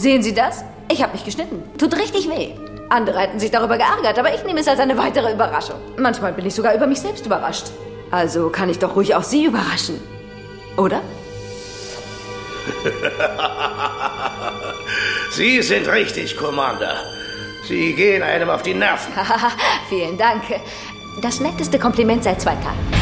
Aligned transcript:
Sehen 0.00 0.22
Sie 0.22 0.32
das? 0.32 0.64
Ich 0.90 1.02
habe 1.02 1.12
mich 1.12 1.26
geschnitten. 1.26 1.62
Tut 1.76 1.94
richtig 1.94 2.26
weh. 2.30 2.54
Andere 2.88 3.18
hätten 3.18 3.38
sich 3.38 3.50
darüber 3.50 3.76
geärgert, 3.76 4.18
aber 4.18 4.34
ich 4.34 4.42
nehme 4.44 4.60
es 4.60 4.66
als 4.66 4.80
eine 4.80 4.96
weitere 4.96 5.30
Überraschung. 5.30 5.76
Manchmal 5.98 6.32
bin 6.32 6.46
ich 6.46 6.54
sogar 6.54 6.74
über 6.74 6.86
mich 6.86 7.02
selbst 7.02 7.26
überrascht. 7.26 7.66
Also 8.10 8.48
kann 8.48 8.70
ich 8.70 8.78
doch 8.78 8.96
ruhig 8.96 9.14
auch 9.14 9.22
Sie 9.22 9.44
überraschen. 9.44 10.00
Oder? 10.78 11.02
Sie 15.32 15.60
sind 15.60 15.86
richtig, 15.86 16.34
Commander. 16.34 16.96
Sie 17.68 17.92
gehen 17.92 18.22
einem 18.22 18.48
auf 18.48 18.62
die 18.62 18.72
Nerven. 18.72 19.12
Vielen 19.90 20.16
Dank. 20.16 20.44
Das 21.20 21.40
netteste 21.40 21.78
Kompliment 21.78 22.24
seit 22.24 22.40
zwei 22.40 22.54
Tagen. 22.54 22.99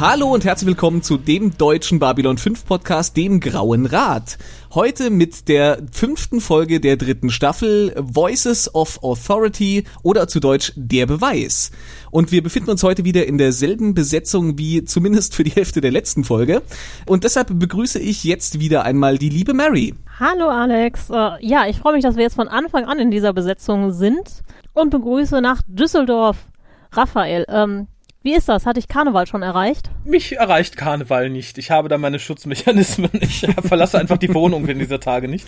Hallo 0.00 0.32
und 0.32 0.44
herzlich 0.44 0.68
willkommen 0.68 1.02
zu 1.02 1.16
dem 1.16 1.58
deutschen 1.58 1.98
Babylon 1.98 2.38
5 2.38 2.66
Podcast, 2.66 3.16
dem 3.16 3.40
Grauen 3.40 3.84
Rat. 3.84 4.38
Heute 4.72 5.10
mit 5.10 5.48
der 5.48 5.82
fünften 5.90 6.40
Folge 6.40 6.78
der 6.78 6.96
dritten 6.96 7.30
Staffel 7.30 7.92
Voices 7.98 8.72
of 8.76 9.02
Authority 9.02 9.82
oder 10.04 10.28
zu 10.28 10.38
Deutsch 10.38 10.72
Der 10.76 11.06
Beweis. 11.06 11.72
Und 12.12 12.30
wir 12.30 12.44
befinden 12.44 12.70
uns 12.70 12.84
heute 12.84 13.04
wieder 13.04 13.26
in 13.26 13.38
derselben 13.38 13.94
Besetzung 13.94 14.56
wie 14.56 14.84
zumindest 14.84 15.34
für 15.34 15.42
die 15.42 15.50
Hälfte 15.50 15.80
der 15.80 15.90
letzten 15.90 16.22
Folge. 16.22 16.62
Und 17.04 17.24
deshalb 17.24 17.58
begrüße 17.58 17.98
ich 17.98 18.22
jetzt 18.22 18.60
wieder 18.60 18.84
einmal 18.84 19.18
die 19.18 19.30
liebe 19.30 19.52
Mary. 19.52 19.96
Hallo 20.20 20.48
Alex. 20.48 21.10
Äh, 21.10 21.44
ja, 21.44 21.66
ich 21.66 21.78
freue 21.78 21.94
mich, 21.94 22.04
dass 22.04 22.14
wir 22.14 22.22
jetzt 22.22 22.36
von 22.36 22.46
Anfang 22.46 22.84
an 22.84 23.00
in 23.00 23.10
dieser 23.10 23.32
Besetzung 23.32 23.90
sind 23.90 24.44
und 24.74 24.90
begrüße 24.90 25.40
nach 25.40 25.60
Düsseldorf 25.66 26.36
Raphael. 26.92 27.44
Ähm, 27.48 27.88
wie 28.22 28.34
ist 28.34 28.48
das? 28.48 28.66
Hatte 28.66 28.80
ich 28.80 28.88
Karneval 28.88 29.28
schon 29.28 29.42
erreicht? 29.42 29.90
Mich 30.04 30.36
erreicht 30.36 30.76
Karneval 30.76 31.30
nicht. 31.30 31.56
Ich 31.56 31.70
habe 31.70 31.88
da 31.88 31.98
meine 31.98 32.18
Schutzmechanismen. 32.18 33.10
Ich 33.20 33.46
verlasse 33.62 33.98
einfach 33.98 34.16
die 34.16 34.32
Wohnung 34.32 34.66
in 34.68 34.78
dieser 34.78 35.00
Tage 35.00 35.28
nicht. 35.28 35.46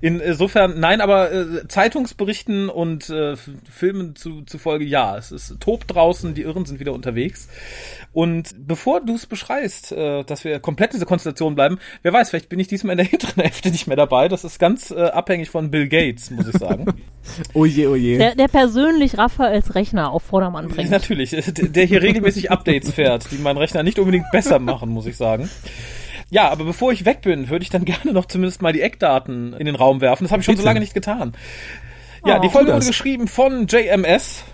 Insofern, 0.00 0.80
nein, 0.80 1.00
aber 1.00 1.32
äh, 1.32 1.68
Zeitungsberichten 1.68 2.68
und 2.68 3.08
äh, 3.08 3.36
Filmen 3.70 4.16
zu, 4.16 4.42
zufolge 4.42 4.84
ja. 4.84 5.16
Es 5.16 5.30
ist 5.32 5.60
tobt 5.60 5.94
draußen, 5.94 6.34
die 6.34 6.42
Irren 6.42 6.66
sind 6.66 6.80
wieder 6.80 6.92
unterwegs. 6.92 7.48
Und 8.12 8.54
bevor 8.66 9.00
du 9.00 9.14
es 9.14 9.26
beschreist, 9.26 9.92
äh, 9.92 10.24
dass 10.24 10.44
wir 10.44 10.58
komplett 10.60 10.92
diese 10.92 11.06
Konstellation 11.06 11.54
bleiben, 11.54 11.78
wer 12.02 12.12
weiß, 12.12 12.30
vielleicht 12.30 12.48
bin 12.48 12.58
ich 12.58 12.68
diesmal 12.68 12.92
in 12.92 12.98
der 12.98 13.06
hinteren 13.10 13.42
Hälfte 13.42 13.70
nicht 13.70 13.86
mehr 13.86 13.96
dabei. 13.96 14.28
Das 14.28 14.44
ist 14.44 14.58
ganz 14.58 14.90
äh, 14.90 15.04
abhängig 15.04 15.50
von 15.50 15.70
Bill 15.70 15.88
Gates, 15.88 16.30
muss 16.30 16.48
ich 16.48 16.58
sagen. 16.58 16.86
oje, 17.54 17.88
oje. 17.88 18.18
Der, 18.18 18.34
der 18.34 18.48
persönlich 18.48 19.16
Raphaels 19.16 19.74
Rechner 19.74 20.10
auf 20.10 20.22
Vordermann 20.24 20.68
bringt. 20.68 20.90
Natürlich, 20.90 21.30
der 21.30 21.84
hier 21.84 22.02
regelmäßig 22.10 22.50
Updates 22.50 22.92
fährt, 22.92 23.30
die 23.30 23.38
meinen 23.38 23.56
Rechner 23.56 23.82
nicht 23.82 23.98
unbedingt 23.98 24.30
besser 24.30 24.58
machen, 24.58 24.90
muss 24.90 25.06
ich 25.06 25.16
sagen. 25.16 25.48
Ja, 26.30 26.48
aber 26.50 26.64
bevor 26.64 26.92
ich 26.92 27.04
weg 27.04 27.22
bin, 27.22 27.48
würde 27.48 27.62
ich 27.62 27.70
dann 27.70 27.84
gerne 27.86 28.12
noch 28.12 28.26
zumindest 28.26 28.62
mal 28.62 28.72
die 28.72 28.82
Eckdaten 28.82 29.54
in 29.54 29.66
den 29.66 29.74
Raum 29.74 30.00
werfen. 30.00 30.24
Das 30.24 30.32
habe 30.32 30.40
ich 30.40 30.46
schon 30.46 30.52
Bitte. 30.52 30.62
so 30.62 30.68
lange 30.68 30.80
nicht 30.80 30.94
getan. 30.94 31.34
Ja, 32.24 32.38
oh, 32.38 32.40
die 32.42 32.50
Folge 32.50 32.72
wurde 32.72 32.86
geschrieben 32.86 33.28
von 33.28 33.66
JMS, 33.66 34.44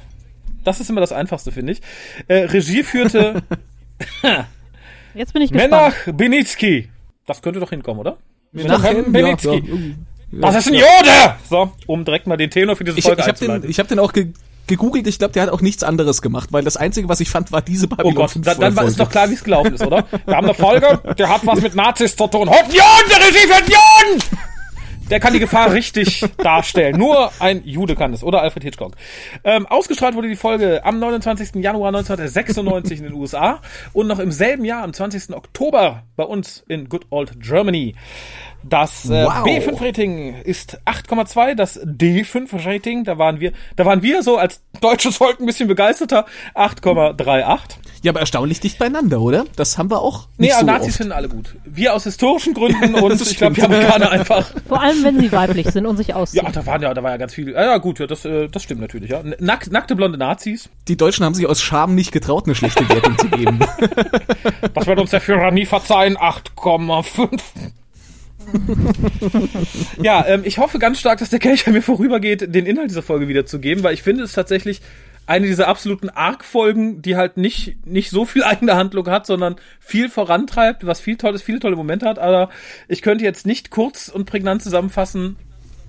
das 0.63 0.81
ist 0.81 0.89
immer 0.89 1.01
das 1.01 1.13
Einfachste, 1.13 1.53
finde 1.53 1.73
ich. 1.73 1.81
Äh, 2.29 2.45
Regie 2.45 2.83
führte 2.83 3.43
Jetzt 5.15 5.33
bin 5.33 5.43
ich 5.43 5.51
gespannt. 5.51 5.73
Menach 5.73 5.95
Benitzki. 6.13 6.91
Das 7.27 7.43
könnte 7.43 7.61
doch 7.61 7.71
hinkommen, 7.71 8.01
oder? 8.01 8.19
Menachem 8.53 9.13
Benitzki. 9.13 9.57
Ja, 9.57 9.75
ja. 10.33 10.41
Das 10.41 10.57
ist 10.57 10.69
ein 10.69 10.75
Jode! 10.75 11.37
So, 11.49 11.73
um 11.87 12.05
direkt 12.05 12.27
mal 12.27 12.37
den 12.37 12.51
Tenor 12.51 12.77
für 12.77 12.85
diese 12.85 13.01
Folge 13.01 13.23
ich, 13.23 13.27
ich 13.27 13.33
hab 13.33 13.61
den, 13.61 13.71
Ich 13.71 13.79
habe 13.79 13.89
den 13.89 13.99
auch 13.99 14.13
ge 14.13 14.33
gegoogelt, 14.67 15.07
ich 15.07 15.19
glaube, 15.19 15.33
der 15.33 15.45
hat 15.45 15.51
auch 15.51 15.61
nichts 15.61 15.83
anderes 15.83 16.23
gemacht, 16.23 16.53
weil 16.53 16.65
das 16.65 16.77
Einzige, 16.77 17.09
was 17.09 17.21
ich 17.21 17.31
fand, 17.31 17.53
war 17.53 17.63
diese 17.63 17.89
Babylon 17.89 18.13
Oh 18.13 18.15
Gott, 18.15 18.33
dann, 18.41 18.59
dann 18.59 18.77
war 18.77 18.85
es 18.85 18.97
doch 18.97 19.09
klar, 19.09 19.31
wie 19.31 19.35
es 19.35 19.45
gelaufen 19.45 19.75
ist, 19.75 19.85
oder? 19.85 20.05
Wir 20.27 20.37
haben 20.37 20.47
eine 20.47 20.55
Folge, 20.55 21.01
der 21.19 21.29
hat 21.29 21.47
was 21.47 21.61
mit 21.61 21.75
Nazis 21.75 22.17
zu 22.17 22.27
tun. 22.27 22.49
Juden, 22.49 23.11
der 23.11 23.19
Regie 23.19 23.47
für 23.47 23.63
Juden! 23.63 24.47
Der 25.11 25.21
kann 25.21 25.33
die 25.33 25.39
Gefahr 25.39 25.73
richtig 25.73 26.25
darstellen. 26.39 26.99
Nur 26.99 27.31
ein 27.39 27.63
Jude 27.65 27.95
kann 27.95 28.13
es. 28.13 28.25
Oder 28.25 28.43
Alfred 28.43 28.65
Hitchcock. 28.65 28.97
Ähm, 29.45 29.65
ausgestrahlt 29.67 30.17
wurde 30.17 30.29
die 30.29 30.35
Folge 30.35 30.85
am 30.85 30.99
29. 30.99 31.63
Januar 31.63 31.89
1996 31.89 32.99
in 32.99 33.05
den 33.05 33.13
USA 33.13 33.61
und 33.93 34.09
noch 34.09 34.19
im 34.19 34.33
selben 34.33 34.65
Jahr, 34.65 34.83
am 34.83 34.93
20. 34.93 35.31
Oktober, 35.33 36.03
bei 36.17 36.25
uns 36.25 36.65
in 36.67 36.89
Good 36.89 37.07
Old 37.11 37.41
Germany. 37.41 37.95
Das 38.69 39.07
äh, 39.07 39.25
wow. 39.25 39.45
B5-Rating 39.45 40.43
ist 40.43 40.81
8,2, 40.87 41.55
das 41.55 41.81
D5-Rating, 41.81 43.05
da 43.05 43.19
waren 43.19 43.41
wir, 43.41 43.53
da 43.77 43.85
waren 43.85 44.03
wir 44.03 44.23
so 44.23 44.37
als 44.37 44.63
deutsches 44.81 45.17
Volk 45.17 45.41
ein 45.41 45.47
bisschen 45.47 45.69
begeisterter, 45.69 46.27
8,38. 46.55 47.59
Ja, 48.03 48.13
aber 48.13 48.21
erstaunlich 48.21 48.61
dicht 48.61 48.79
beieinander, 48.79 49.21
oder? 49.21 49.45
Das 49.57 49.79
haben 49.79 49.91
wir 49.91 50.01
auch 50.01 50.29
nicht 50.37 50.53
nee, 50.53 50.61
so 50.61 50.65
Nazis 50.65 50.91
oft. 50.91 50.97
finden 50.99 51.13
alle 51.13 51.29
gut. 51.29 51.57
Wir 51.65 51.95
aus 51.95 52.05
historischen 52.05 52.55
Gründen 52.55 52.95
und 53.03 53.21
ich 53.21 53.37
glaube, 53.37 53.55
die 53.55 53.63
Amerikaner 53.63 54.11
einfach. 54.11 54.53
Vor 54.69 54.81
allem, 54.81 55.03
wenn 55.03 55.19
sie 55.19 55.33
weiblich 55.33 55.69
sind 55.71 55.87
und 55.87 55.97
sich 55.97 56.15
ausziehen. 56.15 56.45
Ja, 56.45 56.53
da 56.53 56.65
waren 56.67 56.83
ja, 56.83 56.95
da 56.95 57.03
war 57.03 57.11
ja 57.11 57.17
ganz 57.17 57.35
viel. 57.35 57.53
Ja, 57.53 57.79
gut, 57.79 57.99
ja, 57.99 58.07
das, 58.07 58.25
äh, 58.25 58.49
das 58.49 58.63
stimmt 58.63 58.81
natürlich, 58.81 59.11
ja. 59.11 59.23
Nack, 59.41 59.71
nackte 59.71 59.97
blonde 59.97 60.19
Nazis. 60.19 60.69
Die 60.89 60.97
Deutschen 60.97 61.25
haben 61.25 61.35
sich 61.35 61.47
aus 61.47 61.61
Scham 61.63 61.95
nicht 61.95 62.13
getraut, 62.13 62.45
eine 62.45 62.55
schlechte 62.55 62.89
Wertung 62.89 63.19
zu 63.19 63.29
geben. 63.29 63.59
Das 64.75 64.87
wird 64.87 64.99
uns 64.99 65.11
der 65.11 65.21
Führer 65.21 65.51
nie 65.51 65.65
verzeihen. 65.65 66.17
8,5. 66.17 67.41
Ja, 70.03 70.25
ähm, 70.27 70.43
ich 70.45 70.59
hoffe 70.59 70.79
ganz 70.79 70.99
stark, 71.01 71.19
dass 71.19 71.31
der 71.31 71.39
Kelch 71.39 71.67
an 71.67 71.73
mir 71.73 71.83
vorübergeht, 71.83 72.55
den 72.55 72.67
Inhalt 72.67 72.91
dieser 72.91 73.03
Folge 73.03 73.29
wiederzugeben, 73.29 73.83
weil 73.83 73.95
ich 73.95 74.03
finde 74.03 74.25
es 74.25 74.33
tatsächlich 74.33 74.81
eine 75.27 75.47
dieser 75.47 75.69
absoluten 75.69 76.09
Arc-Folgen, 76.09 77.03
die 77.03 77.17
halt 77.17 77.37
nicht, 77.37 77.87
nicht 77.87 78.11
so 78.11 78.25
viel 78.25 78.45
eigene 78.45 78.77
Handlung 78.77 79.09
hat, 79.09 79.27
sondern 79.27 79.57
viel 79.81 80.09
vorantreibt, 80.09 80.87
was 80.87 81.01
viel 81.01 81.17
tolles, 81.17 81.43
viele 81.43 81.61
tolle 81.61 81.77
Momente 81.77 82.07
hat, 82.07 82.19
aber 82.19 82.51
ich 82.89 83.03
könnte 83.03 83.25
jetzt 83.25 83.47
nicht 83.47 83.71
kurz 83.71 84.09
und 84.09 84.25
prägnant 84.25 84.63
zusammenfassen, 84.63 85.37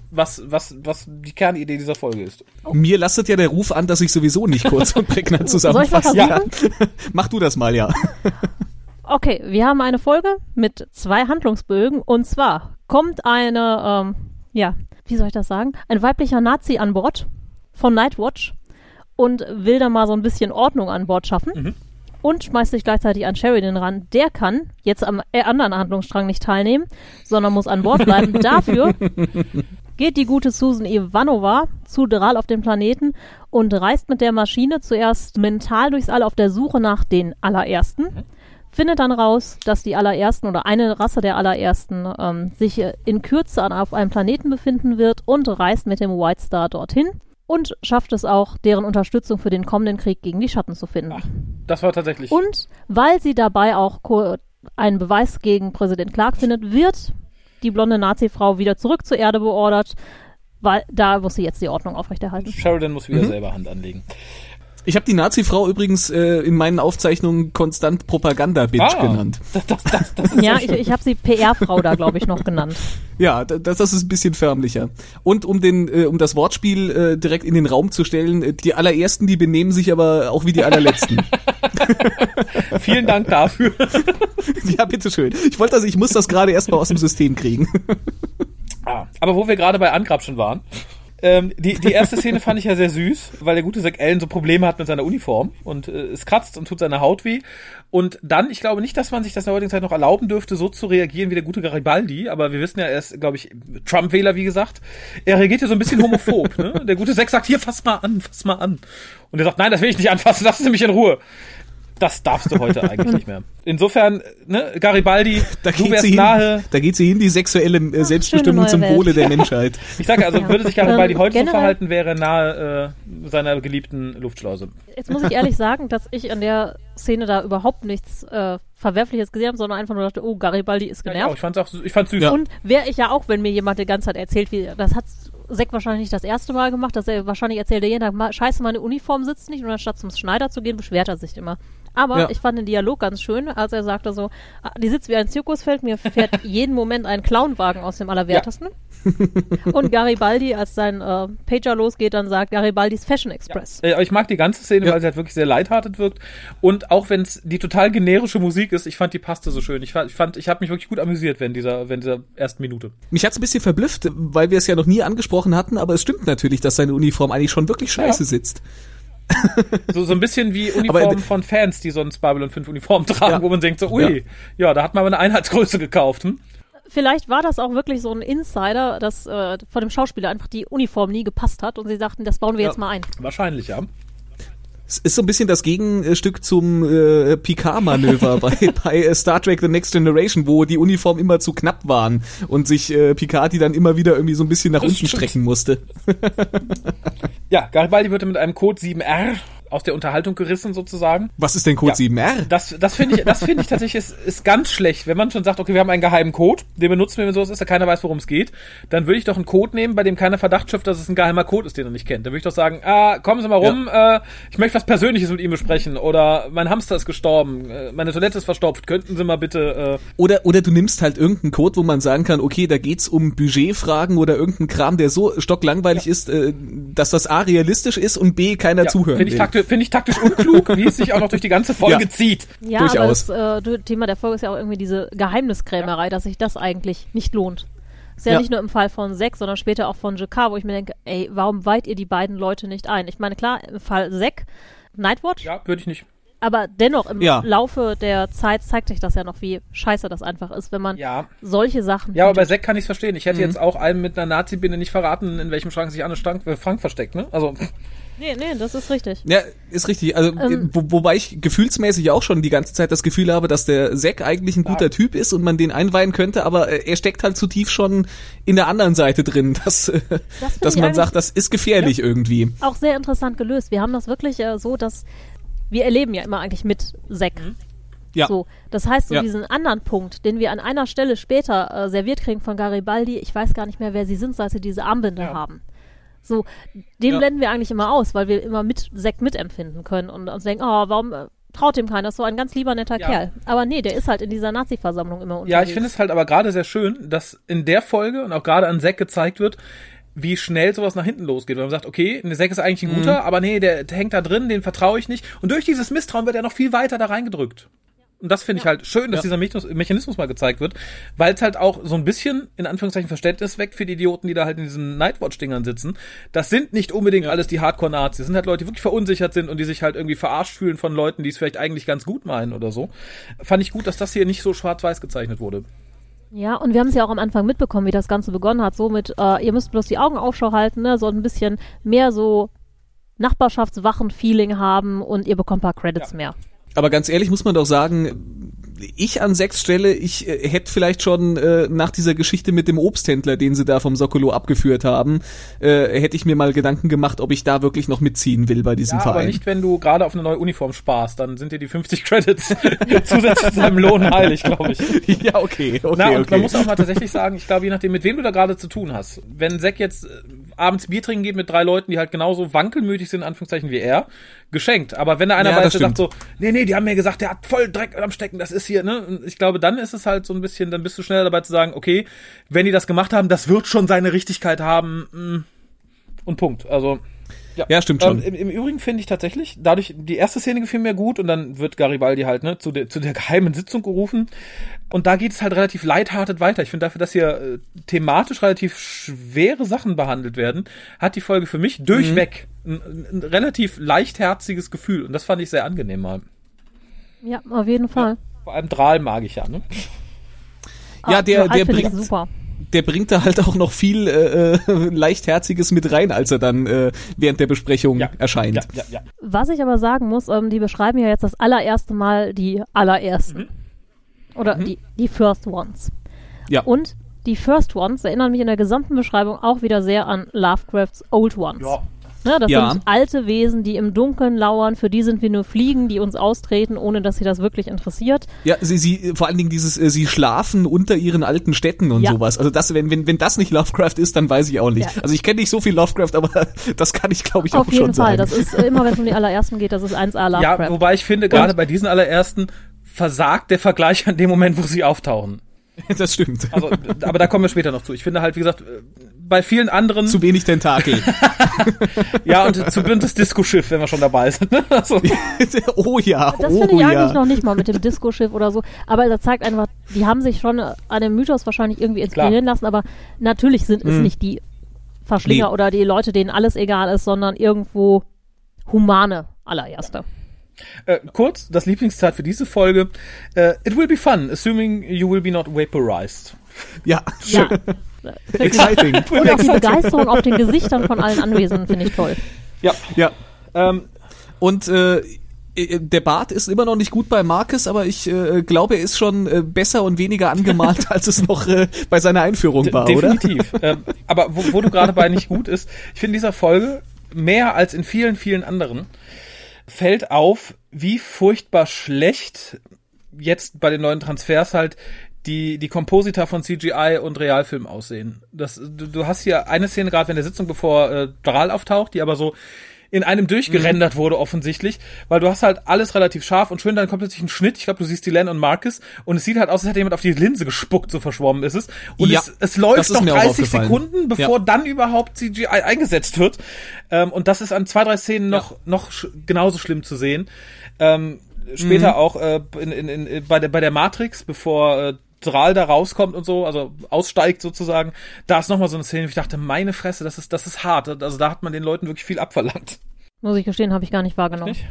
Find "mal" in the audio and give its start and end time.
7.57-7.75, 19.87-20.07, 107.83-107.95, 108.45-108.55, 136.51-136.71, 182.77-182.89, 213.47-213.57, 219.23-219.37, 310.17-310.25, 346.35-346.53, 356.65-356.75, 396.01-396.21, 411.93-412.33, 457.43-457.55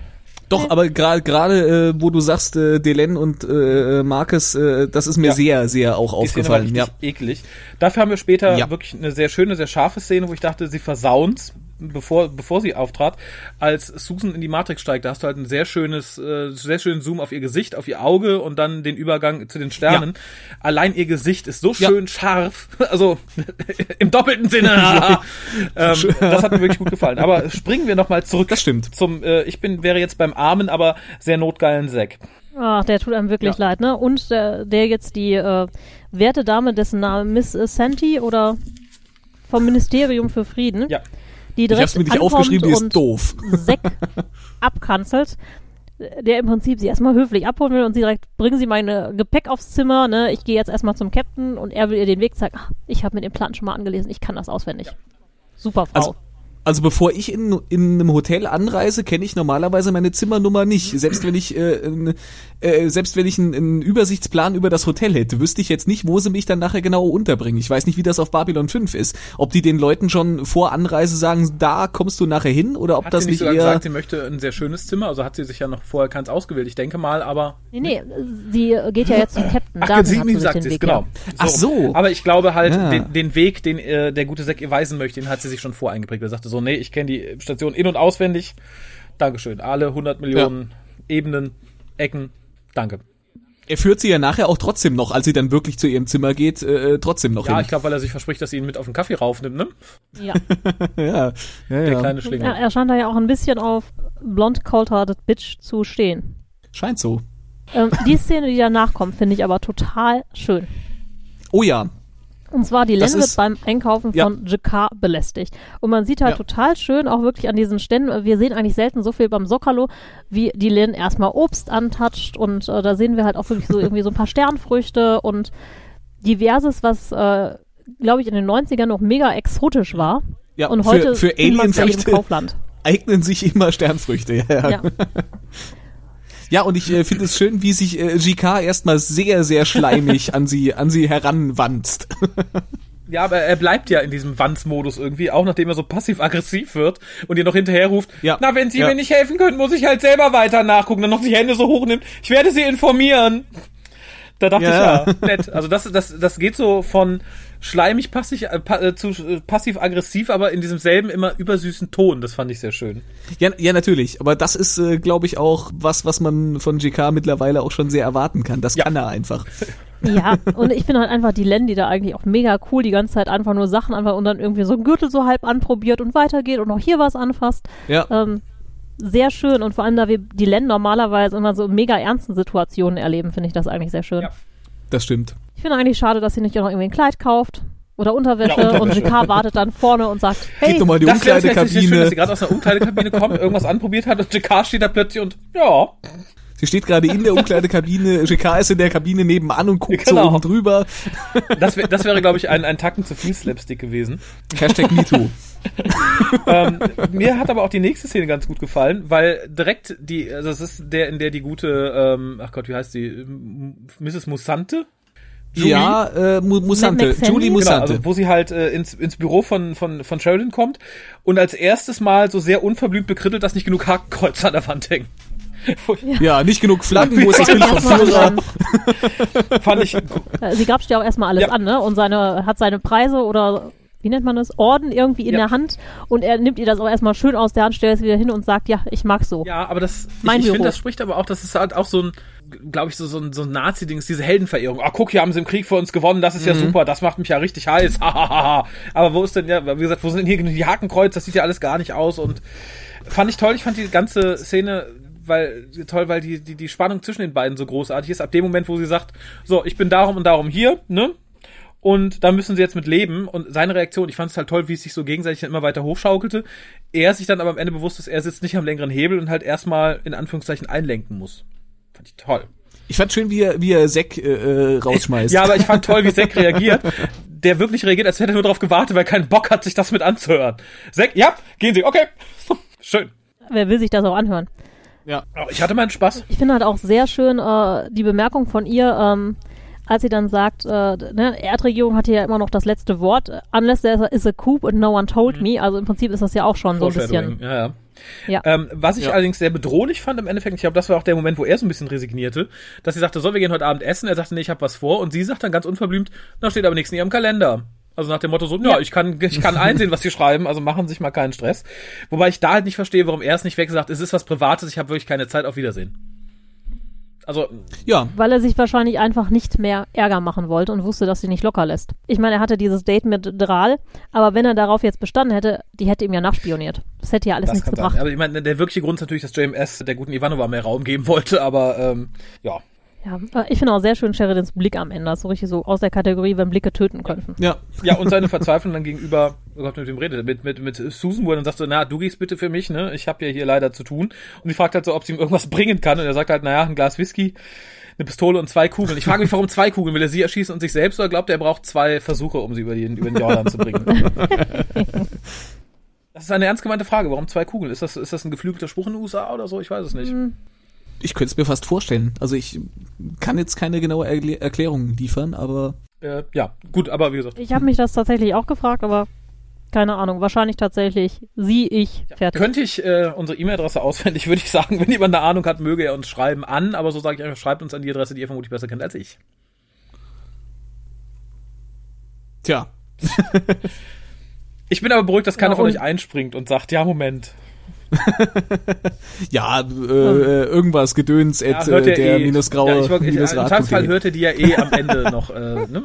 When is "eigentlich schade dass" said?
185.77-186.35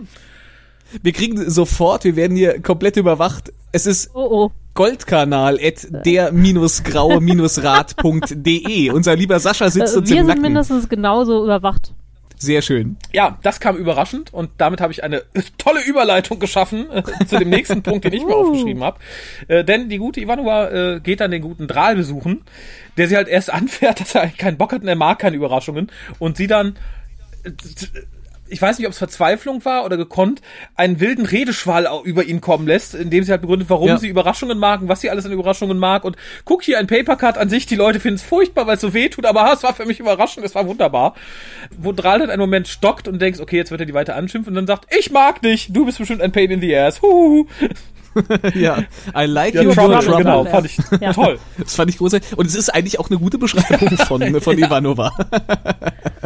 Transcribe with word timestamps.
Wir 1.02 1.14
kriegen 1.14 1.50
sofort, 1.50 2.04
wir 2.04 2.16
werden 2.18 2.36
hier 2.36 2.62
komplett 2.62 2.98
überwacht. 2.98 3.54
Es 3.72 3.86
ist 3.86 4.12
Oh, 4.14 4.28
oh. 4.30 4.52
Goldkanal 4.74 5.58
at 5.62 5.88
der 6.06 6.32
graue 6.84 7.22
rad.de. 7.64 8.90
Unser 8.92 9.16
lieber 9.16 9.40
Sascha 9.40 9.70
sitzt 9.70 9.96
Äh, 9.96 10.00
uns 10.00 10.10
wir 10.10 10.18
im 10.18 10.22
sind 10.22 10.28
Nacken. 10.28 10.42
mindestens 10.42 10.90
genauso 10.90 11.44
überwacht. 11.44 11.94
Sehr 12.41 12.63
schön. 12.63 12.97
Ja, 13.13 13.38
das 13.43 13.60
kam 13.60 13.77
überraschend 13.77 14.34
und 14.34 14.49
damit 14.58 14.82
habe 14.82 14.91
ich 14.91 15.04
eine 15.04 15.21
tolle 15.60 15.84
Überleitung 15.84 16.39
geschaffen 16.39 16.88
äh, 16.89 17.04
zu 17.27 17.38
dem 17.38 17.49
nächsten 17.49 17.84
Punkt, 17.84 18.04
den 18.04 18.13
ich 18.13 18.25
mir 18.25 18.36
Uh. 18.36 18.41
aufgeschrieben 18.41 18.84
habe. 18.84 18.99
Äh, 19.47 19.63
denn 19.63 19.89
die 19.89 19.99
gute 19.99 20.21
Ivanova 20.21 20.69
äh, 20.69 20.99
geht 21.01 21.19
dann 21.19 21.30
den 21.30 21.43
guten 21.43 21.67
Drahl 21.67 21.95
besuchen, 21.95 22.41
der 22.97 23.08
sie 23.08 23.15
halt 23.15 23.27
erst 23.27 23.54
anfährt, 23.54 23.99
dass 23.99 24.15
er 24.15 24.23
eigentlich 24.23 24.39
keinen 24.39 24.58
Bock 24.58 24.73
hat 24.73 24.82
und 24.82 24.88
er 24.88 24.95
mag 24.95 25.19
keine 25.19 25.36
Überraschungen. 25.36 25.91
Und 26.17 26.36
sie 26.36 26.47
dann 26.47 26.77
äh, 27.43 27.51
ich 28.52 28.62
weiß 28.62 28.78
nicht, 28.78 28.86
ob 28.88 28.92
es 28.94 28.98
Verzweiflung 28.98 29.64
war 29.66 29.86
oder 29.86 29.98
gekonnt, 29.98 30.42
einen 30.76 31.00
wilden 31.00 31.26
Redeschwall 31.26 31.88
über 32.04 32.24
ihn 32.24 32.42
kommen 32.42 32.68
lässt, 32.68 32.94
indem 32.96 33.24
sie 33.24 33.32
halt 33.32 33.42
begründet, 33.42 33.70
warum 33.70 33.88
Ja. 33.88 33.98
sie 33.98 34.08
Überraschungen 34.10 34.58
mag 34.60 34.82
und 34.82 34.90
was 34.90 35.02
sie 35.02 35.10
alles 35.10 35.26
an 35.26 35.32
Überraschungen 35.32 35.78
mag. 35.80 36.04
Und 36.04 36.18
guck 36.46 36.64
hier 36.64 36.78
ein 36.78 36.88
Papercut 36.88 37.38
an 37.38 37.50
sich, 37.50 37.66
die 37.66 37.76
Leute 37.76 38.00
finden 38.00 38.16
es 38.18 38.24
furchtbar, 38.24 38.68
weil 38.68 38.76
es 38.76 38.82
so 38.82 38.94
weh 38.94 39.10
tut, 39.10 39.26
aber 39.26 39.44
ha, 39.44 39.54
es 39.54 39.64
war 39.64 39.74
für 39.74 39.86
mich 39.86 40.00
überraschend, 40.00 40.46
es 40.46 40.54
war 40.56 40.68
wunderbar. 40.68 41.16
Wo 41.78 41.92
Dral 41.92 42.20
dann 42.20 42.30
einen 42.30 42.40
Moment 42.42 42.68
stockt 42.68 43.08
und 43.08 43.22
denkst, 43.22 43.40
okay, 43.40 43.56
jetzt 43.58 43.72
wird 43.72 43.82
er 43.82 43.88
die 43.88 43.94
weiter 43.94 44.16
anschimpfen 44.16 44.52
und 44.52 44.56
dann 44.56 44.68
sagt, 44.68 44.94
ich 44.98 45.12
mag 45.12 45.42
dich, 45.42 45.72
du 45.72 45.86
bist 45.86 45.98
bestimmt 45.98 46.22
ein 46.22 46.32
Pain 46.32 46.52
in 46.52 46.62
the 46.62 46.76
ass. 46.76 47.02
Huhuhu. 47.02 47.48
ja, 48.56 48.80
I 49.15 49.26
like 49.26 49.54
Ja, 49.54 49.62
you, 49.62 49.71
Trouble, 49.74 50.00
trouble. 50.00 50.17
genau, 50.17 50.45
fand 50.45 50.65
ich 50.65 50.78
Ja. 51.00 51.13
toll. 51.13 51.39
Das 51.58 51.76
fand 51.76 51.89
ich 51.89 51.97
großartig. 51.97 52.38
Und 52.38 52.45
es 52.45 52.56
ist 52.56 52.69
eigentlich 52.69 53.00
auch 53.00 53.10
eine 53.10 53.19
gute 53.19 53.38
Beschreibung 53.38 53.89
von, 54.08 54.41
von 54.41 54.58
Ivanova. 54.58 55.12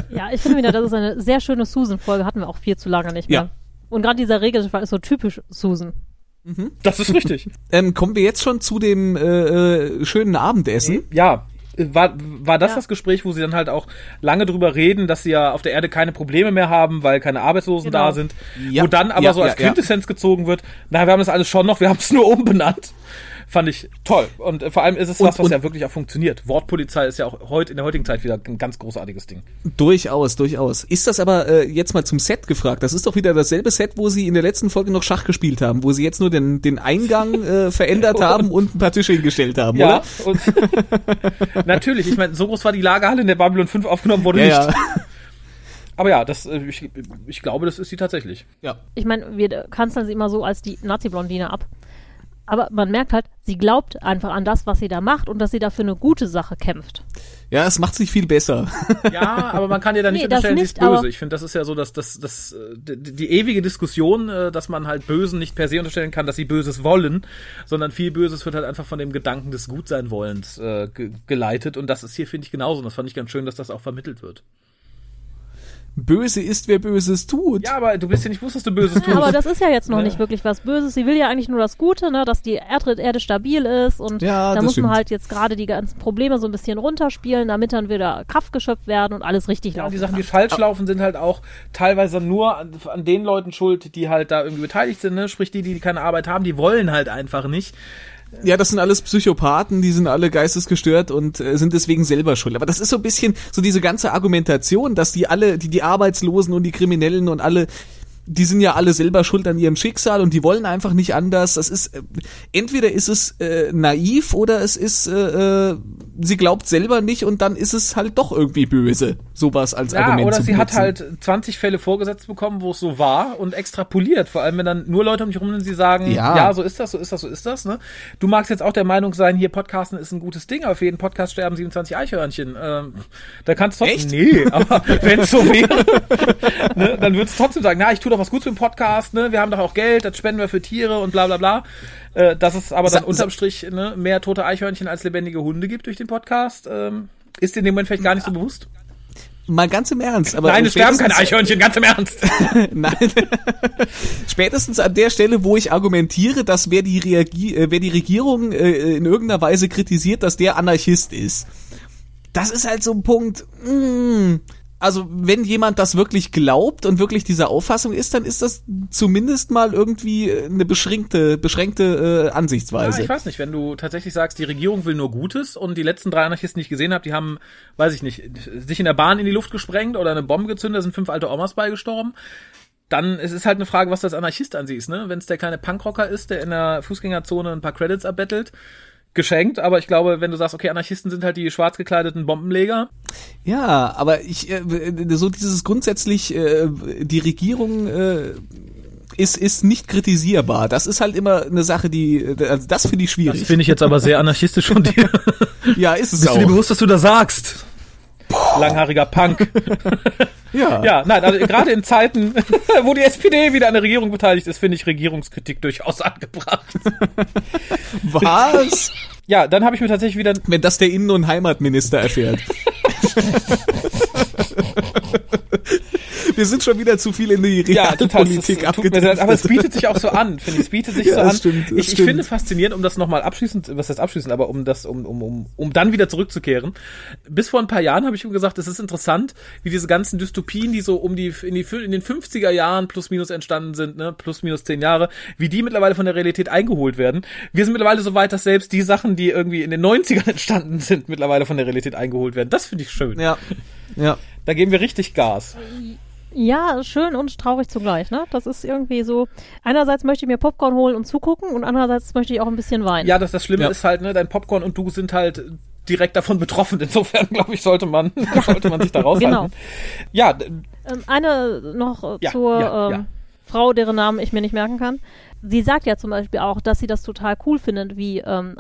Ja, 0.10 0.30
ich 0.32 0.42
finde 0.42 0.58
wieder, 0.58 0.72
das 0.72 0.86
ist 0.86 0.94
eine 0.94 1.22
sehr 1.22 1.40
schöne 1.40 1.66
Susan-Folge, 1.66 2.26
hatten 2.26 2.40
wir 2.40 2.48
auch 2.50 2.58
viel 2.58 2.78
zu 2.78 2.90
lange 2.90 3.14
nicht 3.14 3.30
mehr. 3.30 3.42
Ja. 3.42 3.50
Und 3.90 4.02
gerade 4.02 4.16
dieser 4.18 4.42
Regelfall 4.42 4.84
ist 4.84 4.90
so 4.90 4.98
typisch 4.98 5.42
Susan. 5.50 5.94
Das 6.84 7.00
ist 7.00 7.14
richtig. 7.14 7.50
Ähm, 7.72 7.94
kommen 7.96 8.16
wir 8.16 8.22
jetzt 8.22 8.44
schon 8.44 8.62
zu 8.62 8.78
dem 8.78 9.16
äh, 9.16 9.22
äh, 9.22 10.06
schönen 10.06 10.36
Abendessen. 10.36 11.04
Ja. 11.12 11.48
War, 11.78 12.14
war 12.18 12.58
das 12.58 12.72
Ja. 12.72 12.76
das 12.76 12.88
Gespräch, 12.88 13.26
wo 13.26 13.32
sie 13.32 13.42
dann 13.42 13.54
halt 13.56 13.70
auch 13.70 13.88
lange 14.22 14.46
drüber 14.46 14.76
reden, 14.76 15.08
dass 15.08 15.24
sie 15.24 15.32
ja 15.32 15.52
auf 15.52 15.62
der 15.62 15.74
Erde 15.74 15.90
keine 15.90 16.12
Probleme 16.12 16.52
mehr 16.52 16.70
haben, 16.70 17.04
weil 17.04 17.20
keine 17.20 17.42
Arbeitslosen 17.42 17.92
Genau. 17.92 18.06
da 18.06 18.12
sind? 18.14 18.34
Ja. 18.72 18.84
Wo 18.84 18.88
dann 18.88 19.12
aber 19.12 19.24
Ja, 19.24 19.34
so 19.34 19.42
als 19.42 19.54
ja, 19.56 19.60
ja. 19.62 19.66
Quintessenz 19.68 20.08
gezogen 20.08 20.48
wird, 20.48 20.62
na, 20.90 21.06
wir 21.06 21.12
haben 21.14 21.20
das 21.20 21.30
alles 21.30 21.48
schon 21.48 21.66
noch, 21.66 21.80
wir 21.80 21.90
haben 21.90 21.98
es 22.00 22.12
nur 22.12 22.28
umbenannt. 22.28 22.92
Fand 23.56 23.70
ich 23.70 23.90
toll. 24.04 24.28
Und 24.38 24.64
äh, 24.64 24.70
vor 24.70 24.84
allem 24.84 24.98
ist 24.98 25.08
es 25.08 25.22
Und- 25.22 25.28
was, 25.30 25.40
was 25.40 25.46
und- 25.46 25.52
ja 25.54 25.64
wirklich 25.64 25.86
auch 25.86 25.90
funktioniert. 25.92 26.46
Wortpolizei 26.46 27.08
ist 27.08 27.20
ja 27.20 27.26
auch 27.26 27.50
heute 27.50 27.72
in 27.72 27.78
der 27.78 27.86
heutigen 27.86 28.04
Zeit 28.04 28.22
wieder 28.26 28.38
ein 28.46 28.58
ganz 28.58 28.78
großartiges 28.80 29.28
Ding. 29.28 29.44
Durchaus, 29.78 30.36
durchaus. 30.36 30.84
Ist 30.84 31.08
das 31.08 31.22
aber 31.22 31.48
äh, 31.48 31.64
jetzt 31.66 31.94
mal 31.94 32.04
zum 32.04 32.20
Set 32.20 32.48
gefragt? 32.48 32.84
Das 32.84 32.92
ist 32.92 33.08
doch 33.08 33.16
wieder 33.16 33.34
dasselbe 33.34 33.72
Set, 33.72 33.94
wo 33.96 34.10
sie 34.10 34.28
in 34.28 34.34
der 34.34 34.44
letzten 34.44 34.70
Folge 34.70 34.92
noch 34.92 35.04
Schach 35.04 35.24
gespielt 35.24 35.62
haben, 35.62 35.84
wo 35.84 35.94
sie 35.94 36.04
jetzt 36.04 36.20
nur 36.20 36.30
den, 36.30 36.62
den 36.62 36.80
Eingang 36.80 37.34
äh, 37.46 37.72
verändert 37.72 38.20
haben 38.20 38.52
und 38.52 38.76
ein 38.76 38.80
paar 38.80 38.92
Tische 38.92 39.14
hingestellt 39.14 39.58
haben, 39.58 39.78
Ja, 39.78 40.04
oder? 40.26 40.28
und 40.32 40.40
natürlich, 41.66 42.08
ich 42.10 42.18
meine, 42.18 42.36
so 42.36 42.48
groß 42.48 42.66
war 42.66 42.72
die 42.74 42.82
Lagerhalle, 42.82 43.22
in 43.22 43.28
der 43.28 43.36
Babylon 43.36 43.68
5 43.68 43.86
aufgenommen 43.86 44.24
wurde 44.26 44.46
Ja, 44.46 44.66
nicht. 44.68 44.76
ja. 44.78 44.84
Aber 45.98 46.10
ja, 46.10 46.26
das, 46.26 46.46
äh, 46.46 46.58
ich, 46.58 46.90
ich 47.26 47.42
glaube, 47.42 47.66
das 47.66 47.80
ist 47.80 47.88
sie 47.90 47.96
tatsächlich. 47.96 48.46
ja. 48.62 48.76
Ich 48.96 49.06
meine, 49.06 49.38
wir 49.38 49.66
kanzeln 49.70 50.06
sie 50.06 50.12
immer 50.12 50.28
so 50.30 50.44
als 50.44 50.62
die 50.62 50.78
Nazi-Blondine 50.84 51.52
ab. 51.54 51.66
Aber 52.46 52.68
man 52.72 52.92
merkt 52.92 53.14
halt, 53.14 53.26
sie 53.42 53.58
glaubt 53.58 54.02
einfach 54.04 54.32
an 54.32 54.46
das, 54.46 54.66
was 54.66 54.80
sie 54.80 54.88
da 54.88 55.02
macht 55.02 55.30
und 55.30 55.40
dass 55.40 55.52
sie 55.52 55.60
dafür 55.60 55.84
eine 55.84 55.96
gute 55.96 56.28
Sache 56.28 56.56
kämpft. 56.56 57.04
Ja, 57.50 57.66
es 57.66 57.80
macht 57.80 57.96
sich 57.96 58.12
viel 58.12 58.28
besser. 58.28 58.68
Ja, 59.12 59.52
aber 59.54 59.68
man 59.68 59.82
kann 59.82 59.96
ihr 59.96 60.04
da 60.04 60.12
nicht 60.12 60.22
Nee, 60.22 60.26
unterstellen, 60.26 60.58
sie 60.58 60.64
ist 60.64 60.82
nicht, 60.82 60.90
böse. 60.90 61.08
Ich 61.08 61.18
finde, 61.18 61.34
das 61.34 61.42
ist 61.42 61.54
ja 61.54 61.64
so, 61.64 61.76
dass 61.76 61.94
das, 61.94 62.20
das, 62.20 62.54
äh, 62.54 62.76
die, 62.76 63.16
die 63.16 63.30
ewige 63.32 63.62
Diskussion, 63.62 64.30
äh, 64.30 64.52
dass 64.52 64.68
man 64.68 64.88
halt 64.88 65.08
Bösen 65.08 65.40
nicht 65.40 65.56
per 65.56 65.68
se 65.68 65.78
unterstellen 65.78 66.12
kann, 66.12 66.26
dass 66.26 66.36
sie 66.36 66.46
Böses 66.46 66.84
wollen, 66.84 67.26
sondern 67.66 67.92
viel 67.92 68.12
Böses 68.12 68.46
wird 68.46 68.56
halt 68.56 68.66
einfach 68.66 68.86
von 68.86 69.00
dem 69.00 69.12
Gedanken 69.12 69.52
des 69.52 69.68
Gutseinwollens 69.68 70.58
äh, 70.58 70.88
ge 70.94 71.12
geleitet. 71.28 71.78
Und 71.78 71.88
das 71.88 72.04
ist 72.04 72.16
hier, 72.16 72.28
finde 72.28 72.46
ich, 72.46 72.52
genauso. 72.52 72.80
Und 72.80 72.86
das 72.86 72.96
fand 72.96 73.08
ich 73.08 73.16
ganz 73.16 73.30
schön, 73.30 73.46
dass 73.46 73.56
das 73.56 73.70
auch 73.70 73.82
vermittelt 73.82 74.22
wird. 74.22 74.44
Böse 75.98 76.42
ist, 76.42 76.68
wer 76.68 76.80
Böses 76.80 77.26
tut. 77.26 77.64
Ja, 77.66 77.78
aber 77.78 77.98
du 77.98 78.08
bist 78.10 78.24
ja 78.26 78.30
nicht 78.30 78.42
wusst, 78.42 78.56
dass 78.56 78.64
du 78.64 78.72
Böses 78.72 79.02
tust. 79.02 79.16
Aber 79.16 79.32
das 79.32 79.46
ist 79.46 79.62
ja 79.62 79.70
jetzt 79.70 79.90
noch 79.90 80.00
Ja. 80.00 80.04
nicht 80.04 80.20
wirklich 80.20 80.44
was 80.44 80.60
Böses. 80.60 80.94
Sie 80.94 81.06
will 81.06 81.16
ja 81.16 81.30
eigentlich 81.30 81.48
nur 81.48 81.60
das 81.60 81.78
Gute, 81.78 82.12
ne, 82.12 82.26
dass 82.26 82.42
die 82.42 82.56
Erde, 82.56 83.02
Erde 83.02 83.20
stabil 83.22 83.66
ist 83.66 84.00
und 84.02 84.22
Ja, 84.22 84.54
da 84.56 84.62
muss 84.62 84.74
stimmt. 84.74 84.88
man 84.88 84.96
halt 84.98 85.10
jetzt 85.10 85.30
gerade 85.30 85.56
die 85.56 85.66
ganzen 85.66 85.98
Probleme 85.98 86.38
so 86.38 86.48
ein 86.48 86.52
bisschen 86.52 86.78
runterspielen, 86.78 87.48
damit 87.48 87.72
dann 87.72 87.88
wieder 87.90 88.24
Kraft 88.28 88.52
geschöpft 88.52 88.88
werden 88.88 89.14
und 89.14 89.22
alles 89.22 89.48
richtig 89.48 89.76
Ja, 89.76 89.84
und 89.84 89.86
laufen 89.86 89.94
die 89.94 89.98
Sachen, 90.00 90.12
kann. 90.12 90.22
die 90.22 90.28
falsch 90.28 90.58
laufen, 90.58 90.86
sind 90.86 91.00
halt 91.00 91.16
auch 91.16 91.42
teilweise 91.72 92.20
nur 92.20 92.58
an, 92.58 92.72
an 92.92 93.06
den 93.06 93.24
Leuten 93.24 93.52
schuld, 93.54 93.96
die 93.96 94.10
halt 94.10 94.32
da 94.32 94.44
irgendwie 94.44 94.64
beteiligt 94.64 95.00
sind, 95.00 95.16
ne? 95.16 95.30
Sprich, 95.30 95.52
die, 95.52 95.62
die 95.62 95.80
keine 95.80 96.02
Arbeit 96.02 96.28
haben, 96.28 96.44
die 96.44 96.58
wollen 96.58 96.92
halt 96.92 97.08
einfach 97.10 97.48
nicht. 97.48 97.74
Ja, 98.44 98.58
das 98.58 98.70
sind 98.70 98.80
alles 98.80 99.02
Psychopathen, 99.02 99.82
die 99.82 99.92
sind 99.92 100.08
alle 100.08 100.30
geistesgestört 100.30 101.12
und 101.12 101.40
äh, 101.40 101.58
sind 101.58 101.74
deswegen 101.74 102.04
selber 102.04 102.36
schuld. 102.36 102.56
Aber 102.56 102.66
das 102.66 102.80
ist 102.80 102.90
so 102.90 102.98
ein 102.98 103.02
bisschen 103.02 103.36
so 103.52 103.62
diese 103.62 103.82
ganze 103.82 104.14
Argumentation, 104.14 104.96
dass 104.96 105.12
die 105.12 105.28
alle, 105.28 105.58
die, 105.58 105.70
die 105.70 105.84
Arbeitslosen 105.84 106.54
und 106.54 106.64
die 106.64 106.72
Kriminellen 106.72 107.30
und 107.30 107.42
alle, 107.42 107.68
die 108.28 108.46
sind 108.46 108.60
ja 108.62 108.74
alle 108.74 108.94
selber 108.94 109.24
schuld 109.24 109.48
an 109.48 109.58
ihrem 109.58 109.76
Schicksal 109.76 110.22
und 110.22 110.34
die 110.34 110.44
wollen 110.44 110.66
einfach 110.66 110.94
nicht 110.94 111.14
anders. 111.14 111.54
Das 111.56 111.70
ist, 111.70 111.88
äh, 111.96 112.02
entweder 112.54 112.92
ist 112.92 113.08
es 113.08 113.36
äh, 113.40 113.72
naiv 113.72 114.34
oder 114.34 114.62
es 114.62 114.78
ist, 114.78 115.08
äh, 115.08 115.70
äh, 115.72 115.78
sie 116.22 116.38
glaubt 116.38 116.68
selber 116.68 117.02
nicht 117.02 117.24
und 117.26 117.42
dann 117.42 117.56
ist 117.56 117.74
es 117.74 117.96
halt 117.96 118.18
doch 118.18 118.32
irgendwie 118.32 118.66
böse, 118.66 119.18
sowas 119.34 119.74
als 119.74 119.94
Ja, 119.94 120.06
Argument 120.06 120.28
oder 120.28 120.42
sie 120.42 120.56
hat 120.58 120.72
benutzen. 120.72 121.06
halt 121.10 121.24
20 121.24 121.60
Fälle 121.60 121.78
vorgesetzt 121.78 122.28
bekommen, 122.28 122.62
wo 122.62 122.72
es 122.72 122.80
so 122.80 122.98
war 122.98 123.40
und 123.40 123.54
extrapoliert. 123.54 124.28
Vor 124.30 124.42
allem, 124.42 124.58
wenn 124.58 124.66
dann 124.66 124.86
nur 124.88 125.04
Leute 125.04 125.24
um 125.24 125.30
dich 125.30 125.40
rum 125.40 125.52
sind, 125.52 125.66
die 125.66 125.74
sagen, 125.74 126.12
Ja. 126.12 126.36
ja. 126.36 126.54
so 126.54 126.62
ist 126.64 126.80
das, 126.80 126.92
so 126.92 126.98
ist 126.98 127.12
das, 127.12 127.22
so 127.22 127.28
ist 127.28 127.46
das. 127.46 127.66
Ne? 127.66 127.80
Du 128.20 128.28
magst 128.28 128.50
jetzt 128.50 128.64
auch 128.64 128.74
der 128.74 128.86
Meinung 128.86 129.14
sein, 129.14 129.36
hier 129.36 129.50
Podcasten 129.50 130.00
ist 130.00 130.12
ein 130.12 130.20
gutes 130.20 130.48
Ding, 130.48 130.64
aber 130.64 130.76
für 130.76 130.86
jeden 130.86 130.98
Podcast 130.98 131.34
sterben 131.34 131.56
27 131.56 131.96
Eichhörnchen. 131.96 132.56
Ähm, 132.60 132.94
da 133.46 133.54
kannst 133.56 133.82
du 133.82 133.86
Echt? 133.86 134.10
Nee, 134.12 134.46
aber 134.52 134.82
wenn 135.02 135.20
es 135.20 135.30
so 135.32 135.46
wäre, 135.46 135.86
ne, 136.76 136.98
dann 137.00 137.14
würdest 137.14 137.38
du 137.40 137.44
trotzdem 137.44 137.62
sagen, 137.64 137.80
na, 137.80 137.92
ich 137.92 138.00
tue 138.00 138.10
doch 138.16 138.22
was 138.22 138.30
Gutes 138.30 138.46
für 138.46 138.52
den 138.52 138.58
Podcast, 138.58 139.14
ne? 139.14 139.32
wir 139.32 139.42
haben 139.42 139.52
doch 139.52 139.60
auch 139.60 139.74
Geld, 139.74 140.06
das 140.06 140.18
spenden 140.18 140.40
wir 140.40 140.48
für 140.48 140.62
Tiere 140.62 141.00
und 141.00 141.12
bla 141.12 141.28
bla 141.28 141.38
bla. 141.38 141.64
Äh, 142.14 142.36
dass 142.36 142.56
es 142.56 142.72
aber 142.72 142.90
dann 142.90 143.04
unterm 143.04 143.30
Strich 143.30 143.68
ne, 143.70 143.94
mehr 143.98 144.22
tote 144.22 144.46
Eichhörnchen 144.46 144.88
als 144.88 145.04
lebendige 145.04 145.42
Hunde 145.42 145.68
gibt 145.68 145.86
durch 145.86 145.98
den 145.98 146.08
Podcast, 146.08 146.68
ähm, 146.72 147.10
ist 147.40 147.56
dir 147.56 147.60
in 147.60 147.66
dem 147.66 147.74
Moment 147.74 147.88
vielleicht 147.88 148.04
gar 148.04 148.16
nicht 148.16 148.26
so 148.26 148.32
bewusst. 148.32 148.68
Mal 149.48 149.68
ganz 149.68 149.92
im 149.92 150.02
Ernst. 150.02 150.36
Aber 150.36 150.48
Nein, 150.48 150.66
es 150.66 150.72
sterben 150.72 150.98
keine 150.98 151.16
Eichhörnchen, 151.16 151.60
ganz 151.60 151.76
im 151.76 151.84
Ernst. 151.84 152.20
Nein. 152.72 152.96
Spätestens 154.28 154.80
an 154.80 154.94
der 154.94 155.12
Stelle, 155.12 155.44
wo 155.44 155.56
ich 155.56 155.72
argumentiere, 155.72 156.44
dass 156.44 156.72
wer 156.72 156.82
die, 156.82 156.98
Reagi 156.98 157.56
äh, 157.56 157.70
wer 157.70 157.80
die 157.80 157.90
Regierung 157.90 158.52
äh, 158.54 158.96
in 158.96 159.06
irgendeiner 159.06 159.42
Weise 159.42 159.70
kritisiert, 159.70 160.24
dass 160.24 160.38
der 160.38 160.58
Anarchist 160.58 161.14
ist. 161.14 161.48
Das 162.34 162.50
ist 162.50 162.68
halt 162.68 162.82
so 162.82 162.92
ein 162.94 163.04
Punkt. 163.04 163.46
Mh, 163.64 164.40
also 164.86 165.08
wenn 165.10 165.44
jemand 165.44 165.80
das 165.80 165.98
wirklich 165.98 166.32
glaubt 166.32 166.86
und 166.86 167.00
wirklich 167.00 167.24
dieser 167.24 167.50
Auffassung 167.50 167.92
ist, 167.92 168.14
dann 168.14 168.24
ist 168.24 168.44
das 168.44 168.64
zumindest 168.92 169.50
mal 169.50 169.74
irgendwie 169.74 170.30
äh, 170.30 170.46
eine 170.46 170.64
beschränkte, 170.64 171.40
beschränkte 171.40 171.84
äh, 171.84 172.26
Ja, 172.28 172.34
Ansichtsweise. 172.34 173.02
ich 173.02 173.10
weiß 173.10 173.26
nicht, 173.26 173.40
wenn 173.40 173.52
du 173.52 173.76
tatsächlich 173.76 174.14
sagst, 174.14 174.38
die 174.38 174.44
Regierung 174.44 174.86
will 174.86 174.94
nur 174.94 175.10
Gutes 175.10 175.58
und 175.58 175.76
die 175.76 175.82
letzten 175.82 176.12
drei 176.12 176.24
Anarchisten, 176.24 176.60
die 176.60 176.62
ich 176.62 176.70
gesehen 176.70 176.94
habe, 176.94 177.02
die 177.02 177.14
haben, 177.14 177.40
weiß 177.78 177.96
ich 177.96 178.04
nicht, 178.04 178.30
sich 178.60 178.80
in 178.80 178.86
der 178.86 178.94
Bahn 178.94 179.18
in 179.18 179.26
die 179.26 179.32
Luft 179.32 179.50
gesprengt 179.50 179.98
oder 179.98 180.12
eine 180.12 180.22
Bombe 180.22 180.50
gezündet, 180.50 180.78
da 180.78 180.82
sind 180.84 180.94
fünf 180.94 181.10
alte 181.10 181.32
Omas 181.32 181.56
beigestorben. 181.56 182.14
Dann 182.88 183.18
es 183.18 183.32
ist 183.32 183.48
halt 183.48 183.58
eine 183.58 183.66
Frage, 183.66 183.90
was 183.90 184.02
du 184.02 184.06
als 184.06 184.14
Anarchist 184.14 184.56
ansiehst, 184.56 184.90
ne? 184.90 185.06
Wenn 185.08 185.18
es 185.18 185.26
der 185.26 185.40
kleine 185.40 185.58
Punkrocker 185.58 186.08
ist, 186.08 186.30
der 186.30 186.44
in 186.44 186.52
der 186.52 186.84
Fußgängerzone 186.84 187.52
ein 187.52 187.62
paar 187.62 187.74
Credits 187.74 188.04
erbettelt, 188.04 188.52
geschenkt, 189.16 189.60
aber 189.60 189.80
ich 189.80 189.88
glaube, 189.88 190.22
wenn 190.22 190.32
du 190.32 190.38
sagst, 190.38 190.54
okay, 190.54 190.70
Anarchisten 190.70 191.10
sind 191.10 191.24
halt 191.24 191.38
die 191.38 191.50
schwarz 191.50 191.78
gekleideten 191.78 192.26
Bombenleger, 192.26 192.90
Ja, 193.44 193.94
aber 193.98 194.22
ich 194.22 194.50
äh, 194.52 194.62
so 195.10 195.30
dieses 195.30 195.64
grundsätzlich 195.64 196.36
äh, 196.36 196.68
die 197.02 197.20
Regierung 197.20 197.88
äh, 197.88 198.34
ist 199.18 199.38
ist 199.38 199.64
nicht 199.64 199.88
kritisierbar. 199.88 200.68
Das 200.68 200.88
ist 200.88 201.00
halt 201.02 201.16
immer 201.16 201.44
eine 201.44 201.64
Sache, 201.64 201.90
die 201.90 202.36
also 202.38 202.68
das 202.68 202.88
finde 202.88 203.06
ich 203.06 203.12
schwierig. 203.12 203.46
finde 203.46 203.62
ich 203.62 203.68
jetzt 203.68 203.82
aber 203.82 204.00
sehr 204.00 204.20
anarchistisch 204.20 204.68
von 204.68 204.84
dir. 204.84 205.10
ja, 205.78 205.94
ist 205.94 206.14
es 206.14 206.22
Bist 206.22 206.34
du 206.36 206.40
dir 206.40 206.46
auch. 206.46 206.50
bewusst, 206.50 206.70
was 206.72 206.78
du 206.78 206.86
da 206.86 206.98
sagst? 206.98 207.65
Langhaariger 208.60 209.06
Punk. 209.06 209.52
Ja. 210.56 210.82
Ja, 210.84 211.04
nein, 211.06 211.24
also 211.24 211.38
gerade 211.40 211.72
in 211.72 211.84
Zeiten, 211.84 212.34
wo 212.84 212.94
die 212.94 213.02
SPD 213.02 213.52
wieder 213.52 213.68
an 213.68 213.74
der 213.74 213.84
Regierung 213.84 214.10
beteiligt 214.10 214.48
ist, 214.48 214.58
finde 214.58 214.76
ich 214.76 214.88
Regierungskritik 214.88 215.62
durchaus 215.62 216.00
angebracht. 216.00 216.74
Was? 218.04 218.92
Ja, 219.28 219.48
dann 219.48 219.66
habe 219.66 219.76
ich 219.76 219.82
mir 219.82 219.90
tatsächlich 219.90 220.18
wieder 220.18 220.34
Wenn 220.48 220.62
das 220.62 220.78
der 220.78 220.90
Innen- 220.90 221.10
und 221.10 221.28
Heimatminister 221.28 222.00
erfährt. 222.00 222.40
Wir 226.36 226.46
sind 226.46 226.64
schon 226.64 226.78
wieder 226.80 226.98
zu 226.98 227.14
viel 227.14 227.32
in 227.32 227.42
die 227.44 227.62
ja, 227.72 227.84
reale 227.84 227.98
total, 227.98 228.26
Politik 228.26 228.64
es 228.64 228.72
tut 228.72 228.84
mir 228.84 228.92
sehr, 229.00 229.02
leid, 229.02 229.20
aber 229.20 229.34
es 229.34 229.44
abgedriftet. 229.44 229.50
bietet 229.50 229.74
sich 229.74 229.88
auch 229.88 229.98
so 229.98 230.10
an, 230.10 230.40
finde 230.40 230.60
ich. 230.60 230.66
Es 230.66 230.70
bietet 230.70 230.96
sich 230.96 231.06
Ja, 231.16 231.16
so 231.16 231.22
an. 231.22 231.36
stimmt, 231.36 231.72
ich, 231.72 231.94
ich 231.94 232.02
finde 232.02 232.24
faszinierend, 232.24 232.76
um 232.76 232.82
das 232.82 232.98
nochmal 232.98 233.22
abschließend, 233.22 233.76
was 233.76 233.90
heißt 233.90 234.00
abschließend, 234.00 234.32
aber 234.34 234.50
um 234.50 234.66
das, 234.66 234.86
um, 234.86 235.06
um, 235.06 235.22
um, 235.22 235.46
um 235.56 235.74
dann 235.74 235.92
wieder 235.92 236.10
zurückzukehren. 236.10 236.74
Bis 237.30 237.50
vor 237.50 237.60
ein 237.60 237.68
paar 237.68 237.82
Jahren 237.82 238.06
habe 238.06 238.16
ich 238.16 238.24
ihm 238.24 238.32
gesagt, 238.32 238.58
es 238.58 238.68
ist 238.68 238.80
interessant, 238.80 239.34
wie 239.64 239.70
diese 239.70 239.88
ganzen 239.88 240.20
Dystopien, 240.20 240.72
die 240.72 240.82
so 240.82 240.96
um 240.96 241.16
die, 241.16 241.34
in 241.44 241.56
die, 241.56 241.66
in 241.84 241.92
den 241.92 242.02
50er 242.02 242.50
Jahren 242.50 242.88
plus 242.88 243.10
minus 243.10 243.30
entstanden 243.30 243.74
sind, 243.74 243.98
ne, 243.98 244.14
plus 244.14 244.44
minus 244.44 244.64
zehn 244.64 244.82
Jahre, 244.82 245.10
wie 245.38 245.50
die 245.50 245.64
mittlerweile 245.64 245.96
von 245.96 246.06
der 246.06 246.16
Realität 246.16 246.50
eingeholt 246.50 246.98
werden. 246.98 247.26
Wir 247.54 247.66
sind 247.66 247.74
mittlerweile 247.74 248.02
so 248.02 248.14
weit, 248.14 248.34
dass 248.34 248.44
selbst 248.44 248.72
die 248.72 248.82
Sachen, 248.82 249.16
die 249.16 249.30
irgendwie 249.30 249.64
in 249.64 249.72
den 249.72 249.86
90ern 249.86 250.28
entstanden 250.30 250.80
sind, 250.80 251.10
mittlerweile 251.10 251.46
von 251.46 251.58
der 251.58 251.66
Realität 251.66 251.96
eingeholt 251.96 252.36
werden. 252.36 252.50
Das 252.50 252.66
finde 252.66 252.84
ich 252.84 252.92
schön. 252.92 253.20
Ja. 253.20 253.38
Ja. 253.96 254.18
Da 254.46 254.54
geben 254.54 254.72
wir 254.72 254.80
richtig 254.80 255.14
Gas. 255.14 255.56
Ja, 256.36 256.84
schön 256.84 257.16
und 257.16 257.38
traurig 257.38 257.70
zugleich, 257.70 258.12
ne? 258.12 258.26
Das 258.30 258.46
ist 258.46 258.66
irgendwie 258.66 259.04
so. 259.04 259.28
Einerseits 259.64 260.04
möchte 260.04 260.26
ich 260.26 260.28
mir 260.28 260.38
Popcorn 260.38 260.74
holen 260.74 260.96
und 260.96 261.06
zugucken 261.06 261.50
und 261.52 261.64
andererseits 261.64 262.14
möchte 262.14 262.34
ich 262.34 262.42
auch 262.42 262.48
ein 262.48 262.58
bisschen 262.58 262.84
weinen. 262.84 263.08
Ja, 263.08 263.18
das, 263.18 263.32
das 263.32 263.46
Schlimme 263.46 263.64
Ja. 263.64 263.70
ist 263.70 263.84
halt, 263.86 264.02
ne, 264.02 264.12
dein 264.14 264.28
Popcorn 264.28 264.62
und 264.62 264.78
du 264.78 264.90
sind 264.90 265.14
halt 265.14 265.44
direkt 265.88 266.16
davon 266.16 266.38
betroffen. 266.40 266.80
Insofern, 266.82 267.28
glaube 267.30 267.54
ich, 267.54 267.62
sollte 267.62 267.86
man, 267.86 268.12
sollte 268.46 268.70
man 268.70 268.82
sich 268.82 268.92
da 268.92 269.02
raushalten. 269.02 269.30
Genau. 269.30 269.48
Ja, 270.12 270.38
Ähm, 270.42 271.04
eine 271.08 271.62
noch 271.76 272.20
Ja, 272.22 272.32
zur 272.32 272.60
ja, 272.60 272.88
ähm, 272.88 272.92
ja. 272.92 273.06
Frau, 273.46 273.72
deren 273.74 273.96
Namen 273.96 274.20
ich 274.20 274.34
mir 274.34 274.42
nicht 274.42 274.54
merken 274.54 274.78
kann. 274.78 275.00
Sie 275.42 275.62
sagt 275.62 275.86
ja 275.86 275.96
zum 275.96 276.10
Beispiel 276.10 276.40
auch, 276.42 276.60
dass 276.60 276.80
sie 276.80 276.88
das 276.88 277.04
total 277.04 277.36
cool 277.46 277.60
findet, 277.60 277.96
wie 277.96 278.20
ähm, 278.20 278.58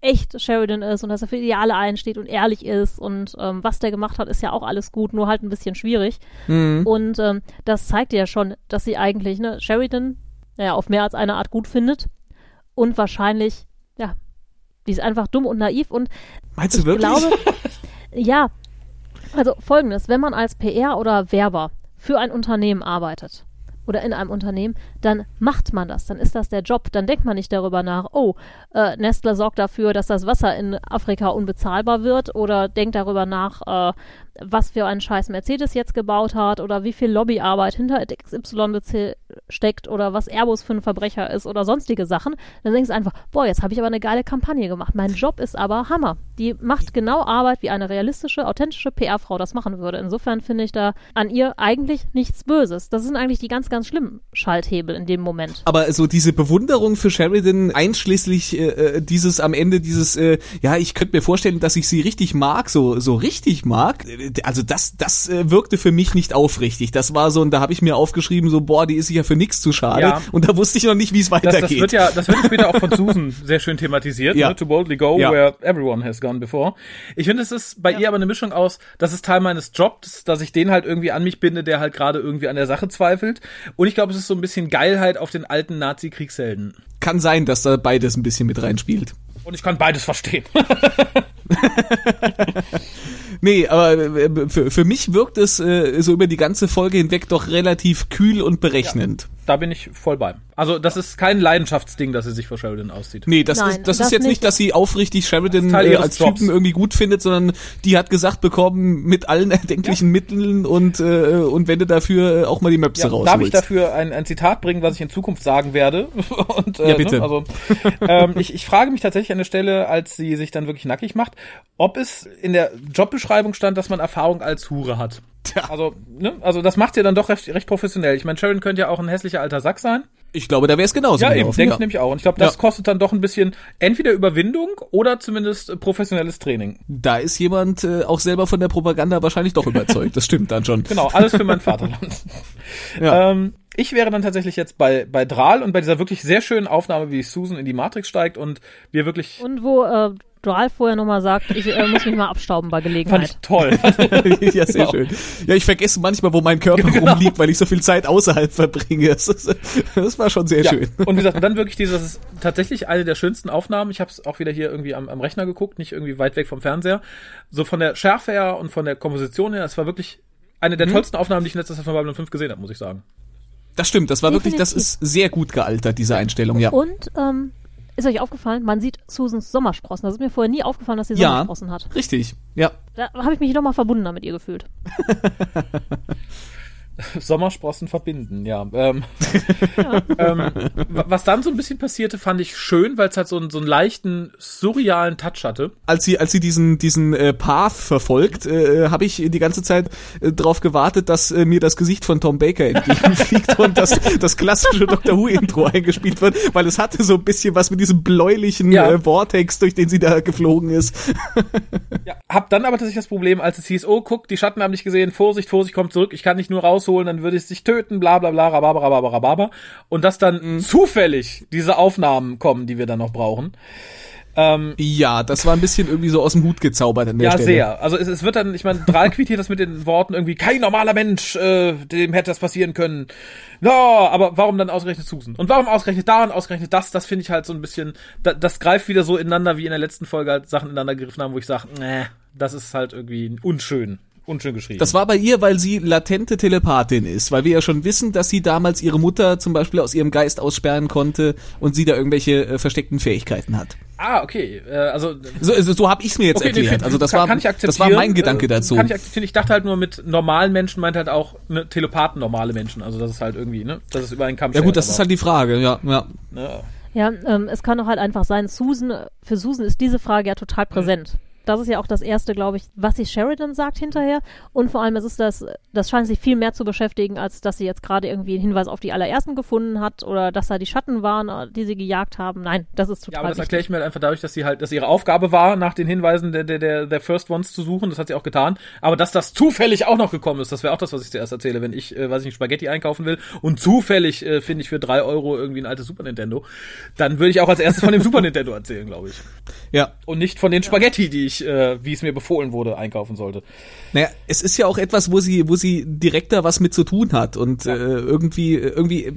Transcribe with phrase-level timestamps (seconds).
[0.00, 3.78] echt Sheridan ist und dass er für Ideale einsteht und ehrlich ist und ähm, was
[3.80, 6.18] der gemacht hat, ist ja auch alles gut, nur halt ein bisschen schwierig.
[6.84, 10.16] Und ähm, das zeigt ja schon, dass sie eigentlich ne, Sheridan
[10.56, 12.08] ja, auf mehr als eine Art gut findet
[12.74, 13.66] und wahrscheinlich,
[13.98, 14.14] ja,
[14.86, 16.08] die ist einfach dumm und naiv und
[16.56, 17.06] Meinst du ich wirklich?
[17.06, 17.36] glaube,
[18.14, 18.48] ja,
[19.36, 23.44] also folgendes, wenn man als PR oder Werber für ein Unternehmen arbeitet
[23.90, 27.24] oder in einem Unternehmen, dann macht man das, dann ist das der Job, dann denkt
[27.24, 28.36] man nicht darüber nach, oh,
[28.72, 33.62] äh, Nestle sorgt dafür, dass das Wasser in Afrika unbezahlbar wird oder denkt darüber nach,
[33.66, 33.92] äh,
[34.40, 38.80] was für einen scheiß Mercedes jetzt gebaut hat oder wie viel Lobbyarbeit hinter XY
[39.48, 43.12] steckt oder was Airbus für ein Verbrecher ist oder sonstige Sachen, dann denkst du einfach,
[43.30, 44.94] boah, jetzt habe ich aber eine geile Kampagne gemacht.
[44.94, 46.16] Mein Job ist aber Hammer.
[46.38, 49.98] Die macht genau Arbeit, wie eine realistische, authentische PR-Frau das machen würde.
[49.98, 52.88] Insofern finde ich da an ihr eigentlich nichts Böses.
[52.88, 55.62] Das sind eigentlich die ganz, ganz schlimmen Schalthebel in dem Moment.
[55.64, 60.76] Aber so diese Bewunderung für Sheridan, einschließlich äh, äh, dieses am Ende dieses, äh, ja,
[60.76, 64.04] ich könnte mir vorstellen, dass ich sie richtig mag, so so richtig mag.
[64.42, 66.90] Also das das äh, wirkte für mich nicht aufrichtig.
[66.90, 69.22] Das war so, und da habe ich mir aufgeschrieben, so boah, die ist sich ja
[69.22, 70.02] für nichts zu schade.
[70.02, 70.22] Ja.
[70.32, 71.62] Und da wusste ich noch nicht, wie es Das, weitergeht.
[71.62, 74.36] das wird ja, das wird ja später auch von Susan sehr schön thematisiert.
[74.36, 74.48] Ja.
[74.50, 74.56] Ne?
[74.56, 75.30] To boldly go Ja.
[75.32, 76.74] where everyone has gone before.
[77.16, 80.24] Ich finde, es ist bei ihr aber eine Mischung aus, das ist Teil meines Jobs,
[80.24, 82.88] dass ich den halt irgendwie an mich binde, der halt gerade irgendwie an der Sache
[82.88, 83.40] zweifelt.
[83.76, 86.74] Und ich glaube, es ist so ein bisschen Geilheit auf den alten Nazi-Kriegshelden.
[87.00, 89.14] Kann sein, dass da beides ein bisschen mit reinspielt.
[89.44, 90.44] Und ich kann beides verstehen.
[93.42, 97.28] Nee, aber äh, für, für mich wirkt es äh, so über die ganze Folge hinweg
[97.28, 99.28] doch relativ kühl und berechnend.
[99.46, 100.34] da bin ich voll bei.
[100.56, 103.24] Also, das ist kein Leidenschaftsding, dass sie sich vor Sheridan auszieht.
[103.26, 106.18] Nee, das Nein, ist das, das ist jetzt nicht, dass sie aufrichtig Sheridan äh, als
[106.18, 106.40] Jobs.
[106.40, 111.04] Typen irgendwie gut findet, sondern die hat gesagt bekommen mit allen erdenklichen Mitteln und äh,
[111.36, 113.32] und wenn du dafür äh, auch mal die Möpse Ja, rausholst.
[113.32, 116.08] darf ich dafür ein, ein Zitat bringen, was ich in Zukunft sagen werde?
[116.48, 117.16] Und, äh, Ja, bitte.
[117.16, 117.44] Ne, also,
[118.06, 121.14] ähm, ich, ich frage mich tatsächlich an der Stelle, als sie sich dann wirklich nackig
[121.14, 121.36] macht,
[121.76, 125.22] ob es in der Jobbeschreibung stand, dass man Erfahrung als Hure hat.
[125.42, 125.70] Tja.
[125.70, 128.14] Also, ne, also das macht sie dann doch recht, recht professionell.
[128.14, 130.04] Ich meine, Sharon könnte ja auch ein hässlicher alter Sack sein.
[130.32, 131.24] Ich glaube, da wäre es genauso.
[131.24, 132.10] Ja, eben, denke ich nämlich auch.
[132.10, 132.60] Und ich glaube, das Ja.
[132.60, 136.78] kostet dann doch ein bisschen entweder Überwindung oder zumindest professionelles Training.
[136.86, 140.14] Da ist jemand äh, auch selber von der Propaganda wahrscheinlich doch überzeugt.
[140.16, 140.84] Das stimmt dann schon.
[140.84, 141.98] Genau, alles für mein Vaterland.
[143.00, 143.30] Ja.
[143.30, 146.66] ähm, ich wäre dann tatsächlich jetzt bei, bei Drahl und bei dieser wirklich sehr schönen
[146.66, 148.60] Aufnahme, wie Susan in die Matrix steigt und
[148.92, 149.40] wir wirklich.
[149.42, 150.10] Und wo äh,
[150.46, 153.38] Ralph vorher nochmal sagt, ich äh, muss mich mal abstauben bei Fand ich Gelegenheit.
[153.42, 153.78] toll.
[154.52, 154.90] ja, sehr Genau.
[154.90, 155.08] schön.
[155.46, 159.08] Ja, ich vergesse manchmal, wo mein Körper rumliegt, weil ich so viel Zeit außerhalb verbringe.
[159.08, 159.54] Das, ist,
[159.94, 160.70] das war schon sehr ja.
[160.70, 160.88] schön.
[160.98, 163.90] Und wie gesagt, dann wirklich dieses, das ist tatsächlich eine der schönsten Aufnahmen.
[163.90, 166.46] Ich habe es auch wieder hier irgendwie am, am Rechner geguckt, nicht irgendwie weit weg
[166.48, 167.02] vom Fernseher.
[167.50, 170.20] So von der Schärfe her und von der Komposition her, es war wirklich
[170.60, 172.70] eine der tollsten Aufnahmen, die ich in letzter Zeit von Babylon 5 gesehen habe, muss
[172.70, 173.02] ich sagen.
[173.76, 174.98] Das stimmt, das war wirklich, das Definitiv.
[175.02, 176.70] ist sehr gut gealtert, diese Einstellung, ja.
[176.70, 177.52] Und ähm,
[177.96, 180.06] ist euch aufgefallen, man sieht Susans Sommersprossen.
[180.06, 181.28] Das ist mir vorher nie aufgefallen, dass sie Ja.
[181.30, 181.88] Sommersprossen hat.
[181.94, 182.72] Richtig, ja.
[182.94, 184.64] Da habe ich mich nochmal verbundener mit ihr gefühlt.
[187.20, 188.66] Sommersprossen verbinden, ja.
[188.72, 189.04] Ähm,
[190.18, 190.38] ähm,
[190.88, 193.50] wa- was dann so ein bisschen passierte, fand ich schön, weil es halt so einen,
[193.50, 195.72] so einen leichten, surrealen Touch hatte.
[195.86, 199.90] Als sie, als sie diesen, diesen äh, Path verfolgt, äh, habe ich die ganze Zeit
[200.20, 204.36] äh, darauf gewartet, dass äh, mir das Gesicht von Tom Baker entgegenfliegt und dass das
[204.36, 208.72] klassische Doctor Who-Intro eingespielt wird, weil es hatte so ein bisschen was mit diesem bläulichen
[208.72, 208.90] Ja.
[208.90, 210.94] äh, Vortex, durch den sie da geflogen ist.
[212.04, 214.72] Ja, hab dann aber tatsächlich das Problem, als es hieß, oh, guck, die Schatten haben
[214.72, 217.64] dich gesehen, Vorsicht, Vorsicht, kommt zurück, ich kann dich nur rausholen, dann würde es dich
[217.64, 219.50] töten, bla bla bla, rababa, rababa, rababa.
[219.88, 223.52] Und dass dann zufällig diese Aufnahmen kommen, die wir dann noch brauchen.
[224.36, 227.32] Ähm, Ja, das war ein bisschen irgendwie so aus dem Hut gezaubert an der ja,
[227.32, 227.44] Stelle.
[227.44, 227.82] sehr.
[227.82, 230.60] Also es, es wird dann, ich meine, Drahl quittiert das mit den Worten irgendwie, kein
[230.60, 233.08] normaler Mensch, äh, dem hätte das passieren können.
[233.60, 235.34] No, aber warum dann ausgerechnet Susan?
[235.34, 236.92] Und warum ausgerechnet da und ausgerechnet das?
[236.92, 239.70] Das finde ich halt so ein bisschen, da, das greift wieder so ineinander, wie in
[239.70, 242.04] der letzten Folge halt Sachen ineinander gegriffen haben, wo ich sage, nee,
[242.38, 243.98] das ist halt irgendwie unschön.
[244.26, 244.78] Unschön geschrieben.
[244.78, 248.28] Das war bei ihr, weil sie latente Telepathin ist, weil wir ja schon wissen, dass
[248.28, 252.46] sie damals ihre Mutter zum Beispiel aus ihrem Geist aussperren konnte und sie da irgendwelche
[252.46, 253.76] äh, versteckten Fähigkeiten hat.
[253.96, 254.62] ah, okay.
[254.70, 256.70] Äh, also So, also, so habe ich es mir jetzt Okay, nee, erklärt.
[256.74, 258.76] find- Also das kann- war kann das war mein Gedanke Äh, dazu.
[258.76, 259.24] Kann ich akzeptieren.
[259.24, 262.82] Ich dachte halt nur mit normalen Menschen meint halt auch ne, Telepathen normale Menschen.
[262.82, 263.80] Also das ist halt irgendwie, ne?
[263.90, 265.58] Das ist über einen Kamm ja gut, das ist halt die Frage.
[265.58, 266.06] Ja, ja.
[266.30, 266.60] ne,
[266.94, 270.34] Ja, ähm, es kann doch halt einfach sein, Susan, für Susan ist diese Frage ja
[270.34, 271.14] total präsent.
[271.44, 274.20] Das ist ja auch das Erste, glaube ich, was sie Sheridan sagt hinterher.
[274.52, 277.58] Und vor allem, es ist das, das scheint sich viel mehr zu beschäftigen, als dass
[277.58, 280.66] sie jetzt gerade irgendwie einen Hinweis auf die allerersten gefunden hat oder dass da die
[280.66, 282.42] Schatten waren, die sie gejagt haben.
[282.42, 284.44] Nein, das ist total Ja, aber das erkläre ich mir halt einfach dadurch, dass sie
[284.44, 287.62] halt, dass ihre Aufgabe war, nach den Hinweisen der, der, der, der First Ones zu
[287.62, 287.90] suchen.
[287.90, 288.58] Das hat sie auch getan.
[288.80, 291.32] Aber dass das zufällig auch noch gekommen ist, das wäre auch das, was ich zuerst
[291.32, 294.68] erzähle, wenn ich, äh, weiß ich nicht, Spaghetti einkaufen will und zufällig äh, finde ich
[294.68, 296.44] für drei Euro irgendwie ein altes Super Nintendo,
[296.96, 299.14] dann würde ich auch als erstes von dem Super Nintendo erzählen, glaube ich.
[299.72, 299.92] Ja.
[300.06, 303.42] Und nicht von den Spaghetti, die ich, äh, wie es mir befohlen wurde, einkaufen sollte.
[303.92, 307.12] Naja, es ist ja auch etwas, wo sie, wo sie direkter was mit zu tun
[307.12, 309.12] hat und äh, irgendwie, irgendwie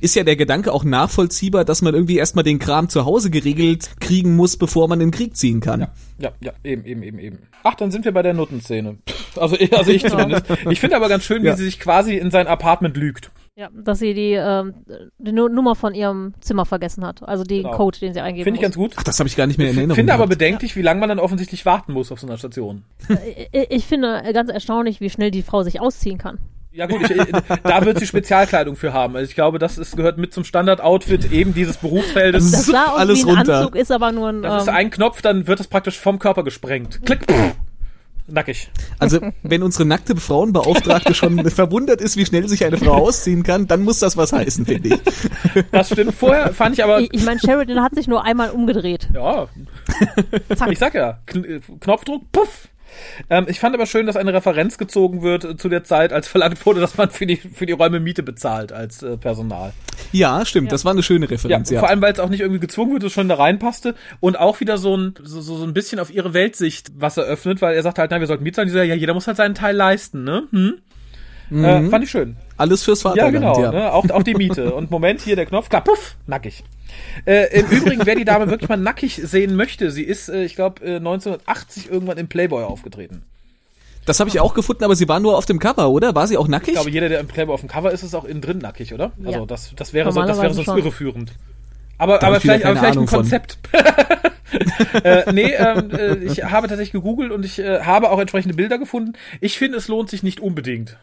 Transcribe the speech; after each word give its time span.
ist 0.00 0.14
ja 0.14 0.24
der 0.24 0.36
Gedanke 0.36 0.72
auch 0.72 0.84
nachvollziehbar, 0.84 1.64
dass 1.64 1.82
man 1.82 1.94
irgendwie 1.94 2.16
erstmal 2.16 2.44
den 2.44 2.58
Kram 2.58 2.88
zu 2.88 3.04
Hause 3.04 3.30
geregelt 3.30 3.90
kriegen 4.00 4.36
muss, 4.36 4.56
bevor 4.56 4.88
man 4.88 5.00
in 5.00 5.08
den 5.08 5.14
Krieg 5.14 5.36
ziehen 5.36 5.60
kann. 5.60 5.80
Ja, 5.80 5.92
ja, 6.18 6.32
ja, 6.40 6.52
eben, 6.64 6.84
eben, 6.84 7.02
eben, 7.02 7.18
eben. 7.18 7.38
Ach, 7.62 7.74
dann 7.74 7.90
sind 7.90 8.04
wir 8.04 8.12
bei 8.12 8.22
der 8.22 8.34
Nuttenszene. 8.34 8.96
Also, 9.36 9.56
also 9.72 9.90
ich 9.90 10.04
zumindest. 10.06 10.46
Ich 10.70 10.80
finde 10.80 10.96
aber 10.96 11.08
ganz 11.08 11.24
schön, 11.24 11.42
wie 11.42 11.46
Ja. 11.48 11.56
sie 11.56 11.64
sich 11.64 11.78
quasi 11.80 12.16
in 12.16 12.30
sein 12.30 12.46
Apartment 12.46 12.96
lügt. 12.96 13.30
Ja, 13.58 13.70
dass 13.72 14.00
sie 14.00 14.12
die, 14.12 14.32
ähm, 14.32 14.74
die 15.16 15.32
Nu- 15.32 15.48
Nummer 15.48 15.74
von 15.74 15.94
ihrem 15.94 16.34
Zimmer 16.40 16.66
vergessen 16.66 17.06
hat. 17.06 17.26
Also 17.26 17.42
den 17.42 17.62
Genau. 17.62 17.74
Code, 17.74 17.98
den 17.98 18.12
sie 18.12 18.20
eingeben 18.20 18.44
Finde 18.44 18.58
ich 18.58 18.62
ganz 18.62 18.76
muss. 18.76 18.90
gut. 18.90 18.94
Ach, 18.98 19.02
das 19.02 19.18
habe 19.18 19.28
ich 19.30 19.34
gar 19.36 19.46
nicht 19.46 19.56
mehr 19.56 19.68
in 19.68 19.72
Ich 19.72 19.78
Erinnerung. 19.78 19.96
finde 19.96 20.12
aber 20.12 20.26
bedenklich, 20.26 20.76
wie 20.76 20.82
lange 20.82 21.00
man 21.00 21.08
dann 21.08 21.18
offensichtlich 21.18 21.64
warten 21.64 21.94
muss 21.94 22.12
auf 22.12 22.20
so 22.20 22.26
einer 22.26 22.36
Station. 22.36 22.84
Ich, 23.52 23.70
ich 23.70 23.86
finde 23.86 24.22
ganz 24.34 24.50
erstaunlich, 24.50 25.00
wie 25.00 25.08
schnell 25.08 25.30
die 25.30 25.40
Frau 25.40 25.62
sich 25.62 25.80
ausziehen 25.80 26.18
kann. 26.18 26.36
Ja 26.70 26.84
gut, 26.84 27.00
ich, 27.10 27.16
ich- 27.16 27.26
da 27.62 27.82
wird 27.86 27.98
sie 27.98 28.06
Spezialkleidung 28.06 28.76
für 28.76 28.92
haben. 28.92 29.16
Also 29.16 29.26
ich 29.30 29.34
glaube, 29.34 29.58
das 29.58 29.78
ist, 29.78 29.96
gehört 29.96 30.18
mit 30.18 30.34
zum 30.34 30.44
Standard-Outfit 30.44 31.32
eben 31.32 31.54
dieses 31.54 31.78
Berufsfeldes. 31.78 32.50
Das 32.52 32.66
sah 32.66 32.88
aus 32.92 32.98
Alles 32.98 33.24
wie 33.24 33.30
ein 33.30 33.36
runter. 33.38 33.58
Anzug, 33.60 33.76
ist 33.76 33.90
aber 33.90 34.12
nur 34.12 34.28
ein. 34.28 34.42
Das 34.42 34.64
ist 34.64 34.68
ähm, 34.68 34.74
ein 34.74 34.90
Knopf, 34.90 35.22
dann 35.22 35.46
wird 35.46 35.60
es 35.60 35.68
praktisch 35.68 35.98
vom 35.98 36.18
Körper 36.18 36.44
gesprengt. 36.44 37.00
Klick. 37.06 37.20
pff, 37.30 37.54
Nackig. 38.28 38.70
Also, 38.98 39.20
wenn 39.42 39.62
unsere 39.62 39.84
nackte 39.84 40.16
Frauenbeauftragte 40.16 41.14
schon 41.14 41.48
verwundert 41.50 42.00
ist, 42.00 42.16
wie 42.16 42.26
schnell 42.26 42.48
sich 42.48 42.64
eine 42.64 42.76
Frau 42.76 42.94
ausziehen 42.94 43.44
kann, 43.44 43.68
dann 43.68 43.82
muss 43.82 44.00
das 44.00 44.16
was 44.16 44.32
heißen, 44.32 44.66
finde 44.66 44.88
ich. 44.88 45.64
Das 45.70 45.88
stimmt. 45.90 46.14
Vorher 46.14 46.52
fand 46.52 46.76
ich 46.76 46.82
aber... 46.82 47.00
ich 47.00 47.12
ich 47.12 47.24
meine, 47.24 47.38
Sheridan 47.38 47.82
hat 47.82 47.94
sich 47.94 48.08
nur 48.08 48.24
einmal 48.24 48.50
umgedreht. 48.50 49.08
Ja, 49.14 49.48
Zack. 50.56 50.72
ich 50.72 50.78
sag 50.78 50.94
ja, 50.94 51.20
Kn 51.26 51.44
äh, 51.44 51.60
Knopfdruck, 51.80 52.30
puff. 52.32 52.68
Ähm, 53.30 53.46
ich 53.48 53.60
fand 53.60 53.74
aber 53.74 53.86
schön, 53.86 54.06
dass 54.06 54.16
eine 54.16 54.32
Referenz 54.32 54.78
gezogen 54.78 55.22
wird 55.22 55.44
äh, 55.44 55.56
zu 55.56 55.68
der 55.68 55.84
Zeit, 55.84 56.12
als 56.12 56.28
verlangt 56.28 56.64
wurde, 56.66 56.80
dass 56.80 56.96
man 56.96 57.10
für 57.10 57.26
die, 57.26 57.36
für 57.36 57.66
die 57.66 57.72
Räume 57.72 58.00
Miete 58.00 58.22
bezahlt 58.22 58.72
als 58.72 59.02
äh, 59.02 59.16
Personal. 59.16 59.72
Ja, 60.12 60.44
stimmt, 60.44 60.72
das 60.72 60.84
war 60.84 60.92
eine 60.92 61.02
schöne 61.02 61.26
Ja, 61.26 61.30
Referenz, 61.30 61.70
ja. 61.70 61.80
vor 61.80 61.88
allem, 61.88 62.02
weil 62.02 62.12
es 62.12 62.20
auch 62.20 62.28
nicht 62.28 62.40
irgendwie 62.40 62.60
gezwungen 62.60 62.92
wird, 62.92 63.02
es 63.02 63.12
schon 63.12 63.28
da 63.28 63.36
reinpasste 63.36 63.94
und 64.20 64.38
auch 64.38 64.60
wieder 64.60 64.78
so 64.78 64.96
ein, 64.96 65.14
so, 65.22 65.40
so, 65.40 65.56
so 65.56 65.64
ein 65.64 65.74
bisschen 65.74 65.98
auf 65.98 66.12
ihre 66.12 66.34
Weltsicht 66.34 66.92
was 66.96 67.16
eröffnet, 67.16 67.62
weil 67.62 67.74
er 67.74 67.82
sagt 67.82 67.98
halt, 67.98 68.10
nein, 68.10 68.20
wir 68.20 68.26
sollten 68.26 68.44
Miete 68.44 68.56
zahlen. 68.56 68.68
Die 68.68 68.74
sagt, 68.74 68.86
ja, 68.86 68.94
jeder 68.94 69.14
muss 69.14 69.26
halt 69.26 69.36
seinen 69.36 69.54
Teil 69.54 69.76
leisten, 69.76 70.24
ne? 70.24 70.44
Hm? 70.50 70.74
Äh, 71.50 71.88
fand 71.88 72.04
ich 72.04 72.10
schön. 72.10 72.36
Alles 72.56 72.82
fürs 72.82 73.02
Ja, 73.02 73.10
Vaterland, 73.10 73.34
genau, 73.34 73.60
ja. 73.62 73.70
Ne? 73.72 73.92
Auch, 73.92 74.08
auch 74.10 74.22
die 74.22 74.34
Miete. 74.34 74.74
Und 74.74 74.90
Moment, 74.90 75.20
hier 75.20 75.36
der 75.36 75.46
Knopf, 75.46 75.68
klar, 75.68 75.84
puff, 75.84 76.16
nackig. 76.26 76.64
Äh, 77.26 77.60
Im 77.60 77.66
Übrigen, 77.66 78.02
wer 78.04 78.14
die 78.16 78.24
Dame 78.24 78.48
wirklich 78.50 78.68
mal 78.68 78.76
nackig 78.76 79.16
sehen 79.22 79.54
möchte, 79.56 79.90
sie 79.90 80.02
ist, 80.02 80.28
äh, 80.28 80.44
ich 80.44 80.56
glaube, 80.56 80.84
äh, 80.84 80.96
1980 80.96 81.90
irgendwann 81.90 82.18
im 82.18 82.28
Playboy 82.28 82.64
aufgetreten. 82.64 83.22
Das 84.06 84.20
habe 84.20 84.30
ich 84.30 84.38
auch 84.40 84.54
gefunden, 84.54 84.84
aber 84.84 84.94
sie 84.94 85.08
war 85.08 85.18
nur 85.20 85.36
auf 85.36 85.46
dem 85.46 85.58
Cover, 85.58 85.90
oder? 85.90 86.14
War 86.14 86.26
sie 86.28 86.36
auch 86.36 86.46
nackig? 86.48 86.68
Ich 86.68 86.74
glaube, 86.74 86.90
jeder, 86.90 87.08
der 87.08 87.18
im 87.20 87.26
Playboy 87.26 87.54
auf 87.54 87.60
dem 87.60 87.68
Cover 87.68 87.90
ist, 87.90 88.02
ist 88.04 88.14
auch 88.14 88.24
innen 88.24 88.40
drin 88.40 88.58
nackig, 88.58 88.94
oder? 88.94 89.10
Also 89.24 89.40
Ja. 89.40 89.46
das, 89.46 89.72
das 89.74 89.92
wäre 89.92 90.12
so, 90.12 90.22
das 90.22 90.40
wäre 90.40 90.54
sonst 90.54 90.66
schon. 90.66 90.78
irreführend. 90.78 91.32
Aber, 91.98 92.18
Da 92.18 92.28
aber 92.28 92.40
vielleicht, 92.40 92.64
aber 92.64 92.76
vielleicht 92.76 92.92
ein 92.92 92.98
Ahnung. 92.98 93.06
Konzept. 93.06 93.58
äh, 95.02 95.32
nee, 95.32 95.52
ähm, 95.54 95.90
äh, 95.90 96.14
ich 96.24 96.44
habe 96.44 96.68
tatsächlich 96.68 96.92
gegoogelt 96.92 97.32
und 97.32 97.44
ich 97.44 97.58
äh, 97.58 97.80
habe 97.80 98.10
auch 98.10 98.18
entsprechende 98.20 98.54
Bilder 98.54 98.78
gefunden. 98.78 99.14
Ich 99.40 99.58
finde, 99.58 99.78
es 99.78 99.88
lohnt 99.88 100.08
sich 100.10 100.22
nicht 100.22 100.40
unbedingt. 100.40 100.96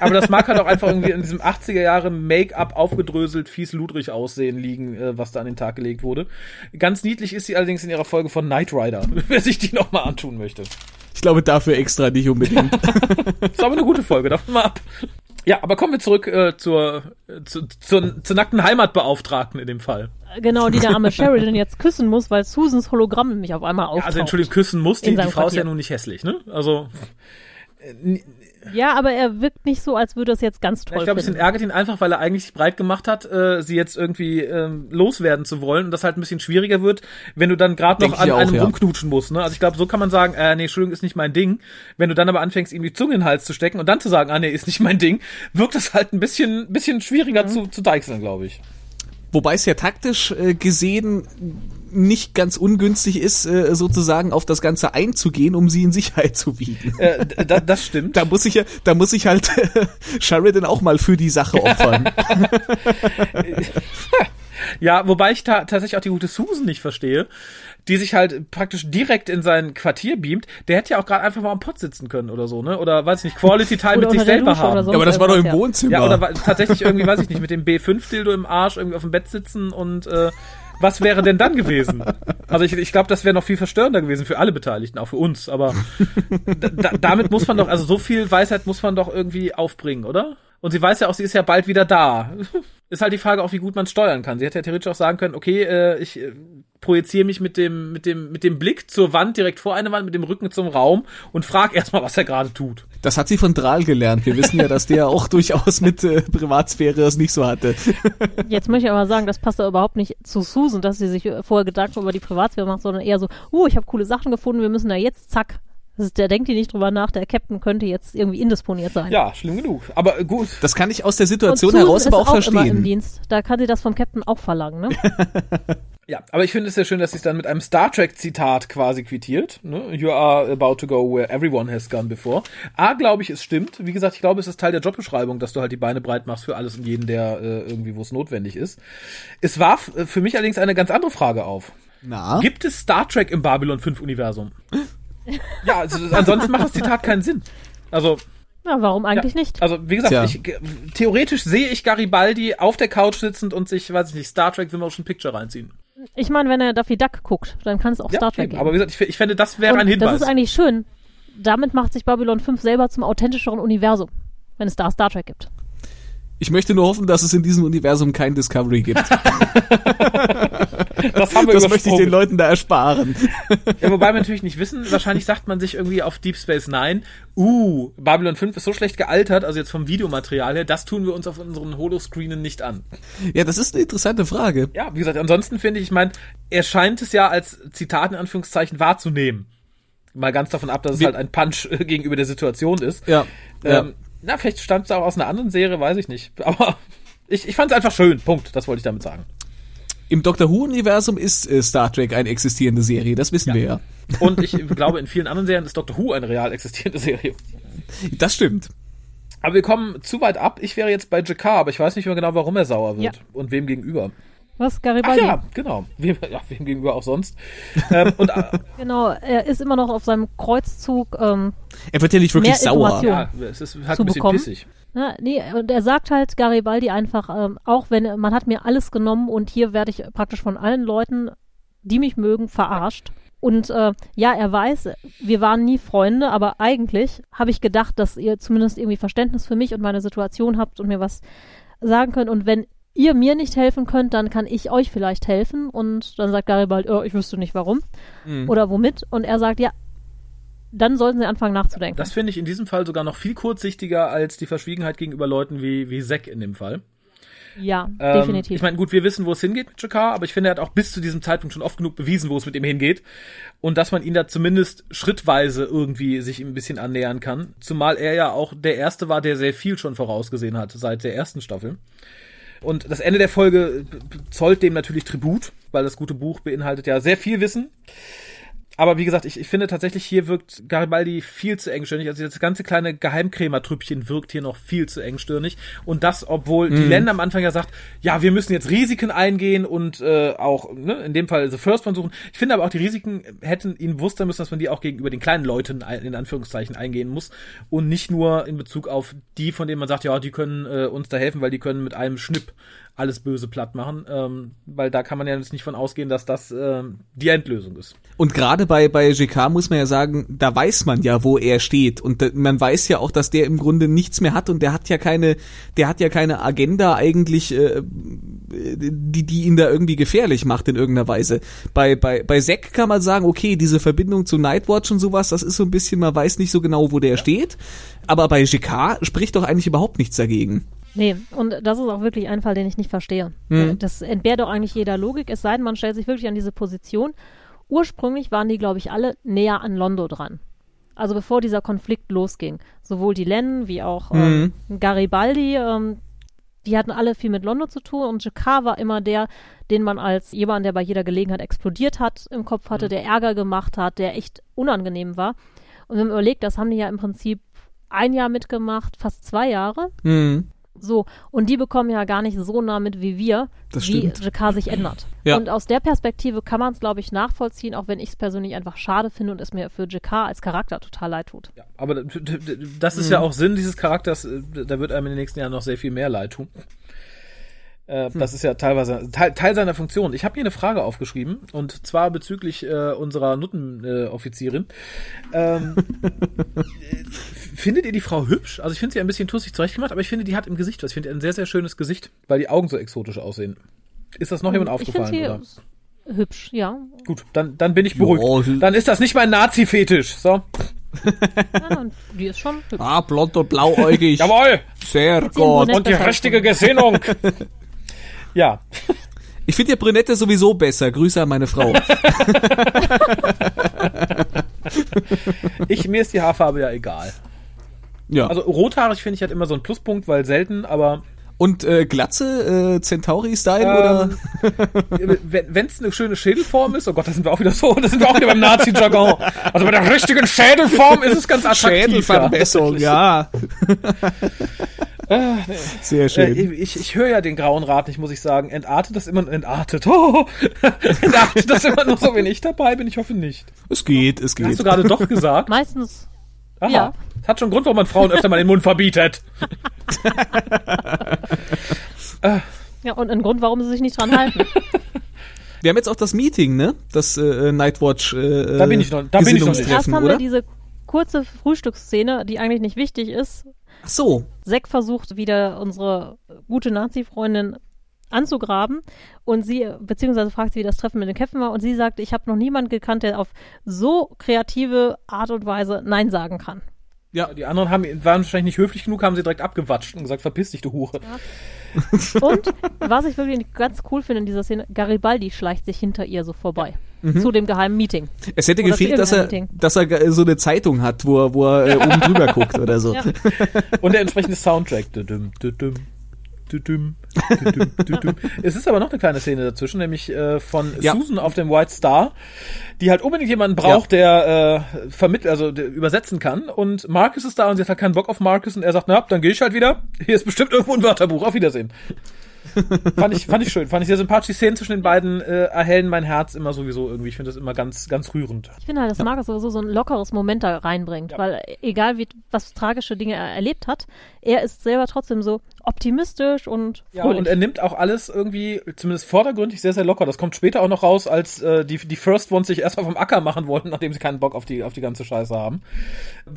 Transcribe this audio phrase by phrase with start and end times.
[0.00, 4.10] Aber das mag halt auch einfach irgendwie in diesem 80er Jahre Make-up aufgedröselt, fies ludrig
[4.10, 6.26] aussehen liegen, äh, was da an den Tag gelegt wurde.
[6.78, 10.04] Ganz niedlich ist sie allerdings in ihrer Folge von Knight Rider, wer sich die nochmal
[10.04, 10.62] antun möchte.
[11.14, 12.74] Ich glaube, dafür extra nicht unbedingt.
[13.40, 14.80] Ist aber eine gute Folge, davon mal ab.
[15.44, 19.80] Ja, aber kommen wir zurück äh, zur, äh, zu, zur, zur nackten Heimatbeauftragten in dem
[19.80, 20.08] Fall.
[20.40, 24.02] Genau, die der arme Sheridan jetzt küssen muss, weil Susans Hologramm nämlich auf einmal auftaucht.
[24.02, 25.64] Ja, also Entschuldigung, küssen muss, die, die Frau ist ja Quartier.
[25.64, 26.40] nun nicht hässlich, ne?
[26.50, 26.88] Also,
[28.72, 31.28] Ja, aber er wirkt nicht so, als würde es jetzt ganz toll ich glaube, es
[31.28, 34.88] ärgert ihn einfach, weil er eigentlich sich breit gemacht hat, äh, sie jetzt irgendwie ähm,
[34.90, 37.02] loswerden zu wollen und das halt ein bisschen schwieriger wird,
[37.34, 38.62] wenn du dann gerade noch an auch, einem ja.
[38.62, 39.42] rumknutschen musst, ne?
[39.42, 41.60] Also ich glaube, so kann man sagen, äh, nee, Entschuldigung, ist nicht mein Ding.
[41.96, 44.00] Wenn du dann aber anfängst, ihm die Zunge in den Hals zu stecken und dann
[44.00, 45.20] zu sagen, ah, nee, ist nicht mein Ding,
[45.52, 48.60] wirkt das halt ein bisschen, bisschen schwieriger zu, zu deichseln, glaube ich.
[49.32, 51.26] Wobei es ja taktisch äh, gesehen
[51.92, 56.58] nicht ganz ungünstig ist, äh, sozusagen auf das Ganze einzugehen, um sie in Sicherheit zu
[56.58, 56.98] wiegen.
[56.98, 58.16] Äh, da, das stimmt.
[58.16, 59.50] Da muss ich ja, da muss ich halt
[60.20, 62.08] Sheridan auch mal für die Sache opfern.
[64.80, 67.26] Ja, wobei ich ta tatsächlich auch die gute Susan nicht verstehe,
[67.88, 70.46] die sich halt praktisch direkt in sein Quartier beamt.
[70.68, 72.78] Der hätte ja auch gerade einfach mal am Pott sitzen können oder so, ne?
[72.78, 74.72] Oder weiß ich nicht, Quality Time mit sich selber Dusche haben.
[74.72, 74.90] oder so.
[74.92, 75.50] ja, aber das war doch im.
[75.52, 75.92] Wohnzimmer.
[75.92, 79.10] Ja, oder tatsächlich irgendwie, weiß ich nicht, mit dem B5-Dildo im Arsch irgendwie auf dem
[79.10, 80.30] Bett sitzen und äh,
[80.80, 82.02] was wäre denn dann gewesen?
[82.48, 85.16] Also ich, ich glaube, das wäre noch viel verstörender gewesen für alle Beteiligten, auch für
[85.16, 85.48] uns.
[85.48, 85.74] Aber
[86.58, 90.04] da, da, damit muss man doch, also so viel Weisheit muss man doch irgendwie aufbringen,
[90.04, 90.36] oder?
[90.60, 92.32] Und sie weiß ja auch, sie ist ja bald wieder da.
[92.92, 94.38] Ist halt die Frage auch, wie gut man steuern kann.
[94.38, 96.32] Sie hätte ja theoretisch auch sagen können, okay, äh, ich äh,
[96.82, 100.04] projiziere mich mit dem, mit dem, mit dem Blick zur Wand direkt vor eine Wand,
[100.04, 102.84] mit dem Rücken zum Raum und frag erstmal, was er gerade tut.
[103.00, 104.26] Das hat sie von Drahl gelernt.
[104.26, 107.74] Wir wissen ja, dass der auch durchaus mit äh, Privatsphäre es nicht so hatte.
[108.48, 111.24] Jetzt möchte ich aber sagen, das passt da überhaupt nicht zu Susan, dass sie sich
[111.24, 114.30] äh, vorher Gedanken über die Privatsphäre macht, sondern eher so, uh, ich habe coole Sachen
[114.30, 115.60] gefunden, wir müssen da jetzt, zack.
[115.98, 119.12] Ist, der denkt die nicht drüber nach, der Captain könnte jetzt irgendwie indisponiert sein.
[119.12, 119.82] Ja, schlimm genug.
[119.94, 120.48] Aber äh, gut.
[120.62, 122.84] Das kann ich aus der Situation heraus aber auch auch immer im verstehen.
[122.84, 123.20] Dienst.
[123.28, 124.88] Da kann sie das vom Captain auch verlangen, ne?
[126.08, 128.18] Ja, aber ich finde es sehr schön, dass sie es dann mit einem Star Trek
[128.18, 129.60] Zitat quasi quittiert.
[129.62, 129.94] Ne?
[129.94, 132.42] You are about to go where everyone has gone before.
[132.76, 133.78] A, glaube ich, es stimmt.
[133.78, 136.26] Wie gesagt, ich glaube, es ist Teil der Jobbeschreibung, dass du halt die Beine breit
[136.26, 138.80] machst für alles und jeden, der äh, irgendwie, wo es notwendig ist.
[139.40, 141.70] Es warf äh, für mich allerdings eine ganz andere Frage auf.
[142.02, 142.40] Na?
[142.40, 144.50] Gibt es Star Trek im Babylon 5 Universum?
[145.66, 147.42] ja, also, ansonsten macht das Zitat keinen Sinn.
[147.90, 148.16] Also,
[148.64, 149.62] Ja, warum eigentlich ja, nicht?
[149.62, 150.40] Also, wie gesagt, ich,
[150.94, 154.70] theoretisch sehe ich Garibaldi auf der Couch sitzend und sich, weiß ich nicht, Star Trek
[154.70, 155.70] The Motion Picture reinziehen.
[156.14, 158.50] ich meine, wenn er Duffy Duck guckt, dann kann es auch Ja, Star Trek eben.
[158.52, 158.60] geben.
[158.60, 160.12] aber wie gesagt, ich, ich fände, das wäre Und ein Hinweis.
[160.12, 160.84] Das ist eigentlich schön.
[161.36, 164.10] Damit macht sich Babylon 5 selber zum authentischeren Universum,
[164.58, 165.48] wenn es da Star Trek gibt.
[166.42, 168.98] Ich möchte nur hoffen, dass es in diesem Universum kein Discovery gibt.
[168.98, 169.14] das
[171.36, 172.08] haben wir Das möchte ich den.
[172.08, 173.14] Leuten da ersparen.
[173.80, 177.02] Ja, wobei wir natürlich nicht wissen, wahrscheinlich sagt man sich irgendwie auf Deep Space Nine,
[177.36, 181.14] uh, Babylon 5 ist so schlecht gealtert, also jetzt vom Videomaterial her, das tun wir
[181.14, 182.82] uns auf unseren Holoscreenen nicht an.
[183.34, 184.68] Ja, das ist eine interessante Frage.
[184.74, 186.10] Ja, wie gesagt, ansonsten finde ich, ich meine,
[186.50, 189.46] er scheint es ja als Zitat in Anführungszeichen wahrzunehmen.
[190.12, 193.06] Mal ganz davon ab, dass es halt ein Punch äh, gegenüber der Situation ist.
[193.06, 193.26] Ja.
[193.62, 193.92] ja.
[194.22, 196.32] Na, vielleicht stammt es auch aus einer anderen Serie, weiß ich nicht.
[196.44, 196.78] Aber
[197.28, 198.20] ich, ich fand es einfach schön.
[198.20, 198.54] Punkt.
[198.56, 199.24] Das wollte ich damit sagen.
[200.08, 203.80] Im Doctor Who-Universum ist äh, Star Trek eine existierende Serie, das wissen wir ja.
[204.20, 207.34] Und ich glaube, in vielen anderen Serien ist Doctor Who eine real existierende Serie.
[208.18, 208.68] Das stimmt.
[209.40, 210.60] Aber wir kommen zu weit ab.
[210.62, 213.16] Ich wäre jetzt bei Jakar, aber ich weiß nicht mehr genau, warum er sauer wird.
[213.16, 213.22] Ja.
[213.32, 214.10] Und wem gegenüber.
[214.58, 215.24] Was, Ach Garibaldi?
[215.24, 215.84] ja, genau.
[215.98, 217.36] Wem, ja, wem gegenüber auch sonst.
[217.90, 221.16] ähm, und äh, Genau, er ist immer noch auf seinem Kreuzzug.
[221.18, 221.52] Ähm,
[221.90, 223.00] Er wird ja nicht wirklich Mehr sauer.
[223.00, 223.40] Information.
[223.42, 224.38] ja, es ist halt Zu ein bisschen bekommen.
[224.38, 224.66] pissig.
[224.92, 228.90] na, nee, und er sagt halt Garibaldi einfach, ähm, auch wenn man hat mir alles
[228.90, 231.30] genommen und hier werde ich praktisch von allen Leuten,
[231.82, 233.10] die mich mögen, verarscht.
[233.40, 234.90] Und äh, ja, er weiß,
[235.20, 239.56] wir waren nie Freunde, aber eigentlich habe ich gedacht, dass ihr zumindest irgendwie Verständnis für
[239.56, 241.22] mich und meine Situation habt und mir was
[241.80, 242.30] sagen könnt.
[242.30, 245.68] Und wenn ihr mir nicht helfen könnt, dann kann ich euch vielleicht helfen.
[245.68, 247.80] Und dann sagt Garibaldi, oh, ich wüsste nicht warum
[248.48, 249.02] oder womit.
[249.10, 249.70] Und er sagt, ja,
[250.72, 251.96] dann sollten sie anfangen nachzudenken.
[251.96, 255.60] Das finde ich in diesem Fall sogar noch viel kurzsichtiger als die Verschwiegenheit gegenüber Leuten
[255.60, 256.80] wie, wie Zack in dem Fall.
[257.60, 258.56] ja, Ähm, definitiv.
[258.56, 260.60] Ich meine, gut, wir wissen, wo es hingeht mit Jakar, aber ich finde, er hat
[260.60, 263.02] auch bis zu diesem Zeitpunkt schon oft genug bewiesen, wo es mit ihm hingeht.
[263.60, 267.54] Und dass man ihn da zumindest schrittweise irgendwie sich ihm ein bisschen annähern kann.
[267.60, 271.14] Zumal er ja auch der Erste war, der sehr viel schon vorausgesehen hat seit der
[271.14, 271.76] ersten Staffel.
[272.62, 273.84] Und das Ende der Folge
[274.30, 277.70] zollt dem natürlich Tribut, weil das gute Buch beinhaltet ja sehr viel Wissen.
[278.76, 282.08] Aber wie gesagt, ich, ich finde tatsächlich, hier wirkt Garibaldi viel zu engstirnig.
[282.08, 285.58] Also das ganze kleine Geheimkrämertrüppchen wirkt hier noch viel zu engstirnig.
[285.84, 287.68] Und das, obwohl die Länder am Anfang ja sagt,
[288.00, 291.86] ja, wir müssen jetzt Risiken eingehen und äh, auch, ne, in dem Fall The First
[291.86, 292.12] One suchen.
[292.32, 294.80] Ich finde aber auch, die Risiken hätten ihnen bewusst sein müssen, dass man die auch
[294.80, 297.30] gegenüber den kleinen Leuten in Anführungszeichen eingehen muss.
[297.68, 300.86] Und nicht nur in Bezug auf die, von denen man sagt, ja, die können äh,
[300.86, 302.52] uns da helfen, weil die können mit einem Schnipp
[302.94, 304.04] alles Böse platt machen.
[304.08, 307.76] Ähm, weil da kann man ja jetzt nicht von ausgehen, dass das ähm, die Endlösung
[307.76, 307.96] ist.
[308.16, 311.58] Und gerade bei, bei GK muss man ja sagen, da weiß man ja, wo er
[311.58, 312.00] steht.
[312.00, 314.72] Und da, man weiß ja auch, dass der im Grunde nichts mehr hat und der
[314.72, 315.36] hat ja keine,
[315.76, 320.76] der hat ja keine Agenda eigentlich, äh, die, die ihn da irgendwie gefährlich macht in
[320.76, 321.40] irgendeiner Weise.
[321.72, 325.42] Bei, bei, bei Zack kann man sagen, okay, diese Verbindung zu Nightwatch und sowas, das
[325.42, 327.56] ist so ein bisschen, man weiß nicht so genau, wo der steht.
[328.06, 330.66] Aber bei GK spricht doch eigentlich überhaupt nichts dagegen.
[330.94, 333.32] Nee, und das ist auch wirklich ein Fall, den ich nicht verstehe.
[333.48, 333.78] Mhm.
[333.78, 336.52] Das entbehrt doch eigentlich jeder Logik, es sei denn, man stellt sich wirklich an diese
[336.52, 337.14] Position.
[337.68, 340.40] Ursprünglich waren die, glaube ich, alle näher an Londo dran.
[340.94, 342.58] Also bevor dieser Konflikt losging.
[342.82, 345.98] Sowohl die Len wie auch ähm, Garibaldi, ähm,
[346.66, 349.28] die hatten alle viel mit Londo zu tun und Jakar war immer der,
[349.70, 353.34] den man als jemand, der bei jeder Gelegenheit explodiert hat, im Kopf hatte, der Ärger
[353.34, 355.34] gemacht hat, der echt unangenehm war.
[355.88, 357.40] Und wenn man überlegt, das haben die ja im Prinzip
[357.88, 359.90] ein Jahr mitgemacht, fast zwei Jahre.
[360.02, 360.48] Hm.
[360.82, 364.24] So, und die bekommen ja gar nicht so nah mit wie wir, Das wie stimmt.
[364.24, 365.06] Jakar sich ändert.
[365.24, 365.36] Ja.
[365.36, 368.54] Und aus der Perspektive kann man es, glaube ich, nachvollziehen, auch wenn ich es persönlich
[368.56, 371.50] einfach schade finde und es mir für Jakar als Charakter total leid tut.
[371.56, 374.24] Ja, aber d- d- d- das ist ja auch Sinn dieses Charakters.
[374.24, 376.48] äh, Da wird einem in den nächsten Jahren noch sehr viel mehr leid tun.
[377.86, 380.12] Äh, Das ist ja teilweise Teil, Teil seiner Funktion.
[380.14, 384.66] Ich habe hier eine Frage aufgeschrieben und zwar bezüglich äh, unserer Nuttenoffizierin.
[385.32, 387.04] Äh, ähm, äh,
[387.54, 388.60] findet ihr die Frau hübsch?
[388.60, 390.82] Also ich finde sie ein bisschen tussig zurechtgemacht, aber ich finde, die hat im Gesicht
[390.82, 390.90] was.
[390.90, 393.56] Ich finde ein sehr, sehr schönes Gesicht, weil die Augen so exotisch aussehen.
[394.18, 395.42] Ist das noch jemand ich finde aufgefallen?
[395.44, 396.16] sie Oder?
[396.16, 396.78] hübsch, ja.
[397.06, 398.22] Gut, dann, dann bin ich beruhigt.
[398.24, 400.14] Ja, sie- dann ist das nicht mein Nazi-Fetisch.
[400.16, 400.42] So.
[401.54, 401.86] ja
[402.18, 402.80] die ist schon hübsch.
[402.80, 404.18] Ah, blond und blauäugig.
[404.18, 404.60] Jawohl!
[404.84, 405.74] Sehr gut.
[405.74, 406.98] Und die richtige Gesinnung.
[408.34, 408.60] ja.
[409.46, 410.90] Ich finde ja Brünette sowieso besser.
[410.90, 411.72] Grüße an meine Frau.
[415.68, 417.12] Ich, mir ist die Haarfarbe ja egal.
[418.12, 418.26] Ja.
[418.28, 421.02] Also rothaarig finde ich halt immer so ein Pluspunkt, weil selten, aber
[421.38, 424.10] und äh, Glatze, äh, Centauri-Style oder?
[425.00, 427.74] ähm, wenn es eine schöne Schädelform ist, oh Gott, da sind wir auch wieder so,
[427.74, 429.14] da sind wir auch wieder beim Nazi-Jargon.
[429.52, 431.80] Also bei der richtigen Schädelform ist es ganz attraktiv.
[431.82, 433.28] Schädelverbesserung, ja.
[435.80, 436.08] Sehr Ja.
[436.08, 436.36] schön.
[436.36, 438.50] Äh, ich, ich höre ja den Grauen Rat nicht, muss ich sagen.
[438.50, 440.26] Entartet das immer, entartet, oh,
[441.02, 442.86] entartet das immer nur so, wenn ich dabei bin?
[442.86, 443.46] Ich hoffe nicht.
[443.68, 444.58] es geht, es Hast du geht.
[444.58, 445.48] gerade doch gesagt?
[445.48, 446.08] Meistens,
[446.60, 446.70] Aha.
[446.70, 446.92] Ja.
[447.22, 449.22] Das hat schon einen Grund, warum man Frauen öfter mal den Mund verbietet.
[452.82, 454.40] ja, und ein Grund, warum sie sich nicht dran halten.
[455.62, 456.74] Wir haben jetzt auch das Meeting, ne?
[456.92, 458.14] Das äh, Nightwatch.
[458.14, 459.68] Äh, Da bin ich noch- da bin ich noch nicht.
[459.68, 460.14] Erst haben oder?
[460.14, 460.44] wir diese
[460.86, 463.46] kurze Frühstücksszene, die eigentlich nicht wichtig ist.
[463.84, 464.24] Ach so.
[464.44, 466.18] Zack versucht wieder unsere
[466.48, 467.56] gute Nazi-Freundin
[468.10, 468.80] anzugraben
[469.24, 471.98] und sie, beziehungsweise fragt sie, wie das Treffen mit den Köpfen war und sie sagt,
[471.98, 473.28] ich habe noch niemanden gekannt, der auf
[473.64, 476.60] so kreative Art und Weise Nein sagen kann.
[477.12, 480.22] Ja, Die anderen haben, waren wahrscheinlich nicht höflich genug, haben sie direkt abgewatscht und gesagt,
[480.22, 481.00] verpiss dich, du Hure.
[482.20, 486.24] Und was ich wirklich ganz cool finde in dieser Szene, Garibaldi schleicht sich hinter ihr
[486.24, 486.74] so vorbei.
[487.02, 487.20] Mhm.
[487.20, 488.08] Zu dem geheimen Meeting.
[488.36, 489.48] Es hätte Oder gefehlt, dass er, Meeting.
[489.52, 492.78] dass er so eine Zeitung hat, wo er, wo er äh, oben drüber guckt oder
[492.78, 492.94] so.
[492.94, 493.02] Ja.
[493.80, 494.92] Und der entsprechende Soundtrack.
[494.92, 495.74] Düdüm, düdüm,
[496.52, 496.96] düdüm,
[497.40, 498.14] düdüm, düdüm.
[498.42, 500.92] Es ist aber noch eine kleine Szene dazwischen, nämlich äh, von Ja.
[500.92, 502.12] Susan auf dem White Star,
[502.80, 506.48] die halt unbedingt jemanden braucht, der äh, vermittelt, also der übersetzen kann.
[506.48, 508.88] Und Marcus ist da und sie hat halt keinen Bock auf Marcus und er sagt,
[508.88, 509.82] na, dann gehe ich halt wieder.
[510.04, 511.22] Hier ist bestimmt irgendwo ein Wörterbuch.
[511.22, 511.72] Auf Wiedersehen.
[512.96, 514.26] fand ich, fand ich schön, fand ich sehr sympathisch.
[514.26, 517.08] Die Szenen zwischen den beiden äh, erhellen mein Herz immer sowieso irgendwie.
[517.08, 518.50] Ich finde das immer ganz, ganz rührend.
[518.58, 522.08] Ich finde halt, dass Marcus sowieso so ein lockeres Moment da reinbringt, weil egal wie
[522.30, 523.86] was tragische Dinge er erlebt hat,
[524.20, 527.18] er ist selber trotzdem so optimistisch und Ja, fröhlich.
[527.20, 530.06] und er nimmt auch alles irgendwie, zumindest vordergründig, sehr, sehr locker.
[530.06, 532.96] Das kommt später auch noch raus, als äh, die, die First Ones sich erstmal vom
[532.96, 535.62] Acker machen wollten, nachdem sie keinen Bock auf die, auf die ganze Scheiße haben.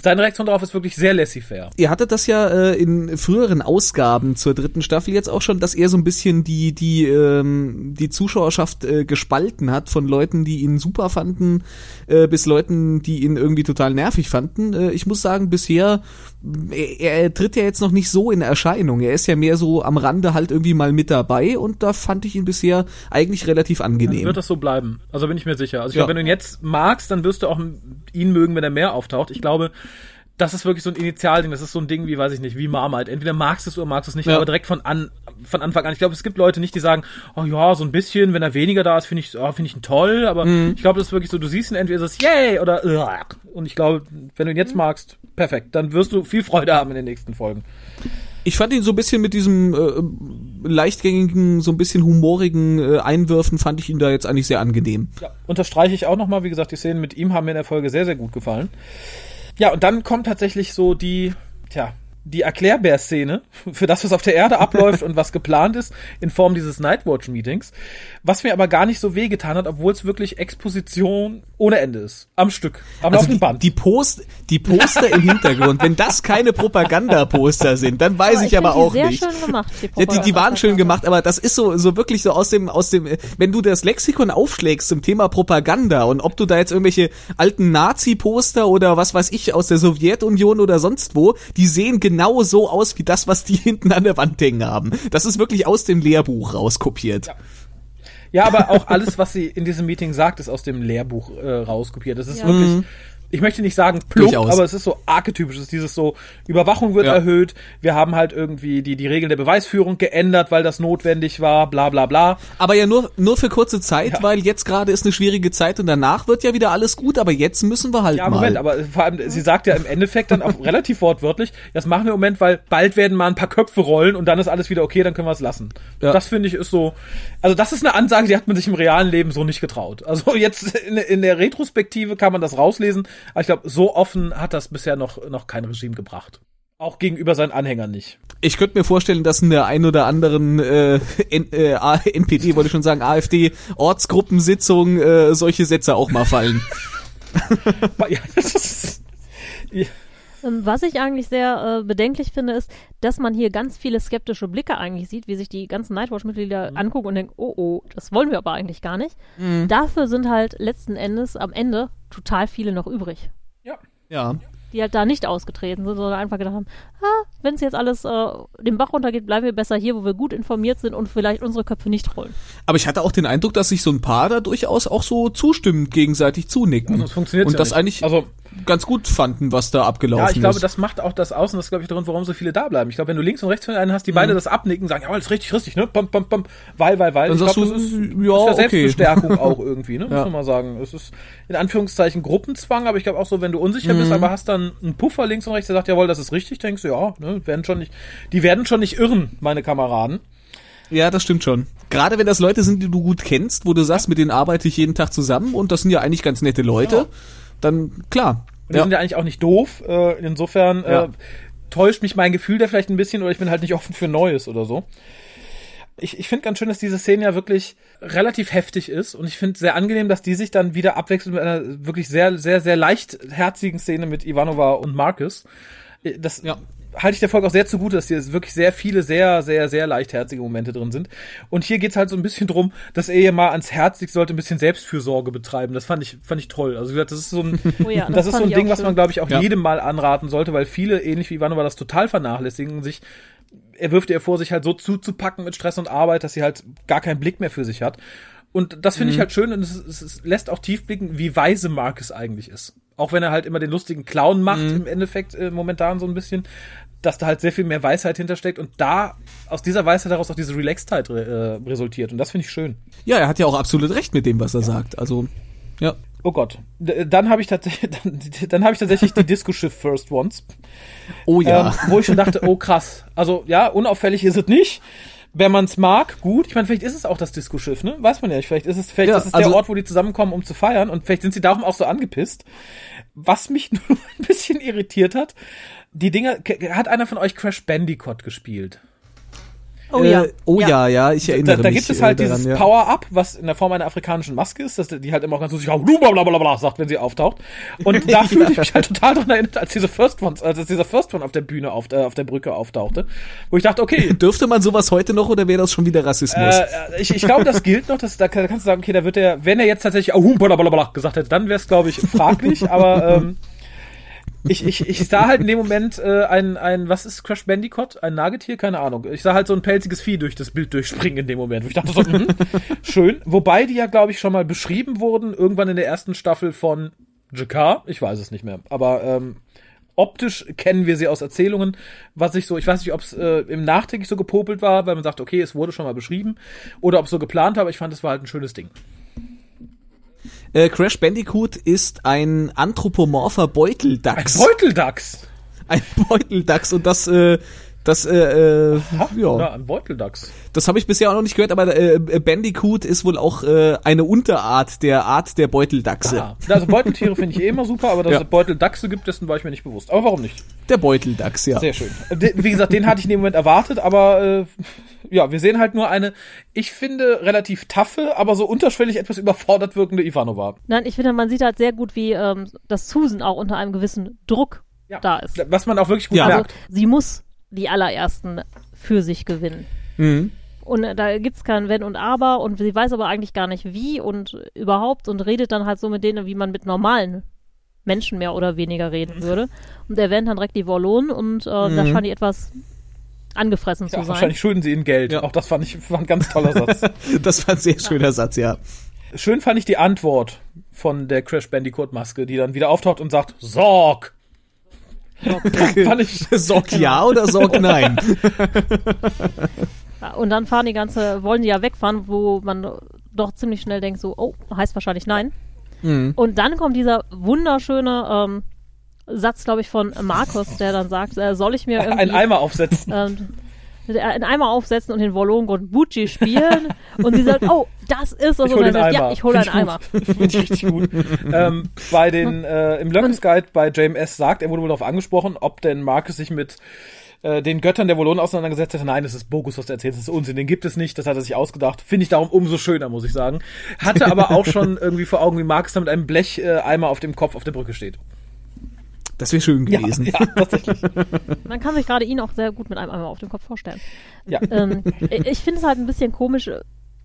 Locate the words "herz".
233.71-233.99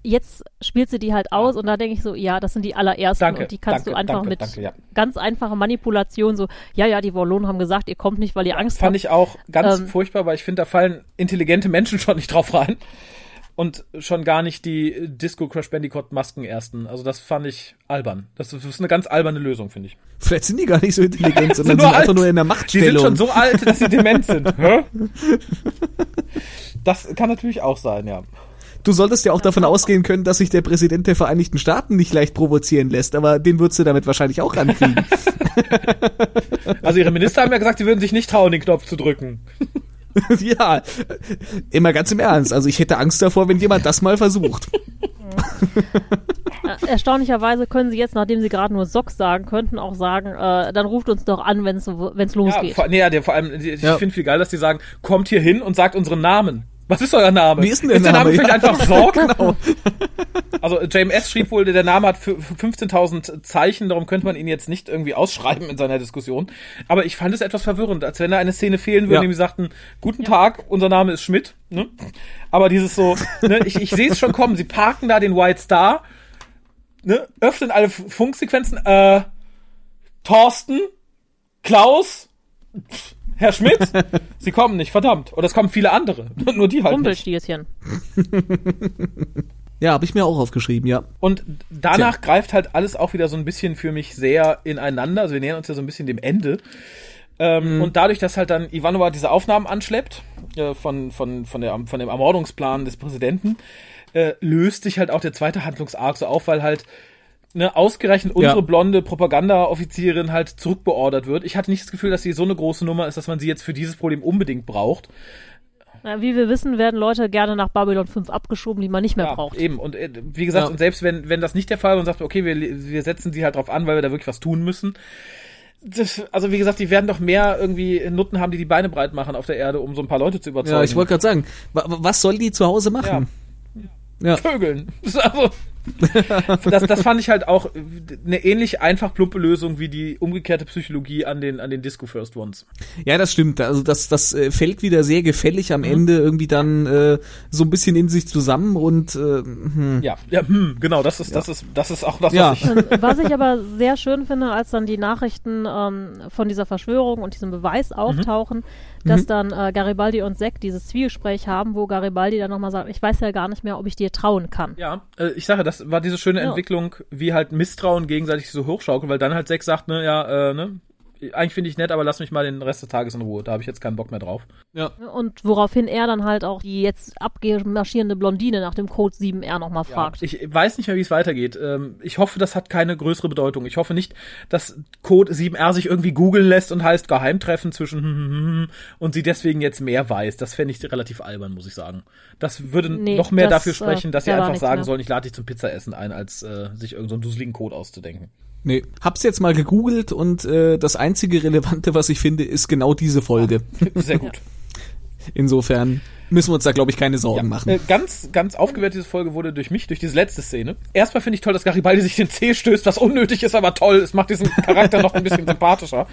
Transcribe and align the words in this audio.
Jetzt 0.02 0.42
spielt 0.62 0.88
sie 0.88 0.98
die 0.98 1.12
halt 1.12 1.30
aus 1.30 1.56
und 1.56 1.66
da 1.66 1.76
denke 1.76 1.92
ich 1.94 2.02
so, 2.02 2.14
ja, 2.14 2.40
das 2.40 2.54
sind 2.54 2.64
die 2.64 2.74
allerersten 2.74 3.20
Danke, 3.22 3.42
und 3.42 3.50
die 3.50 3.58
kannst 3.58 3.86
danke, 3.86 3.90
du 3.90 3.96
einfach 3.96 4.14
danke, 4.14 4.28
mit 4.30 4.40
danke, 4.40 4.62
ja. 4.62 4.72
ganz 4.94 5.18
einfacher 5.18 5.56
Manipulation 5.56 6.36
so, 6.36 6.48
ja, 6.74 6.86
ja, 6.86 7.02
die 7.02 7.12
Wollonen 7.12 7.46
haben 7.46 7.58
gesagt, 7.58 7.86
ihr 7.90 7.96
kommt 7.96 8.18
nicht, 8.18 8.34
weil 8.34 8.46
ihr 8.46 8.56
Angst 8.56 8.78
Fand 8.78 8.94
habt. 8.94 8.96
ich 8.96 9.10
auch 9.10 9.36
ganz 9.52 9.78
Ähm, 9.80 9.86
furchtbar, 9.88 10.24
weil 10.24 10.36
ich 10.36 10.42
finde, 10.42 10.62
da 10.62 10.64
fallen 10.64 11.04
intelligente 11.18 11.68
Menschen 11.68 11.98
schon 11.98 12.16
nicht 12.16 12.32
drauf 12.32 12.54
rein. 12.54 12.78
Und 13.60 13.84
schon 13.98 14.24
gar 14.24 14.42
nicht 14.42 14.64
die 14.64 15.06
Disco 15.06 15.46
Crash 15.46 15.68
Bandicoot 15.68 16.12
Masken 16.12 16.44
ersten. 16.44 16.86
Also 16.86 17.04
das 17.04 17.20
fand 17.20 17.44
ich 17.44 17.74
albern. 17.88 18.26
Das 18.36 18.54
ist 18.54 18.78
eine 18.78 18.88
ganz 18.88 19.06
alberne 19.06 19.38
Lösung, 19.38 19.68
finde 19.68 19.88
ich. 19.88 19.98
Vielleicht 20.18 20.44
sind 20.44 20.58
die 20.58 20.64
gar 20.64 20.80
nicht 20.80 20.94
so 20.94 21.02
intelligent, 21.02 21.56
sondern 21.56 21.76
nur 21.76 21.86
sind 21.88 21.94
einfach 21.94 22.14
nur 22.14 22.26
in 22.26 22.36
der 22.36 22.44
Die 22.44 22.48
Machtstellung. 22.48 23.02
sind 23.02 23.02
schon 23.02 23.16
so 23.16 23.30
alt, 23.30 23.66
dass 23.66 23.80
sie 23.80 23.90
dement 23.90 24.24
sind. 24.24 24.48
Hä? 24.56 24.84
Das 26.84 27.14
kann 27.14 27.28
natürlich 27.28 27.60
auch 27.60 27.76
sein, 27.76 28.06
ja. 28.06 28.22
Du 28.82 28.92
solltest 28.92 29.26
ja 29.26 29.34
auch 29.34 29.42
davon 29.42 29.64
ausgehen 29.64 30.04
können, 30.04 30.24
dass 30.24 30.38
sich 30.38 30.48
der 30.48 30.62
Präsident 30.62 31.06
der 31.06 31.14
Vereinigten 31.14 31.58
Staaten 31.58 31.96
nicht 31.96 32.14
leicht 32.14 32.32
provozieren 32.32 32.88
lässt, 32.88 33.14
aber 33.14 33.38
den 33.38 33.58
würdest 33.58 33.78
du 33.78 33.84
damit 33.84 34.06
wahrscheinlich 34.06 34.40
auch 34.40 34.56
rankriegen. 34.56 35.04
Also 36.82 36.98
ihre 36.98 37.10
Minister 37.10 37.42
haben 37.42 37.52
ja 37.52 37.58
gesagt, 37.58 37.78
sie 37.78 37.84
würden 37.86 38.00
sich 38.00 38.12
nicht 38.12 38.30
trauen, 38.30 38.52
den 38.52 38.60
Knopf 38.60 38.86
zu 38.86 38.96
drücken. 38.96 39.40
ja, 40.40 40.82
immer 41.70 41.92
ganz 41.92 42.10
im 42.12 42.20
Ernst. 42.20 42.52
Also 42.52 42.68
ich 42.68 42.78
hätte 42.78 42.98
Angst 42.98 43.22
davor, 43.22 43.48
wenn 43.48 43.58
jemand 43.58 43.86
das 43.86 44.02
mal 44.02 44.16
versucht. 44.16 44.68
Äh, 46.64 46.86
erstaunlicherweise 46.88 47.66
können 47.66 47.90
sie 47.90 47.98
jetzt, 47.98 48.14
nachdem 48.14 48.40
sie 48.40 48.48
gerade 48.48 48.74
nur 48.74 48.86
Sock 48.86 49.10
sagen 49.10 49.46
könnten, 49.46 49.78
auch 49.78 49.94
sagen, 49.94 50.28
äh, 50.28 50.72
dann 50.72 50.86
ruft 50.86 51.08
uns 51.08 51.24
doch 51.24 51.38
an, 51.40 51.64
wenn 51.64 51.76
es 51.76 51.86
Ja, 51.86 51.92
losgeht. 52.34 52.74
vor, 52.74 52.88
nee, 52.88 52.98
ja, 52.98 53.10
der, 53.10 53.22
vor 53.22 53.34
allem, 53.34 53.52
ich 53.60 53.80
Ja. 53.82 53.96
finde 53.96 54.14
viel 54.14 54.24
geil, 54.24 54.38
dass 54.38 54.50
die 54.50 54.56
sagen, 54.56 54.80
kommt 55.02 55.28
hier 55.28 55.40
hin 55.40 55.62
und 55.62 55.76
sagt 55.76 55.94
unseren 55.94 56.20
Namen. 56.20 56.64
Was 56.90 57.00
ist 57.00 57.14
euer 57.14 57.30
Name? 57.30 57.62
Wie 57.62 57.68
ist 57.68 57.82
denn 57.82 57.88
der 57.88 57.96
ist 57.98 58.04
der 58.04 58.12
Name 58.12 58.30
Name? 58.34 58.42
vielleicht 58.42 58.62
Ja. 58.64 58.70
einfach 58.70 58.86
Sorg? 58.86 59.14
Genau. 59.38 59.56
Also 60.62 60.82
JMS 60.82 61.30
schrieb 61.30 61.50
wohl, 61.50 61.64
der 61.64 61.84
Name 61.84 62.06
hat 62.08 62.18
für 62.18 62.32
15.000 62.32 63.42
Zeichen, 63.42 63.88
darum 63.88 64.04
könnte 64.06 64.26
man 64.26 64.36
ihn 64.36 64.46
jetzt 64.48 64.68
nicht 64.68 64.88
irgendwie 64.90 65.14
ausschreiben 65.14 65.70
in 65.70 65.78
seiner 65.78 65.98
Diskussion. 65.98 66.50
Aber 66.88 67.06
ich 67.06 67.16
fand 67.16 67.32
es 67.34 67.40
etwas 67.40 67.62
verwirrend, 67.62 68.04
als 68.04 68.20
wenn 68.20 68.30
da 68.30 68.38
eine 68.38 68.52
Szene 68.52 68.76
fehlen 68.76 69.08
würde, 69.08 69.24
Ja. 69.24 69.30
sie 69.30 69.34
sagten, 69.36 69.70
guten 70.02 70.24
Tag, 70.24 70.64
unser 70.68 70.88
Name 70.90 71.12
ist 71.12 71.22
Schmidt. 71.22 71.54
Ne? 71.70 71.88
Aber 72.50 72.68
dieses 72.68 72.94
so, 72.94 73.16
ne, 73.40 73.60
ich, 73.64 73.76
ich 73.80 73.90
sehe 73.90 74.10
es 74.10 74.18
schon 74.18 74.32
kommen, 74.32 74.56
sie 74.56 74.64
parken 74.64 75.08
da 75.08 75.18
den 75.20 75.34
White 75.34 75.60
Star, 75.62 76.02
ne, 77.04 77.26
öffnen 77.40 77.70
alle 77.70 77.88
Funksequenzen, 77.88 78.78
äh, 78.84 79.22
Thorsten, 80.24 80.78
Klaus, 81.62 82.28
pff, 82.90 83.14
Herr 83.40 83.52
Schmidt, 83.52 83.78
sie 84.38 84.52
kommen 84.52 84.76
nicht, 84.76 84.92
verdammt. 84.92 85.32
Oder 85.32 85.46
es 85.46 85.54
kommen 85.54 85.70
viele 85.70 85.92
andere, 85.92 86.26
nur 86.54 86.68
die 86.68 86.82
halt. 86.82 86.94
Rumpelstilzchen. 86.94 87.66
Ja, 89.82 89.92
habe 89.92 90.04
ich 90.04 90.12
mir 90.14 90.26
auch 90.26 90.38
aufgeschrieben, 90.38 90.86
ja. 90.86 91.04
Und 91.20 91.42
danach 91.70 92.20
greift 92.20 92.52
halt 92.52 92.74
alles 92.74 92.96
auch 92.96 93.14
wieder 93.14 93.28
so 93.28 93.36
ein 93.38 93.46
bisschen 93.46 93.76
für 93.76 93.92
mich 93.92 94.14
sehr 94.14 94.58
ineinander. 94.64 95.22
Also 95.22 95.32
wir 95.32 95.40
nähern 95.40 95.56
uns 95.56 95.68
ja 95.68 95.74
so 95.74 95.80
ein 95.80 95.86
bisschen 95.86 96.06
dem 96.06 96.18
Ende. 96.18 96.58
Ähm, 97.38 97.80
Und 97.80 97.96
dadurch, 97.96 98.18
dass 98.18 98.36
halt 98.36 98.50
dann 98.50 98.70
Ivanova 98.70 99.08
diese 99.08 99.30
Aufnahmen 99.30 99.66
anschleppt 99.66 100.20
äh, 100.56 100.74
von, 100.74 101.10
von, 101.10 101.46
von, 101.46 101.62
der, 101.62 101.80
von 101.86 101.98
dem 101.98 102.10
Ermordungsplan 102.10 102.84
des 102.84 102.98
Präsidenten, 102.98 103.56
äh, 104.12 104.34
löst 104.40 104.82
sich 104.82 104.98
halt 104.98 105.10
auch 105.10 105.20
der 105.20 105.32
zweite 105.32 105.64
Handlungsarg 105.64 106.18
so 106.18 106.26
auf, 106.26 106.46
weil 106.46 106.62
halt 106.62 106.84
ne, 107.54 107.74
ausgerechnet 107.76 108.32
Ja. 108.34 108.48
unsere 108.50 108.62
blonde 108.62 109.02
Propaganda-Offizierin 109.02 110.32
halt 110.32 110.48
zurückbeordert 110.48 111.26
wird. 111.26 111.44
Ich 111.44 111.56
hatte 111.56 111.70
nicht 111.70 111.82
das 111.82 111.90
Gefühl, 111.90 112.10
dass 112.10 112.22
sie 112.22 112.32
so 112.32 112.42
eine 112.44 112.54
große 112.54 112.84
Nummer 112.84 113.06
ist, 113.06 113.16
dass 113.16 113.26
man 113.28 113.38
sie 113.38 113.48
jetzt 113.48 113.62
für 113.62 113.72
dieses 113.74 113.96
Problem 113.96 114.22
unbedingt 114.22 114.66
braucht. 114.66 115.08
Na, 116.02 116.22
wie 116.22 116.34
wir 116.34 116.48
wissen, 116.48 116.78
werden 116.78 116.96
Leute 116.98 117.28
gerne 117.28 117.56
nach 117.56 117.68
Babylon 117.68 118.06
5 118.06 118.30
abgeschoben, 118.30 118.80
die 118.80 118.88
man 118.88 119.02
nicht 119.02 119.16
mehr 119.18 119.26
Ja, 119.26 119.34
braucht. 119.34 119.56
eben. 119.58 119.78
Und 119.78 119.94
äh, 119.94 120.08
wie 120.32 120.46
gesagt, 120.46 120.64
Ja. 120.66 120.70
und 120.70 120.78
selbst 120.78 121.02
wenn, 121.02 121.28
wenn 121.28 121.42
das 121.42 121.54
nicht 121.54 121.68
der 121.68 121.76
Fall 121.76 121.92
war 121.92 121.98
und 121.98 122.06
sagt, 122.06 122.22
okay, 122.22 122.44
wir, 122.44 122.56
wir 122.58 123.02
setzen 123.02 123.32
sie 123.34 123.44
halt 123.44 123.56
drauf 123.56 123.68
an, 123.68 123.86
weil 123.86 123.96
wir 123.96 124.02
da 124.02 124.10
wirklich 124.10 124.26
was 124.28 124.40
tun 124.40 124.64
müssen. 124.64 124.94
Das, 125.82 126.22
also 126.32 126.52
wie 126.52 126.58
gesagt, 126.58 126.78
die 126.78 126.90
werden 126.90 127.06
doch 127.06 127.20
mehr 127.20 127.58
irgendwie 127.60 128.08
Nutten 128.10 128.38
haben, 128.40 128.50
die 128.52 128.58
die 128.58 128.64
Beine 128.66 128.88
breit 128.88 129.12
machen 129.14 129.34
auf 129.36 129.46
der 129.46 129.56
Erde, 129.56 129.80
um 129.80 129.94
so 129.94 130.02
ein 130.02 130.08
paar 130.08 130.18
Leute 130.18 130.40
zu 130.40 130.50
überzeugen. 130.50 130.76
Ja, 130.78 130.84
ich 130.84 130.94
wollte 130.94 131.08
gerade 131.10 131.22
sagen, 131.22 131.44
wa 131.72 131.84
wa- 131.86 131.98
was 132.00 132.20
soll 132.22 132.38
die 132.38 132.50
zu 132.50 132.64
Hause 132.66 132.90
machen? 132.90 133.28
Ja. 134.22 134.36
Vögeln. 134.36 134.88
Also, 135.04 135.50
das, 136.70 136.82
das 136.84 137.02
fand 137.02 137.20
ich 137.20 137.28
halt 137.30 137.48
auch 137.48 137.70
eine 138.26 138.44
ähnlich 138.44 138.80
einfach 138.80 139.14
plumpe 139.14 139.38
Lösung 139.38 139.78
wie 139.78 139.88
die 139.88 140.18
umgekehrte 140.18 140.64
Psychologie 140.64 141.24
an 141.24 141.40
den, 141.40 141.60
an 141.60 141.70
den 141.70 141.82
Disco 141.82 142.06
First 142.06 142.36
Ones. 142.36 142.66
Ja, 143.04 143.18
das 143.18 143.32
stimmt. 143.32 143.60
Also 143.60 143.82
das, 143.82 144.08
das 144.08 144.32
äh, 144.34 144.50
fällt 144.50 144.82
wieder 144.82 145.02
sehr 145.04 145.22
gefällig 145.22 145.70
Mhm. 145.70 145.74
am 145.74 145.84
Ende 145.84 146.16
irgendwie 146.18 146.46
dann 146.46 146.86
äh, 146.86 147.18
so 147.50 147.64
ein 147.64 147.70
bisschen 147.70 147.94
in 147.96 148.08
sich 148.08 148.26
zusammen 148.26 148.76
und 148.76 149.14
äh, 149.14 149.18
hm. 149.18 150.00
Ja, 150.02 150.16
ja, 150.30 150.46
hm, 150.46 150.76
genau, 150.80 151.02
das 151.02 151.20
ist, 151.20 151.34
das 151.34 151.48
ist, 151.48 151.64
das 151.74 151.90
ist 151.90 152.04
auch 152.04 152.18
das, 152.20 152.32
Ja. 152.32 152.50
was 152.50 152.62
ich. 152.62 153.02
Was 153.02 153.18
ich 153.18 153.32
aber 153.34 153.58
sehr 153.76 153.96
schön 153.96 154.26
finde, 154.26 154.50
als 154.50 154.70
dann 154.70 154.86
die 154.86 154.98
Nachrichten 154.98 155.66
ähm, 155.68 156.08
von 156.28 156.48
dieser 156.48 156.66
Verschwörung 156.66 157.20
und 157.22 157.34
diesem 157.34 157.50
Beweis 157.50 157.92
auftauchen, 157.92 158.64
dass 159.04 159.26
dann 159.26 159.50
äh, 159.52 159.72
Garibaldi 159.72 160.22
und 160.22 160.36
Zack 160.38 160.60
dieses 160.60 160.86
Zwiegespräch 160.88 161.48
haben, 161.48 161.74
wo 161.74 161.86
Garibaldi 161.86 162.38
dann 162.38 162.50
nochmal 162.50 162.70
sagt, 162.70 162.88
ich 162.90 163.00
weiß 163.00 163.20
ja 163.20 163.30
gar 163.30 163.48
nicht 163.48 163.64
mehr, 163.64 163.78
ob 163.78 163.86
ich 163.86 163.96
dir 163.96 164.10
trauen 164.12 164.50
kann. 164.50 164.74
Ja, 164.76 165.02
äh, 165.18 165.30
ich 165.32 165.46
sage, 165.46 165.62
das 165.62 165.69
war 165.90 166.00
diese 166.00 166.18
schöne 166.18 166.40
Ja. 166.40 166.48
Entwicklung, 166.48 166.96
wie 167.10 167.32
halt 167.32 167.52
Misstrauen 167.52 168.06
gegenseitig 168.06 168.50
so 168.50 168.66
hochschaukeln, 168.66 169.08
weil 169.10 169.18
dann 169.18 169.34
halt 169.34 169.48
Sex 169.48 169.66
sagt, 169.66 169.88
ne, 169.88 170.04
ja, 170.04 170.50
äh, 170.50 170.54
ne, 170.54 170.80
eigentlich 171.32 171.54
finde 171.54 171.70
ich 171.70 171.78
nett, 171.78 171.92
aber 171.92 172.04
lass 172.04 172.20
mich 172.20 172.30
mal 172.30 172.44
den 172.44 172.62
Rest 172.62 172.82
des 172.82 172.88
Tages 172.88 173.14
in 173.14 173.20
Ruhe, 173.20 173.42
da 173.42 173.52
habe 173.52 173.62
ich 173.62 173.66
jetzt 173.66 173.80
keinen 173.80 173.96
Bock 173.96 174.10
mehr 174.10 174.20
drauf. 174.20 174.46
Und 175.12 175.44
woraufhin 175.44 175.88
er 175.88 176.06
dann 176.06 176.24
halt 176.24 176.44
auch 176.44 176.62
die 176.62 176.82
jetzt 176.82 177.20
abgemarschierende 177.20 178.16
Blondine 178.16 178.60
nach 178.60 178.74
dem 178.74 178.88
Code 178.88 179.14
7R 179.14 179.58
nochmal 179.58 179.84
fragt. 179.84 180.22
Ich 180.22 180.38
weiß 180.52 180.78
nicht 180.78 180.86
mehr, 180.86 180.96
wie 180.96 181.00
es 181.00 181.10
weitergeht. 181.10 181.58
Ähm, 181.60 181.96
ich 182.02 182.18
hoffe, 182.18 182.38
das 182.38 182.54
hat 182.54 182.70
keine 182.70 182.96
größere 182.96 183.28
Bedeutung. 183.28 183.66
Ich 183.66 183.76
hoffe 183.76 183.94
nicht, 183.94 184.14
dass 184.48 184.78
Code 185.02 185.32
7R 185.32 185.72
sich 185.72 185.86
irgendwie 185.86 186.12
googeln 186.12 186.46
lässt 186.46 186.72
und 186.72 186.82
heißt 186.82 187.08
Geheimtreffen 187.08 187.72
zwischen 187.72 188.70
und 188.98 189.14
sie 189.14 189.22
deswegen 189.22 189.60
jetzt 189.60 189.80
mehr 189.80 190.08
weiß. 190.08 190.36
Das 190.36 190.54
fände 190.54 190.72
ich 190.72 190.90
relativ 190.90 191.20
albern, 191.20 191.52
muss 191.52 191.66
ich 191.66 191.74
sagen. 191.74 192.02
Das 192.38 192.72
würde 192.72 192.90
Nee, 192.90 193.16
noch 193.16 193.30
mehr 193.30 193.48
das, 193.48 193.64
dafür 193.64 193.74
sprechen, 193.74 194.12
dass 194.12 194.24
sie 194.24 194.30
äh, 194.30 194.36
war 194.36 194.46
einfach 194.46 194.60
sagen 194.60 194.76
mehr. 194.80 194.84
sollen, 194.84 195.00
ich 195.00 195.08
lade 195.08 195.24
dich 195.24 195.34
zum 195.34 195.44
Pizzaessen 195.44 195.94
ein, 195.94 196.12
als 196.12 196.42
äh, 196.42 196.70
sich 196.74 196.92
irgendeinen 196.92 197.08
so 197.08 197.14
einen 197.16 197.22
dusseligen 197.22 197.52
Code 197.52 197.74
auszudenken. 197.76 198.30
Nee. 198.64 198.82
Hab's 199.00 199.22
jetzt 199.22 199.40
mal 199.40 199.54
gegoogelt 199.54 200.12
und 200.12 200.44
äh, 200.44 200.78
das 200.78 200.96
einzige 200.96 201.42
Relevante, 201.42 201.94
was 201.94 202.08
ich 202.08 202.20
finde, 202.20 202.44
ist 202.44 202.68
genau 202.68 202.94
diese 202.94 203.22
Folge. 203.22 203.60
Sehr 203.94 204.18
gut. 204.18 204.40
Insofern 205.34 206.00
müssen 206.30 206.50
wir 206.50 206.54
uns 206.54 206.64
da, 206.64 206.72
glaube 206.72 206.90
ich, 206.90 206.96
keine 206.96 207.18
Sorgen 207.18 207.48
machen. 207.48 207.68
Äh, 207.68 207.78
ganz, 207.88 208.30
ganz 208.32 208.54
aufgewertet 208.54 208.98
diese 208.98 209.08
Folge 209.08 209.34
wurde 209.34 209.52
durch 209.52 209.70
mich, 209.70 209.86
durch 209.86 210.00
diese 210.00 210.14
letzte 210.14 210.42
Szene. 210.42 210.76
Erstmal 210.92 211.20
finde 211.20 211.34
ich 211.34 211.40
toll, 211.40 211.52
dass 211.52 211.64
Garibaldi 211.64 212.02
sich 212.02 212.16
den 212.16 212.30
Zeh 212.30 212.54
stößt, 212.54 212.86
was 212.86 212.98
unnötig 212.98 213.42
ist, 213.42 213.54
aber 213.54 213.74
toll. 213.74 213.96
Es 213.96 214.14
macht 214.14 214.30
diesen 214.30 214.48
Charakter 214.50 215.02
noch 215.02 215.14
ein 215.14 215.24
bisschen 215.24 215.46
sympathischer. 215.46 216.06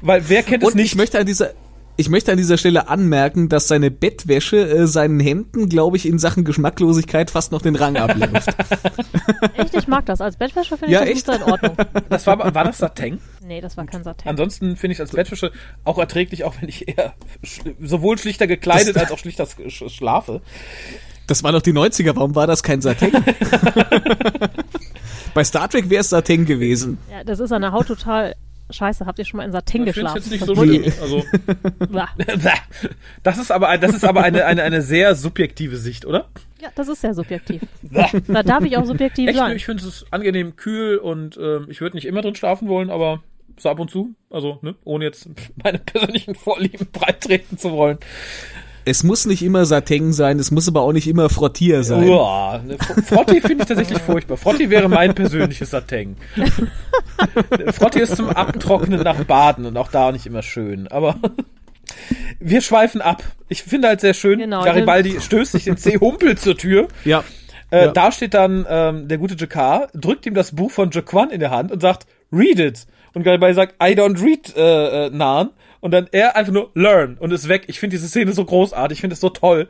Weil 0.00 0.28
wer 0.28 0.42
kennt 0.42 0.62
es 0.62 0.70
Und 0.70 0.76
nicht? 0.76 0.86
ich 0.86 0.94
möchte 0.96 1.18
an 1.18 1.26
dieser 1.26 1.50
ich 1.98 2.08
möchte 2.08 2.30
an 2.32 2.38
dieser 2.38 2.56
Stelle 2.56 2.88
anmerken, 2.88 3.48
dass 3.48 3.66
seine 3.68 3.90
Bettwäsche 3.90 4.56
äh, 4.68 4.86
seinen 4.86 5.18
Händen, 5.20 5.68
glaube 5.68 5.96
ich, 5.96 6.06
in 6.06 6.18
Sachen 6.18 6.44
Geschmacklosigkeit 6.44 7.30
fast 7.30 7.50
noch 7.52 7.60
den 7.60 7.74
Rang 7.76 7.96
abläuft. 7.96 8.48
Echt, 9.56 9.74
ich 9.74 9.88
mag 9.88 10.06
das. 10.06 10.20
Als 10.20 10.36
Bettwäsche 10.36 10.76
finde 10.78 10.94
Ja, 10.94 11.02
ich 11.02 11.10
echt? 11.10 11.28
das 11.28 11.38
nicht 11.38 11.44
so 11.44 11.46
in 11.46 11.52
Ordnung. 11.52 11.76
das 12.08 12.26
war, 12.26 12.38
war 12.54 12.64
das 12.64 12.78
Sateng? 12.78 13.18
Nee, 13.44 13.60
das 13.60 13.76
war 13.76 13.84
kein 13.84 14.04
Sateng. 14.04 14.28
Ansonsten 14.30 14.76
finde 14.76 14.94
ich 14.94 15.00
als 15.00 15.10
Bettwäsche 15.10 15.50
auch 15.84 15.98
erträglich, 15.98 16.44
auch 16.44 16.54
wenn 16.60 16.68
ich 16.68 16.86
eher 16.88 17.14
sch 17.42 17.60
sowohl 17.82 18.16
schlichter 18.16 18.46
gekleidet 18.46 18.94
Das- 18.94 19.02
als 19.02 19.12
auch 19.12 19.18
schlichter 19.18 19.46
sch 19.68 19.82
schlafe. 19.88 20.40
Das 21.26 21.42
war 21.42 21.52
noch 21.52 21.60
die 21.62 21.72
90er, 21.74 22.14
warum 22.16 22.34
war 22.36 22.46
das 22.46 22.62
kein 22.62 22.80
Sateng? 22.80 23.12
Bei 25.34 25.44
Star 25.44 25.68
Trek 25.68 25.90
wäre 25.90 26.00
es 26.00 26.08
Sateng 26.10 26.44
gewesen. 26.46 26.98
Ja, 27.10 27.22
das 27.24 27.38
ist 27.40 27.52
an 27.52 27.62
der 27.62 27.72
Haut 27.72 27.86
total 27.86 28.34
scheiße. 28.70 29.06
Habt 29.06 29.18
ihr 29.18 29.24
schon 29.24 29.38
mal 29.38 29.44
in 29.44 29.52
Sateng 29.52 29.82
Ich 29.82 29.94
geschlafen? 29.94 30.16
jetzt 30.18 30.30
nicht 30.30 30.42
Das 30.42 30.46
so 30.48 30.54
schlimm. 30.56 30.84
Also, 31.00 31.24
das 33.22 33.38
ist 33.38 33.50
aber, 33.50 33.76
das 33.78 33.94
ist 33.94 34.04
aber 34.04 34.22
eine, 34.22 34.44
eine, 34.44 34.62
eine 34.62 34.82
sehr 34.82 35.14
subjektive 35.14 35.76
Sicht, 35.76 36.04
oder? 36.04 36.28
Ja, 36.60 36.68
das 36.74 36.88
ist 36.88 37.00
sehr 37.00 37.14
subjektiv. 37.14 37.62
da 38.28 38.42
darf 38.42 38.64
ich 38.64 38.76
auch 38.76 38.84
subjektiv 38.84 39.28
Echt? 39.28 39.38
sein. 39.38 39.56
Ich 39.56 39.64
finde 39.64 39.84
es 39.86 40.06
angenehm 40.10 40.56
kühl 40.56 40.98
und 40.98 41.36
ähm, 41.40 41.66
ich 41.68 41.80
würde 41.80 41.96
nicht 41.96 42.06
immer 42.06 42.22
drin 42.22 42.34
schlafen 42.34 42.68
wollen, 42.68 42.90
aber 42.90 43.22
so 43.58 43.68
ab 43.68 43.78
und 43.80 43.90
zu. 43.90 44.14
Also, 44.30 44.58
ne, 44.62 44.74
ohne 44.84 45.04
jetzt 45.04 45.28
meine 45.62 45.78
persönlichen 45.78 46.34
Vorlieben 46.34 46.86
breitreten 46.92 47.58
zu 47.58 47.72
wollen. 47.72 47.98
Es 48.88 49.02
muss 49.04 49.26
nicht 49.26 49.42
immer 49.42 49.64
Sateng 49.66 50.12
sein, 50.12 50.38
es 50.38 50.50
muss 50.50 50.66
aber 50.68 50.82
auch 50.82 50.92
nicht 50.92 51.06
immer 51.08 51.28
Frottier 51.28 51.82
sein. 51.84 52.08
Uah, 52.08 52.60
ne, 52.64 52.76
Fr- 52.76 53.02
Frotti 53.02 53.40
finde 53.40 53.62
ich 53.62 53.68
tatsächlich 53.68 53.98
furchtbar. 53.98 54.36
Frotti 54.36 54.70
wäre 54.70 54.88
mein 54.88 55.14
persönliches 55.14 55.70
Sateng. 55.70 56.16
Frotti 57.72 58.00
ist 58.00 58.16
zum 58.16 58.28
Abtrocknen 58.30 59.02
nach 59.02 59.22
Baden 59.24 59.66
und 59.66 59.76
auch 59.76 59.90
da 59.90 60.12
nicht 60.12 60.26
immer 60.26 60.42
schön. 60.42 60.88
Aber 60.88 61.16
wir 62.40 62.60
schweifen 62.60 63.00
ab. 63.00 63.22
Ich 63.48 63.62
finde 63.62 63.88
halt 63.88 64.00
sehr 64.00 64.14
schön, 64.14 64.38
Genau, 64.38 64.62
Garibaldi 64.64 65.20
stößt 65.20 65.52
sich 65.52 65.64
den 65.64 65.76
C. 65.76 65.98
Humpel 66.00 66.36
zur 66.38 66.56
Tür. 66.56 66.88
Ja. 67.04 67.24
Äh, 67.70 67.86
Ja. 67.86 67.92
Da 67.92 68.12
steht 68.12 68.34
dann 68.34 68.64
ähm, 68.68 69.08
der 69.08 69.18
gute 69.18 69.34
Jakar, 69.36 69.88
drückt 69.94 70.24
ihm 70.26 70.34
das 70.34 70.54
Buch 70.54 70.70
von 70.70 70.90
Jaquan 70.90 71.30
in 71.30 71.40
der 71.40 71.50
Hand 71.50 71.70
und 71.72 71.80
sagt, 71.80 72.06
read 72.32 72.58
it. 72.58 72.86
Und 73.14 73.24
Garibaldi 73.24 73.54
sagt, 73.54 73.74
I 73.82 73.92
don't 73.94 74.22
read 74.22 74.54
äh, 74.56 75.06
äh, 75.06 75.10
Nan. 75.10 75.50
Und 75.80 75.92
dann 75.92 76.08
er 76.12 76.36
einfach 76.36 76.52
nur 76.52 76.70
learn 76.74 77.16
und 77.18 77.32
ist 77.32 77.48
weg. 77.48 77.64
Ich 77.68 77.78
finde 77.78 77.96
diese 77.96 78.08
Szene 78.08 78.32
so 78.32 78.44
großartig, 78.44 78.96
ich 78.96 79.00
finde 79.00 79.14
es 79.14 79.20
so 79.20 79.28
toll. 79.30 79.68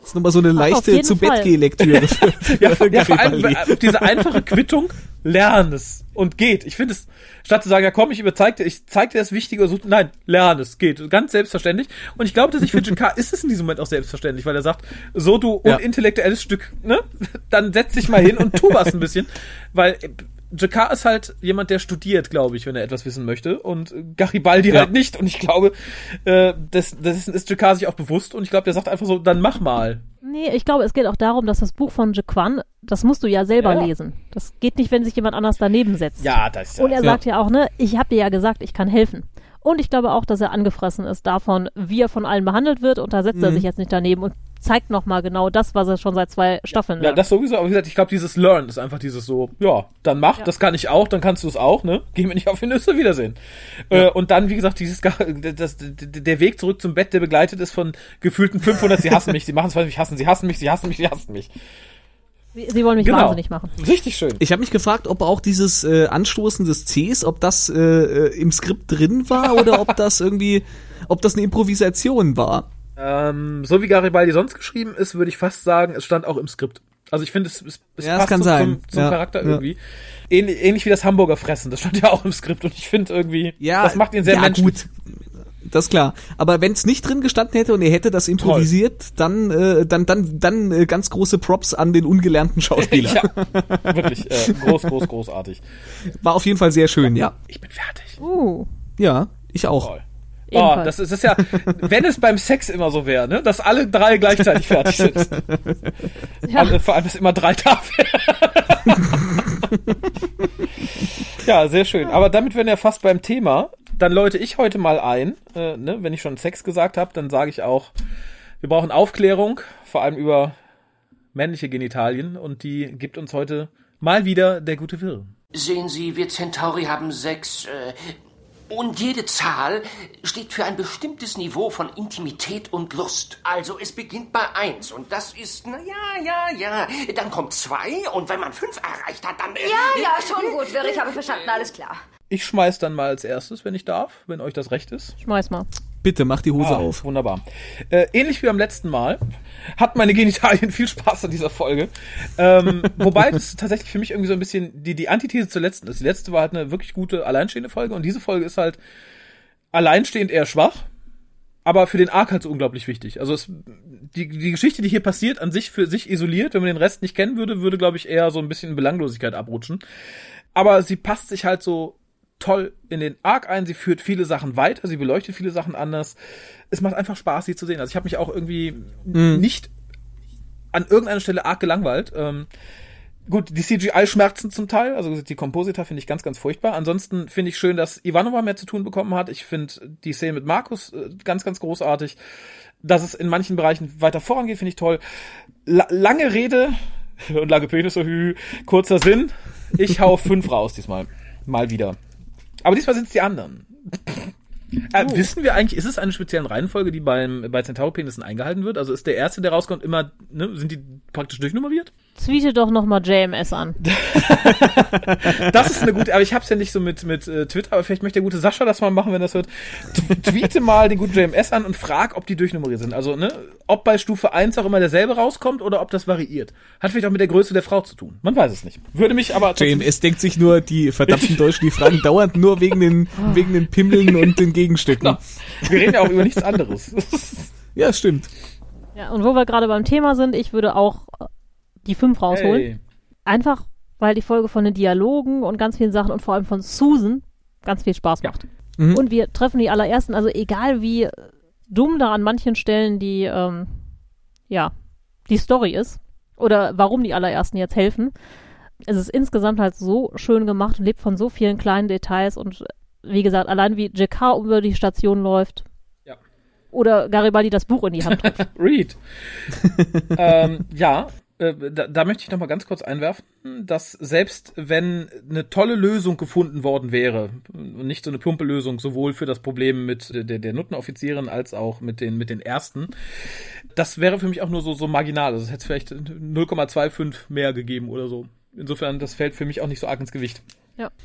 Das 0.00 0.10
ist 0.10 0.14
nochmal 0.16 0.32
so 0.32 0.40
eine 0.40 0.52
leichte 0.52 1.00
zu. 1.00 1.16
Bett 1.16 1.40
geh 1.44 1.56
Lektüre. 1.56 2.06
für- 2.08 2.62
Ja, 2.62 2.74
für 2.74 2.92
ja 2.92 3.04
vor 3.04 3.18
allem 3.18 3.42
äh, 3.44 3.76
diese 3.80 4.02
einfache 4.02 4.42
Quittung, 4.42 4.92
lern 5.22 5.72
es 5.72 6.04
und 6.12 6.36
geht. 6.36 6.66
Ich 6.66 6.76
finde 6.76 6.92
es, 6.92 7.06
statt 7.42 7.62
zu 7.62 7.70
sagen, 7.70 7.84
ja 7.84 7.90
komm, 7.90 8.10
ich 8.10 8.20
überzeig 8.20 8.56
dir, 8.56 8.64
ich 8.64 8.84
zeig 8.84 9.10
dir 9.10 9.18
das 9.18 9.32
Wichtige, 9.32 9.66
so, 9.66 9.78
nein, 9.84 10.10
lern 10.26 10.60
es, 10.60 10.76
geht. 10.76 11.08
Ganz 11.08 11.32
selbstverständlich. 11.32 11.88
Und 12.18 12.26
ich 12.26 12.34
glaube, 12.34 12.52
dass 12.52 12.60
ich 12.60 12.70
für 12.72 12.82
Jakar 12.82 13.16
ist 13.16 13.32
es 13.32 13.42
in 13.44 13.48
diesem 13.48 13.64
Moment 13.64 13.80
auch 13.80 13.86
selbstverständlich, 13.86 14.44
weil 14.44 14.54
er 14.56 14.62
sagt, 14.62 14.84
so 15.14 15.38
du 15.38 15.62
Ja. 15.64 15.76
unintellektuelles 15.76 16.42
Stück, 16.42 16.70
ne, 16.82 17.00
dann 17.48 17.72
setz 17.72 17.94
dich 17.94 18.10
mal 18.10 18.20
hin 18.20 18.36
und 18.36 18.54
tu 18.56 18.68
was 18.74 18.92
ein 18.92 19.00
bisschen, 19.00 19.26
weil 19.72 19.92
äh, 20.02 20.10
Jakar 20.56 20.92
ist 20.92 21.04
halt 21.04 21.34
jemand, 21.40 21.70
der 21.70 21.78
studiert, 21.78 22.30
glaube 22.30 22.56
ich, 22.56 22.66
wenn 22.66 22.76
er 22.76 22.82
etwas 22.82 23.04
wissen 23.04 23.24
möchte 23.24 23.58
und 23.60 23.94
Garibaldi 24.16 24.70
Ja. 24.70 24.80
halt 24.80 24.92
nicht. 24.92 25.18
Und 25.18 25.26
ich 25.26 25.38
glaube, 25.38 25.72
äh, 26.24 26.54
das, 26.70 26.96
das 27.00 27.28
ist, 27.28 27.50
Jakar 27.50 27.74
sich 27.76 27.86
auch 27.86 27.94
bewusst 27.94 28.34
und 28.34 28.42
ich 28.44 28.50
glaube, 28.50 28.64
der 28.64 28.74
sagt 28.74 28.88
einfach 28.88 29.06
so, 29.06 29.18
dann 29.18 29.40
mach 29.40 29.60
mal. 29.60 30.00
Nee, 30.22 30.50
ich 30.54 30.64
glaube, 30.64 30.84
es 30.84 30.94
geht 30.94 31.06
auch 31.06 31.16
darum, 31.16 31.46
dass 31.46 31.60
das 31.60 31.72
Buch 31.72 31.92
von 31.92 32.12
Jaquan, 32.12 32.60
das 32.82 33.04
musst 33.04 33.22
du 33.22 33.26
ja 33.26 33.44
selber 33.44 33.74
Ja, 33.74 33.80
ja. 33.80 33.86
lesen. 33.86 34.14
Das 34.32 34.54
geht 34.58 34.78
nicht, 34.78 34.90
wenn 34.90 35.04
sich 35.04 35.14
jemand 35.14 35.34
anders 35.34 35.58
daneben 35.58 35.96
setzt. 35.96 36.24
Ja, 36.24 36.50
das 36.50 36.72
ist 36.72 36.80
Und 36.80 36.90
er 36.92 37.02
sagt 37.02 37.24
ja 37.24 37.38
auch, 37.40 37.50
ne, 37.50 37.68
ich 37.78 37.96
habe 37.98 38.08
dir 38.08 38.18
ja 38.18 38.28
gesagt, 38.30 38.62
ich 38.62 38.72
kann 38.72 38.88
helfen. 38.88 39.24
Und 39.64 39.80
ich 39.80 39.88
glaube 39.88 40.12
auch, 40.12 40.26
dass 40.26 40.40
er 40.42 40.52
angefressen 40.52 41.06
ist 41.06 41.26
davon, 41.26 41.70
wie 41.74 42.02
er 42.02 42.10
von 42.10 42.26
allen 42.26 42.44
behandelt 42.44 42.82
wird. 42.82 42.98
Und 42.98 43.14
da 43.14 43.22
setzt 43.22 43.42
er 43.42 43.50
Mhm. 43.50 43.54
sich 43.54 43.62
jetzt 43.64 43.78
nicht 43.78 43.90
daneben 43.90 44.22
und 44.22 44.34
zeigt 44.60 44.90
nochmal 44.90 45.22
genau 45.22 45.48
das, 45.48 45.74
was 45.74 45.88
er 45.88 45.96
schon 45.96 46.14
seit 46.14 46.30
zwei 46.30 46.60
Staffeln 46.64 46.98
Ja, 47.02 47.08
sagt. 47.08 47.18
das 47.18 47.28
sowieso, 47.30 47.56
aber 47.56 47.64
wie 47.66 47.70
gesagt, 47.70 47.86
ich 47.86 47.94
glaube, 47.94 48.10
dieses 48.10 48.36
Learn 48.36 48.68
ist 48.68 48.78
einfach 48.78 48.98
dieses 48.98 49.24
so, 49.26 49.48
ja, 49.58 49.86
dann 50.02 50.20
mach, 50.20 50.42
das 50.42 50.58
kann 50.58 50.74
ich 50.74 50.88
auch, 50.90 51.08
dann 51.08 51.20
kannst 51.22 51.44
du 51.44 51.48
es 51.48 51.56
auch, 51.56 51.82
ne? 51.82 52.02
Geh 52.14 52.26
mir 52.26 52.34
nicht 52.34 52.46
auf 52.48 52.60
die 52.60 52.66
Nüsse, 52.66 52.96
Wiedersehen. 52.98 53.34
Äh, 53.88 54.08
und 54.10 54.30
dann, 54.30 54.48
wie 54.50 54.54
gesagt, 54.54 54.80
dieses, 54.80 55.00
das, 55.00 55.76
der 55.78 56.40
Weg 56.40 56.60
zurück 56.60 56.80
zum 56.82 56.92
Bett, 56.94 57.12
der 57.14 57.20
begleitet 57.20 57.58
ist 57.60 57.72
von 57.72 57.92
gefühlten 58.20 58.60
500, 58.60 59.00
sie 59.00 59.10
hassen 59.10 59.32
mich, 59.32 59.44
sie 59.46 59.52
machen 59.54 59.68
es, 59.68 59.76
weil 59.76 59.84
sie 59.84 59.88
mich 59.88 59.98
hassen, 59.98 60.16
sie 60.18 60.26
hassen 60.26 60.46
mich, 60.46 60.58
sie 60.58 60.70
hassen 60.70 60.88
mich, 60.88 60.98
sie 60.98 61.08
hassen 61.08 61.32
mich. 61.32 61.50
Sie, 62.54 62.84
wollen 62.84 62.96
mich 62.98 63.06
Genau. 63.06 63.18
wahnsinnig 63.18 63.50
machen. 63.50 63.68
Richtig 63.86 64.16
schön. 64.16 64.32
Ich 64.38 64.52
habe 64.52 64.60
mich 64.60 64.70
gefragt, 64.70 65.08
ob 65.08 65.22
auch 65.22 65.40
dieses 65.40 65.82
äh, 65.84 66.06
Anstoßen 66.06 66.64
des 66.64 66.84
Cs, 66.84 67.24
ob 67.24 67.40
das 67.40 67.68
äh, 67.68 67.76
äh, 67.78 68.40
im 68.40 68.52
Skript 68.52 68.84
drin 68.92 69.28
war 69.28 69.54
oder 69.56 69.80
ob 69.80 69.96
das 69.96 70.20
irgendwie, 70.20 70.62
ob 71.08 71.20
das 71.22 71.34
eine 71.34 71.42
Improvisation 71.42 72.36
war. 72.36 72.70
Ähm, 72.96 73.64
so 73.64 73.82
wie 73.82 73.88
Garibaldi 73.88 74.30
sonst 74.30 74.54
geschrieben 74.54 74.94
ist, 74.96 75.16
würde 75.16 75.28
ich 75.28 75.36
fast 75.36 75.64
sagen, 75.64 75.94
es 75.96 76.04
stand 76.04 76.26
auch 76.26 76.36
im 76.36 76.46
Skript. 76.46 76.80
Also 77.10 77.24
ich 77.24 77.32
finde, 77.32 77.48
es, 77.48 77.60
es, 77.60 77.80
es 77.96 78.06
Ja, 78.06 78.16
passt 78.18 78.28
kann 78.28 78.38
zum, 78.40 78.44
sein. 78.44 78.64
zum, 78.82 78.88
zum 78.88 79.02
Ja, 79.02 79.10
Charakter 79.10 79.42
ja. 79.42 79.48
irgendwie. 79.48 79.76
Ähnlich, 80.30 80.62
ähnlich 80.64 80.84
wie 80.86 80.90
das 80.90 81.04
Hamburger 81.04 81.36
Fressen, 81.36 81.70
das 81.70 81.80
stand 81.80 82.00
ja 82.00 82.10
auch 82.10 82.24
im 82.24 82.32
Skript 82.32 82.64
und 82.64 82.72
ich 82.74 82.88
finde 82.88 83.12
irgendwie, 83.14 83.52
Ja, 83.58 83.82
das 83.82 83.96
macht 83.96 84.14
ihn 84.14 84.22
sehr 84.24 84.34
ja, 84.34 84.40
menschlich. 84.42 84.64
gut. 84.64 84.86
Das 85.70 85.86
ist 85.86 85.90
klar. 85.90 86.14
Aber 86.36 86.60
wenn 86.60 86.72
es 86.72 86.86
nicht 86.86 87.08
drin 87.08 87.20
gestanden 87.20 87.56
hätte 87.58 87.74
und 87.74 87.82
er 87.82 87.90
hätte 87.90 88.10
das 88.10 88.28
improvisiert, 88.28 89.18
dann, 89.18 89.50
äh, 89.50 89.86
dann, 89.86 90.06
dann, 90.06 90.38
dann 90.38 90.72
äh, 90.72 90.86
ganz 90.86 91.10
große 91.10 91.38
Props 91.38 91.74
an 91.74 91.92
den 91.92 92.04
ungelernten 92.04 92.60
Schauspieler. 92.62 93.14
Ja, 93.14 93.94
wirklich, 93.94 94.30
äh, 94.30 94.52
groß, 94.52 94.82
groß, 94.82 95.08
großartig. 95.08 95.62
War 96.22 96.34
auf 96.34 96.46
jeden 96.46 96.58
Fall 96.58 96.72
sehr 96.72 96.88
schön, 96.88 97.16
ja. 97.16 97.34
Ich 97.48 97.60
bin 97.60 97.70
fertig. 97.70 98.20
Uh, 98.20 98.66
Ja, 98.98 99.28
ich 99.52 99.66
auch. 99.66 99.88
Toll. 99.88 100.02
Oh, 100.50 100.58
ebenfalls. 100.58 100.84
das 100.84 100.98
ist, 100.98 101.12
das 101.12 101.18
ist 101.18 101.24
ja, 101.24 101.36
wenn 101.80 102.04
es 102.04 102.20
beim 102.20 102.38
Sex 102.38 102.68
immer 102.68 102.90
so 102.90 103.06
wäre, 103.06 103.26
ne, 103.28 103.42
dass 103.42 103.60
alle 103.60 103.86
drei 103.86 104.18
gleichzeitig 104.18 104.66
fertig 104.66 104.96
sind. 104.96 105.16
ja. 106.48 106.60
Alle, 106.60 106.80
vor 106.80 106.94
allem, 106.94 107.04
dass 107.04 107.14
immer 107.14 107.32
drei 107.32 107.54
da 107.54 107.80
wären. 107.96 109.06
ja, 111.46 111.68
sehr 111.68 111.84
schön. 111.84 112.08
Aber 112.08 112.28
damit 112.28 112.54
wären 112.54 112.66
wir 112.66 112.76
fast 112.76 113.02
beim 113.02 113.22
Thema. 113.22 113.70
Dann 113.98 114.12
läute 114.12 114.38
ich 114.38 114.58
heute 114.58 114.78
mal 114.78 114.98
ein, 115.00 115.34
äh, 115.54 115.76
ne, 115.76 115.98
wenn 116.02 116.12
ich 116.12 116.22
schon 116.22 116.36
Sex 116.36 116.64
gesagt 116.64 116.96
habe, 116.96 117.12
dann 117.14 117.30
sage 117.30 117.50
ich 117.50 117.62
auch, 117.62 117.92
wir 118.60 118.68
brauchen 118.68 118.90
Aufklärung, 118.90 119.60
vor 119.84 120.02
allem 120.02 120.16
über 120.16 120.54
männliche 121.32 121.68
Genitalien 121.68 122.36
und 122.36 122.62
die 122.62 122.92
gibt 122.98 123.18
uns 123.18 123.32
heute 123.32 123.68
mal 124.00 124.24
wieder 124.24 124.60
der 124.60 124.76
gute 124.76 125.00
Wirr. 125.00 125.24
Sehen 125.52 125.88
Sie, 125.88 126.16
wir 126.16 126.28
Centauri 126.28 126.84
haben 126.84 127.12
sechs. 127.12 127.66
Äh, 127.66 127.92
und 128.68 128.98
jede 129.00 129.24
Zahl 129.26 129.82
steht 130.22 130.52
für 130.52 130.64
ein 130.64 130.76
bestimmtes 130.76 131.36
Niveau 131.36 131.70
von 131.70 131.88
Intimität 131.90 132.72
und 132.72 132.94
Lust. 132.94 133.38
Also 133.44 133.78
es 133.78 133.92
beginnt 133.92 134.32
bei 134.32 134.54
eins 134.54 134.92
und 134.92 135.12
das 135.12 135.34
ist, 135.34 135.66
na 135.66 135.78
ja, 135.78 136.22
ja, 136.24 136.58
ja. 136.58 136.88
Dann 137.14 137.30
kommt 137.30 137.52
zwei 137.52 138.08
und 138.12 138.28
wenn 138.28 138.40
man 138.40 138.52
fünf 138.52 138.78
erreicht 138.78 139.26
hat, 139.26 139.40
dann. 139.40 139.54
Äh, 139.56 139.60
Ja, 139.68 140.02
ja, 140.02 140.16
schon 140.26 140.50
gut, 140.52 140.72
Wirr, 140.72 140.84
ich 140.90 140.98
habe 140.98 141.12
verstanden, 141.12 141.48
alles 141.48 141.72
klar. 141.72 141.96
Ich 142.28 142.44
schmeiß 142.44 142.78
dann 142.78 142.94
mal 142.94 143.08
als 143.08 143.24
erstes, 143.24 143.64
wenn 143.64 143.74
ich 143.74 143.84
darf, 143.84 144.12
wenn 144.26 144.40
euch 144.40 144.54
das 144.54 144.70
recht 144.70 144.92
ist. 144.92 145.14
Schmeiß 145.22 145.50
mal. 145.50 145.66
Bitte, 146.04 146.24
mach 146.24 146.42
die 146.42 146.52
Hose 146.52 146.68
Ah, 146.68 146.76
auf. 146.76 147.02
Wunderbar. 147.02 147.42
Äh, 147.88 148.06
ähnlich 148.12 148.40
wie 148.42 148.46
beim 148.46 148.58
letzten 148.58 148.90
Mal 148.90 149.18
hat 149.78 149.96
meine 149.96 150.12
Genitalien 150.14 150.70
viel 150.70 150.86
Spaß 150.86 151.24
an 151.24 151.30
dieser 151.32 151.48
Folge. 151.50 151.88
Ähm, 152.38 152.82
wobei 152.98 153.30
das 153.30 153.56
tatsächlich 153.56 153.90
für 153.90 153.98
mich 153.98 154.10
irgendwie 154.10 154.28
so 154.28 154.34
ein 154.34 154.38
bisschen 154.38 154.82
die, 154.84 154.94
die 154.94 155.08
Antithese 155.08 155.48
zur 155.48 155.62
letzten 155.62 155.88
ist. 155.88 156.00
Die 156.00 156.04
letzte 156.04 156.30
war 156.30 156.42
halt 156.42 156.52
eine 156.54 156.70
wirklich 156.70 156.92
gute 156.92 157.26
alleinstehende 157.26 157.70
Folge 157.70 157.94
und 157.94 158.02
diese 158.02 158.20
Folge 158.20 158.44
ist 158.44 158.58
halt 158.58 158.78
alleinstehend 159.72 160.30
eher 160.30 160.44
schwach, 160.44 160.84
aber 161.64 161.86
für 161.86 161.96
den 161.98 162.10
Arc 162.10 162.32
halt 162.32 162.42
so 162.42 162.50
unglaublich 162.50 162.86
wichtig. 162.86 163.18
Also 163.20 163.32
es, 163.32 163.46
die, 164.14 164.28
die 164.28 164.50
Geschichte, 164.50 164.82
die 164.82 164.88
hier 164.90 165.00
passiert, 165.02 165.40
an 165.40 165.52
sich 165.52 165.70
für 165.70 165.86
sich 165.86 166.10
isoliert, 166.10 166.52
wenn 166.52 166.60
man 166.60 166.68
den 166.68 166.76
Rest 166.76 167.00
nicht 167.00 167.16
kennen 167.16 167.38
würde, 167.38 167.62
würde, 167.62 167.78
glaube 167.78 167.96
ich, 167.96 168.08
eher 168.08 168.30
so 168.30 168.38
ein 168.40 168.48
bisschen 168.48 168.68
in 168.70 168.76
Belanglosigkeit 168.76 169.32
abrutschen. 169.32 169.78
Aber 170.52 170.82
sie 170.82 170.96
passt 170.96 171.28
sich 171.30 171.46
halt 171.46 171.62
so 171.62 171.98
toll 172.38 172.74
in 172.88 173.00
den 173.00 173.16
Arc 173.22 173.48
ein. 173.48 173.66
Sie 173.66 173.74
führt 173.74 174.00
viele 174.00 174.24
Sachen 174.24 174.56
weiter, 174.56 174.86
sie 174.86 174.96
beleuchtet 174.96 175.34
viele 175.34 175.50
Sachen 175.50 175.74
anders. 175.74 176.16
Es 176.70 176.80
macht 176.80 176.94
einfach 176.94 177.16
Spaß, 177.16 177.46
sie 177.46 177.56
zu 177.56 177.66
sehen. 177.66 177.80
Also 177.80 177.90
ich 177.90 177.96
habe 177.96 178.04
mich 178.04 178.16
auch 178.16 178.28
irgendwie 178.28 178.74
nicht 179.04 179.70
an 180.72 180.86
irgendeiner 180.88 181.20
Stelle 181.20 181.44
arg 181.44 181.60
gelangweilt. 181.60 182.12
Ähm, 182.14 182.46
gut, 183.30 183.50
die 183.56 183.62
CGI-Schmerzen 183.62 184.50
zum 184.50 184.68
Teil, 184.68 184.94
also 184.96 185.22
die 185.22 185.34
Kompositor 185.36 185.84
finde 185.84 186.00
ich 186.00 186.06
ganz, 186.06 186.22
ganz 186.22 186.36
furchtbar. 186.36 186.74
Ansonsten 186.74 187.28
finde 187.28 187.50
ich 187.50 187.58
schön, 187.58 187.76
dass 187.76 188.04
Ivanova 188.04 188.42
mehr 188.42 188.56
zu 188.56 188.66
tun 188.66 188.84
bekommen 188.84 189.14
hat. 189.14 189.28
Ich 189.28 189.44
finde 189.44 189.72
die 190.04 190.12
Szene 190.12 190.32
mit 190.34 190.44
Markus 190.44 190.92
äh, 190.92 191.10
ganz, 191.22 191.44
ganz 191.44 191.60
großartig. 191.60 192.16
Dass 192.82 193.02
es 193.02 193.14
in 193.14 193.28
manchen 193.28 193.56
Bereichen 193.56 194.00
weiter 194.00 194.20
vorangeht, 194.20 194.58
finde 194.58 194.70
ich 194.70 194.76
toll. 194.76 194.98
La 195.64 195.86
lange 195.88 196.34
Rede 196.34 196.74
und 197.34 197.48
lange 197.48 197.68
Penis, 197.68 197.94
so 197.94 198.04
kurzer 198.66 198.98
Sinn. 198.98 199.30
Ich 199.78 200.00
hau 200.00 200.16
fünf 200.16 200.50
raus 200.50 200.74
diesmal. 200.74 201.06
Mal 201.46 201.70
wieder. 201.70 201.96
Aber 202.64 202.74
diesmal 202.74 202.94
sind 202.94 203.04
es 203.04 203.10
die 203.10 203.20
anderen. 203.20 203.66
Äh, 204.92 205.06
Wissen 205.14 205.42
wir 205.42 205.54
eigentlich, 205.54 205.76
ist 205.78 205.84
es 205.84 205.98
eine 205.98 206.12
spezielle 206.12 206.50
Reihenfolge, 206.50 206.92
die 206.92 207.00
beim, 207.00 207.46
bei 207.50 207.62
Centaur-Penissen 207.62 208.22
eingehalten 208.22 208.64
wird? 208.64 208.78
Also 208.78 208.92
ist 208.92 209.06
der 209.06 209.16
erste, 209.16 209.40
der 209.40 209.52
rauskommt, 209.52 209.82
immer, 209.82 210.12
ne, 210.30 210.56
sind 210.56 210.72
die 210.72 210.78
praktisch 211.12 211.38
durchnummeriert? 211.40 211.92
Tweete 212.24 212.52
doch 212.52 212.70
nochmal 212.70 213.02
JMS 213.04 213.52
an. 213.52 213.74
Das 215.52 215.70
ist 215.70 215.82
eine 215.82 215.92
gute, 215.92 216.12
aber 216.12 216.22
ich 216.22 216.34
hab's 216.34 216.48
ja 216.48 216.56
nicht 216.56 216.72
so 216.72 216.80
mit, 216.80 217.04
mit 217.04 217.26
äh, 217.28 217.46
Twitter, 217.46 217.72
aber 217.72 217.84
vielleicht 217.84 218.02
möchte 218.02 218.20
der 218.20 218.22
gute 218.22 218.38
Sascha 218.38 218.64
das 218.64 218.80
mal 218.80 218.90
machen, 218.90 219.12
wenn 219.12 219.20
das 219.20 219.34
wird. 219.34 219.46
T 219.94 220.30
tweete 220.30 220.60
mal 220.60 220.88
den 220.88 220.98
guten 220.98 221.12
JMS 221.12 221.52
an 221.52 221.64
und 221.64 221.76
frag, 221.76 222.16
ob 222.16 222.26
die 222.26 222.36
durchnummeriert 222.36 222.80
sind. 222.80 222.94
Also, 222.94 223.16
ne, 223.16 223.32
ob 223.66 223.84
bei 223.84 223.98
Stufe 223.98 224.32
1 224.32 224.58
auch 224.58 224.64
immer 224.64 224.80
derselbe 224.80 225.14
rauskommt 225.14 225.62
oder 225.62 225.80
ob 225.80 225.90
das 225.90 226.06
variiert. 226.06 226.52
Hat 226.80 226.90
vielleicht 226.90 227.06
auch 227.06 227.10
mit 227.10 227.20
der 227.20 227.28
Größe 227.28 227.54
der 227.54 227.62
Frau 227.62 227.80
zu 227.80 227.94
tun. 227.96 228.18
Man 228.22 228.36
weiß 228.36 228.52
es 228.52 228.64
nicht. 228.64 228.80
Würde 228.92 229.14
mich 229.14 229.34
aber 229.34 229.54
JMS 229.56 230.00
denkt 230.00 230.20
sich 230.20 230.36
nur, 230.36 230.60
die 230.60 230.92
verdammten 230.92 231.36
Deutschen, 231.38 231.64
die 231.64 231.70
fragen 231.70 232.00
dauernd 232.02 232.36
nur 232.36 232.60
wegen 232.60 232.80
den, 232.80 233.08
wegen 233.32 233.52
den 233.52 233.68
Pimmeln 233.68 234.16
und 234.16 234.38
den 234.38 234.52
Gegenstücken. 234.64 235.16
Wir 235.68 235.80
reden 235.80 235.94
ja 235.94 236.00
auch 236.00 236.08
über 236.08 236.24
nichts 236.24 236.42
anderes. 236.42 236.94
Ja, 237.76 237.92
stimmt. 237.92 238.28
Ja, 238.94 239.10
und 239.10 239.24
wo 239.24 239.32
wir 239.32 239.44
gerade 239.46 239.66
beim 239.66 239.82
Thema 239.84 240.14
sind, 240.14 240.36
ich 240.36 240.52
würde 240.52 240.76
auch 240.76 241.08
äh, 241.18 241.24
die 241.88 241.96
fünf 241.96 242.22
rausholen. 242.22 242.62
Hey. 242.62 242.78
Einfach, 243.24 243.64
weil 243.98 244.14
die 244.14 244.22
Folge 244.22 244.46
von 244.46 244.62
den 244.64 244.74
Dialogen 244.74 245.42
und 245.42 245.58
ganz 245.58 245.78
vielen 245.78 245.90
Sachen 245.90 246.12
und 246.12 246.22
vor 246.22 246.34
allem 246.34 246.44
von 246.44 246.62
Susan 246.62 247.24
ganz 247.62 247.82
viel 247.82 247.94
Spaß 247.94 248.22
Ja. 248.22 248.30
macht. 248.30 248.46
Mhm. 248.78 248.96
Und 248.96 249.10
wir 249.10 249.32
treffen 249.32 249.58
die 249.58 249.70
allerersten, 249.70 250.14
also 250.14 250.28
egal 250.28 250.82
wie 250.82 251.08
dumm 251.68 251.98
da 251.98 252.12
an 252.12 252.22
manchen 252.22 252.54
Stellen 252.54 253.00
die, 253.00 253.24
ähm, 253.24 253.66
ja, 254.46 254.70
die 255.28 255.38
Story 255.38 255.74
ist 255.74 255.98
oder 256.36 256.78
warum 256.78 257.02
die 257.02 257.12
allerersten 257.12 257.56
jetzt 257.56 257.74
helfen, 257.74 258.12
es 258.86 258.96
ist 258.96 259.08
insgesamt 259.10 259.58
halt 259.58 259.74
so 259.74 260.12
schön 260.14 260.46
gemacht 260.46 260.78
und 260.78 260.84
lebt 260.84 261.00
von 261.00 261.16
so 261.16 261.28
vielen 261.28 261.58
kleinen 261.58 261.88
Details 261.88 262.36
und 262.36 262.64
wie 263.06 263.22
gesagt, 263.22 263.48
allein 263.48 263.76
wie 263.76 263.86
JK 263.86 264.38
über 264.38 264.60
die 264.60 264.74
Station 264.74 265.22
läuft. 265.22 265.64
Ja. 266.04 266.16
Oder 266.70 267.08
Garibaldi 267.08 267.50
das 267.50 267.64
Buch 267.64 267.84
in 267.84 267.94
die 267.94 268.04
Hand 268.04 268.22
drückt. 268.22 268.46
Read. 268.58 268.96
ähm, 270.18 270.64
ja, 270.74 271.08
äh, 271.38 271.54
da, 271.72 271.88
da 271.88 272.04
möchte 272.04 272.22
ich 272.22 272.30
noch 272.30 272.38
mal 272.38 272.46
ganz 272.46 272.66
kurz 272.66 272.82
einwerfen, 272.82 273.24
dass 273.62 273.92
selbst 273.92 274.52
wenn 274.56 275.08
eine 275.28 275.50
tolle 275.50 275.74
Lösung 275.74 276.16
gefunden 276.16 276.62
worden 276.62 276.92
wäre, 276.92 277.30
und 277.52 277.86
nicht 277.86 278.04
so 278.04 278.10
eine 278.10 278.18
plumpe 278.18 278.44
Lösung, 278.44 278.78
sowohl 278.78 279.14
für 279.14 279.26
das 279.26 279.40
Problem 279.40 279.84
mit 279.84 280.10
der, 280.14 280.38
der 280.38 280.52
Nutteноffizierin 280.52 281.28
als 281.28 281.52
auch 281.52 281.80
mit 281.80 282.00
den, 282.00 282.16
mit 282.16 282.30
den 282.30 282.40
Ersten, 282.40 282.88
das 283.74 283.98
wäre 283.98 284.20
für 284.20 284.28
mich 284.28 284.42
auch 284.42 284.48
nur 284.48 284.62
so, 284.62 284.74
so 284.74 284.86
marginal. 284.86 285.32
Also 285.32 285.44
es 285.46 285.50
hätte 285.50 285.66
vielleicht 285.66 285.92
0,25 285.92 287.16
mehr 287.28 287.52
gegeben 287.52 287.88
oder 287.88 288.06
so. 288.06 288.26
Insofern, 288.56 289.00
das 289.00 289.14
fällt 289.14 289.34
für 289.34 289.44
mich 289.44 289.60
auch 289.60 289.66
nicht 289.66 289.80
so 289.80 289.88
arg 289.88 289.98
ins 289.98 290.12
Gewicht. 290.12 290.42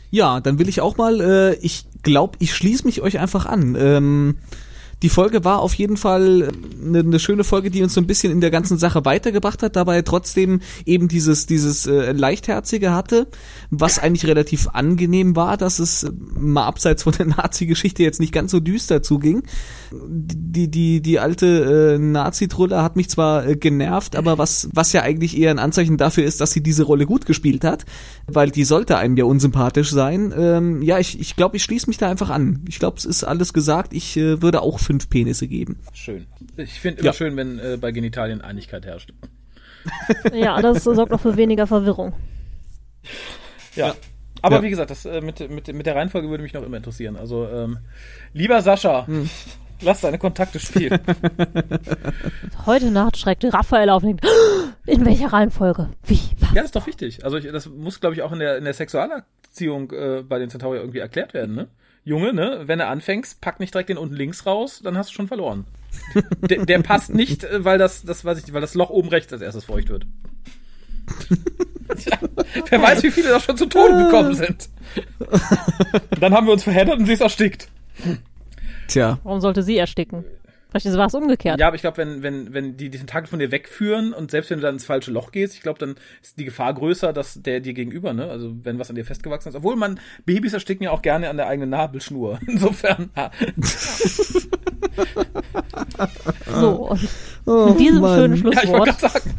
Ja, 0.10 0.40
dann 0.40 0.60
will 0.60 0.70
ich 0.70 0.82
auch 0.82 0.98
mal, 0.98 1.22
äh, 1.22 1.54
ich 1.56 1.86
glaube, 2.04 2.38
ich 2.40 2.54
schließe 2.54 2.86
mich 2.86 3.02
euch 3.02 3.20
einfach 3.20 3.46
an. 3.46 3.76
Ähm, 3.80 4.38
die 5.02 5.10
Folge 5.10 5.46
war 5.46 5.60
auf 5.60 5.74
jeden 5.76 5.96
Fall 5.96 6.52
eine, 6.84 7.00
eine 7.00 7.20
schöne 7.20 7.44
Folge, 7.44 7.72
die 7.72 7.84
uns 7.84 7.94
so 7.94 8.02
ein 8.02 8.08
bisschen 8.08 8.32
in 8.32 8.42
der 8.42 8.52
ganzen 8.52 8.78
Sache 8.78 9.06
weitergebracht 9.06 9.64
hat, 9.64 9.76
dabei 9.76 10.02
trotzdem 10.02 10.60
eben 10.86 11.08
dieses 11.08 11.46
dieses 11.46 11.86
äh, 11.86 12.12
leichtherzige 12.12 12.92
hatte, 12.92 13.28
was 13.70 14.00
eigentlich 14.00 14.26
relativ 14.26 14.68
angenehm 14.74 15.36
war, 15.36 15.56
dass 15.56 15.80
es 15.80 16.04
äh, 16.04 16.12
mal 16.38 16.66
abseits 16.66 17.04
von 17.04 17.14
der 17.14 17.26
Nazi-Geschichte 17.38 18.04
jetzt 18.04 18.20
nicht 18.20 18.34
ganz 18.34 18.52
so 18.52 18.60
düster 18.60 19.02
zuging. 19.02 19.44
Die 19.92 20.70
die 20.70 21.02
die 21.02 21.20
alte 21.20 21.96
äh, 21.96 21.98
Nazi-Trulle 21.98 22.84
hat 22.84 22.98
mich 22.98 23.10
zwar 23.10 23.48
äh, 23.48 23.56
genervt, 23.56 24.18
aber 24.18 24.38
was 24.38 24.70
was 24.74 24.92
ja 24.92 25.02
eigentlich 25.02 25.38
eher 25.38 25.52
ein 25.52 25.60
Anzeichen 25.60 25.98
dafür 25.98 26.26
ist, 26.26 26.42
dass 26.42 26.52
sie 26.52 26.62
diese 26.62 26.84
Rolle 26.84 27.06
gut 27.06 27.26
gespielt 27.26 27.64
hat, 27.64 27.86
weil 28.28 28.52
die 28.52 28.66
sollte 28.66 28.98
einem 28.98 29.16
ja 29.16 29.24
unsympathisch 29.24 29.92
sein. 29.92 30.34
Ähm, 30.38 30.82
ja, 30.82 31.00
ich 31.00 31.20
ich 31.20 31.38
glaube, 31.38 31.56
ich 31.56 31.64
schließe 31.64 31.88
mich 31.88 31.98
da 31.98 32.10
einfach 32.10 32.30
an. 32.30 32.64
Ich 32.68 32.80
glaube, 32.80 32.98
es 32.98 33.06
ist 33.06 33.24
alles 33.24 33.54
gesagt. 33.54 33.94
Ich 33.94 34.18
äh, 34.18 34.42
würde 34.42 34.62
auch 34.62 34.80
fünf 34.90 35.08
Penisse 35.08 35.48
geben. 35.48 35.78
Schön. 35.94 36.26
Ich 36.58 36.80
finde 36.80 37.02
immer 37.02 37.10
Ja. 37.12 37.14
schön, 37.14 37.38
wenn 37.38 37.60
äh, 37.60 37.78
bei 37.80 37.92
Genitalien 37.92 38.42
Einigkeit 38.42 38.88
herrscht. 38.88 39.14
ja, 40.34 40.60
das 40.64 40.84
sorgt 40.84 41.14
auch 41.14 41.20
für 41.20 41.38
weniger 41.38 41.68
Verwirrung. 41.68 42.14
Ja. 43.76 43.94
Aber 44.42 44.56
Ja. 44.56 44.64
wie 44.64 44.72
gesagt, 44.72 44.90
das 44.90 45.06
äh, 45.06 45.22
mit, 45.22 45.48
mit, 45.48 45.72
mit 45.72 45.86
der 45.86 45.96
Reihenfolge 45.96 46.28
würde 46.28 46.42
mich 46.42 46.54
noch 46.54 46.64
immer 46.64 46.78
interessieren. 46.78 47.18
Also, 47.18 47.48
ähm, 47.48 47.78
lieber 48.34 48.64
Sascha, 48.64 49.06
Lass 49.82 50.02
deine 50.02 50.18
Kontakte 50.18 50.60
spielen. 50.60 51.00
Heute 52.66 52.90
Nacht 52.92 53.16
schreckte 53.18 53.54
Raphael 53.54 53.90
auf 53.92 54.02
und 54.04 54.08
denkt, 54.10 54.26
in 54.88 55.06
welcher 55.06 55.32
Reihenfolge? 55.32 55.88
Wie? 56.06 56.20
Was? 56.40 56.50
Ja, 56.50 56.56
das 56.56 56.66
ist 56.66 56.76
doch 56.76 56.88
wichtig. 56.88 57.24
Also 57.24 57.38
ich, 57.38 57.46
das 57.50 57.68
muss, 57.70 58.00
glaube 58.02 58.16
ich, 58.16 58.22
auch 58.24 58.32
in 58.34 58.40
der, 58.40 58.58
in 58.58 58.66
der 58.66 58.74
Sexualerziehung 58.74 59.92
äh, 59.92 60.24
bei 60.28 60.40
den 60.40 60.50
Centauri 60.50 60.80
irgendwie 60.80 60.98
erklärt 61.00 61.34
werden, 61.36 61.56
ne? 61.56 61.68
Junge, 62.10 62.34
ne, 62.34 62.64
wenn 62.66 62.80
du 62.80 62.88
anfängst, 62.88 63.40
pack 63.40 63.60
nicht 63.60 63.76
direkt 63.76 63.90
den 63.90 64.00
unten 64.00 64.16
links 64.16 64.48
raus, 64.48 64.82
dann 64.84 64.98
hast 64.98 65.12
du 65.12 65.14
schon 65.14 65.28
verloren. 65.28 65.66
der, 66.42 66.66
der 66.66 66.80
passt 66.80 67.14
nicht, 67.14 67.44
äh, 67.44 67.64
weil 67.64 67.78
das, 67.78 68.02
das 68.02 68.26
weiß 68.26 68.40
ich 68.40 68.46
nicht, 68.46 68.54
weil 68.54 68.62
das 68.62 68.74
Loch 68.74 68.90
oben 68.90 69.10
rechts 69.10 69.32
als 69.32 69.44
erstes 69.44 69.66
feucht 69.66 69.90
wird. 69.90 70.08
Tja, 71.96 72.18
wer 72.70 72.82
weiß, 72.82 73.04
wie 73.04 73.12
viele 73.12 73.30
da 73.30 73.40
schon 73.40 73.58
zu 73.58 73.68
Tode 73.68 74.06
gekommen 74.06 74.34
sind. 74.34 74.70
Und 75.30 76.22
dann 76.22 76.34
haben 76.34 76.48
wir 76.48 76.54
uns 76.54 76.64
verheddert 76.64 76.98
und 76.98 77.06
sie 77.06 77.14
ist 77.14 77.22
erstickt. 77.22 77.70
Tja. 78.88 79.20
Warum 79.24 79.40
sollte 79.40 79.62
sie 79.62 79.78
ersticken? 79.78 80.26
Vielleicht 80.70 80.86
war 80.98 81.08
es 81.08 81.16
umgekehrt. 81.16 81.60
Ja, 81.60 81.68
aber 81.68 81.76
ich 81.76 81.82
glaube, 81.82 81.98
wenn, 81.98 82.22
wenn, 82.22 82.54
wenn 82.54 82.78
die 82.78 82.90
die 82.90 83.00
Tentakel 83.00 83.28
von 83.28 83.40
dir 83.40 83.52
wegführen 83.52 84.14
und 84.14 84.30
selbst 84.30 84.52
wenn 84.52 84.60
du 84.60 84.64
dann 84.64 84.76
ins 84.76 84.86
falsche 84.86 85.10
Loch 85.12 85.32
gehst, 85.32 85.56
ich 85.56 85.62
glaube, 85.62 85.80
dann 85.80 85.96
ist 86.22 86.38
die 86.38 86.46
Gefahr 86.46 86.74
größer, 86.76 87.12
dass 87.12 87.42
der 87.42 87.60
dir 87.60 87.74
gegenüber, 87.74 88.14
ne? 88.14 88.30
Also 88.30 88.56
wenn 88.64 88.78
was 88.78 88.90
an 88.92 88.96
dir 88.96 89.04
festgewachsen 89.04 89.50
ist. 89.50 89.56
Obwohl 89.56 89.76
man, 89.76 90.00
Babys 90.26 90.54
ersticken 90.54 90.84
ja 90.84 90.92
auch 90.92 91.02
gerne 91.02 91.30
an 91.30 91.38
der 91.38 91.48
eigenen 91.48 91.72
Nabelschnur. 91.72 92.40
Insofern. 92.48 93.10
Ja. 93.18 93.32
So, 96.60 96.96
und 97.46 97.70
mit 97.70 97.80
diesem 97.80 98.02
Mann. 98.02 98.38
schönen 98.38 98.52
Ja, 98.52 98.64
ich 98.64 98.70
wollte 98.70 98.94
Schlusswort, 98.94 99.00
gerade 99.00 99.00
sagen. 99.00 99.34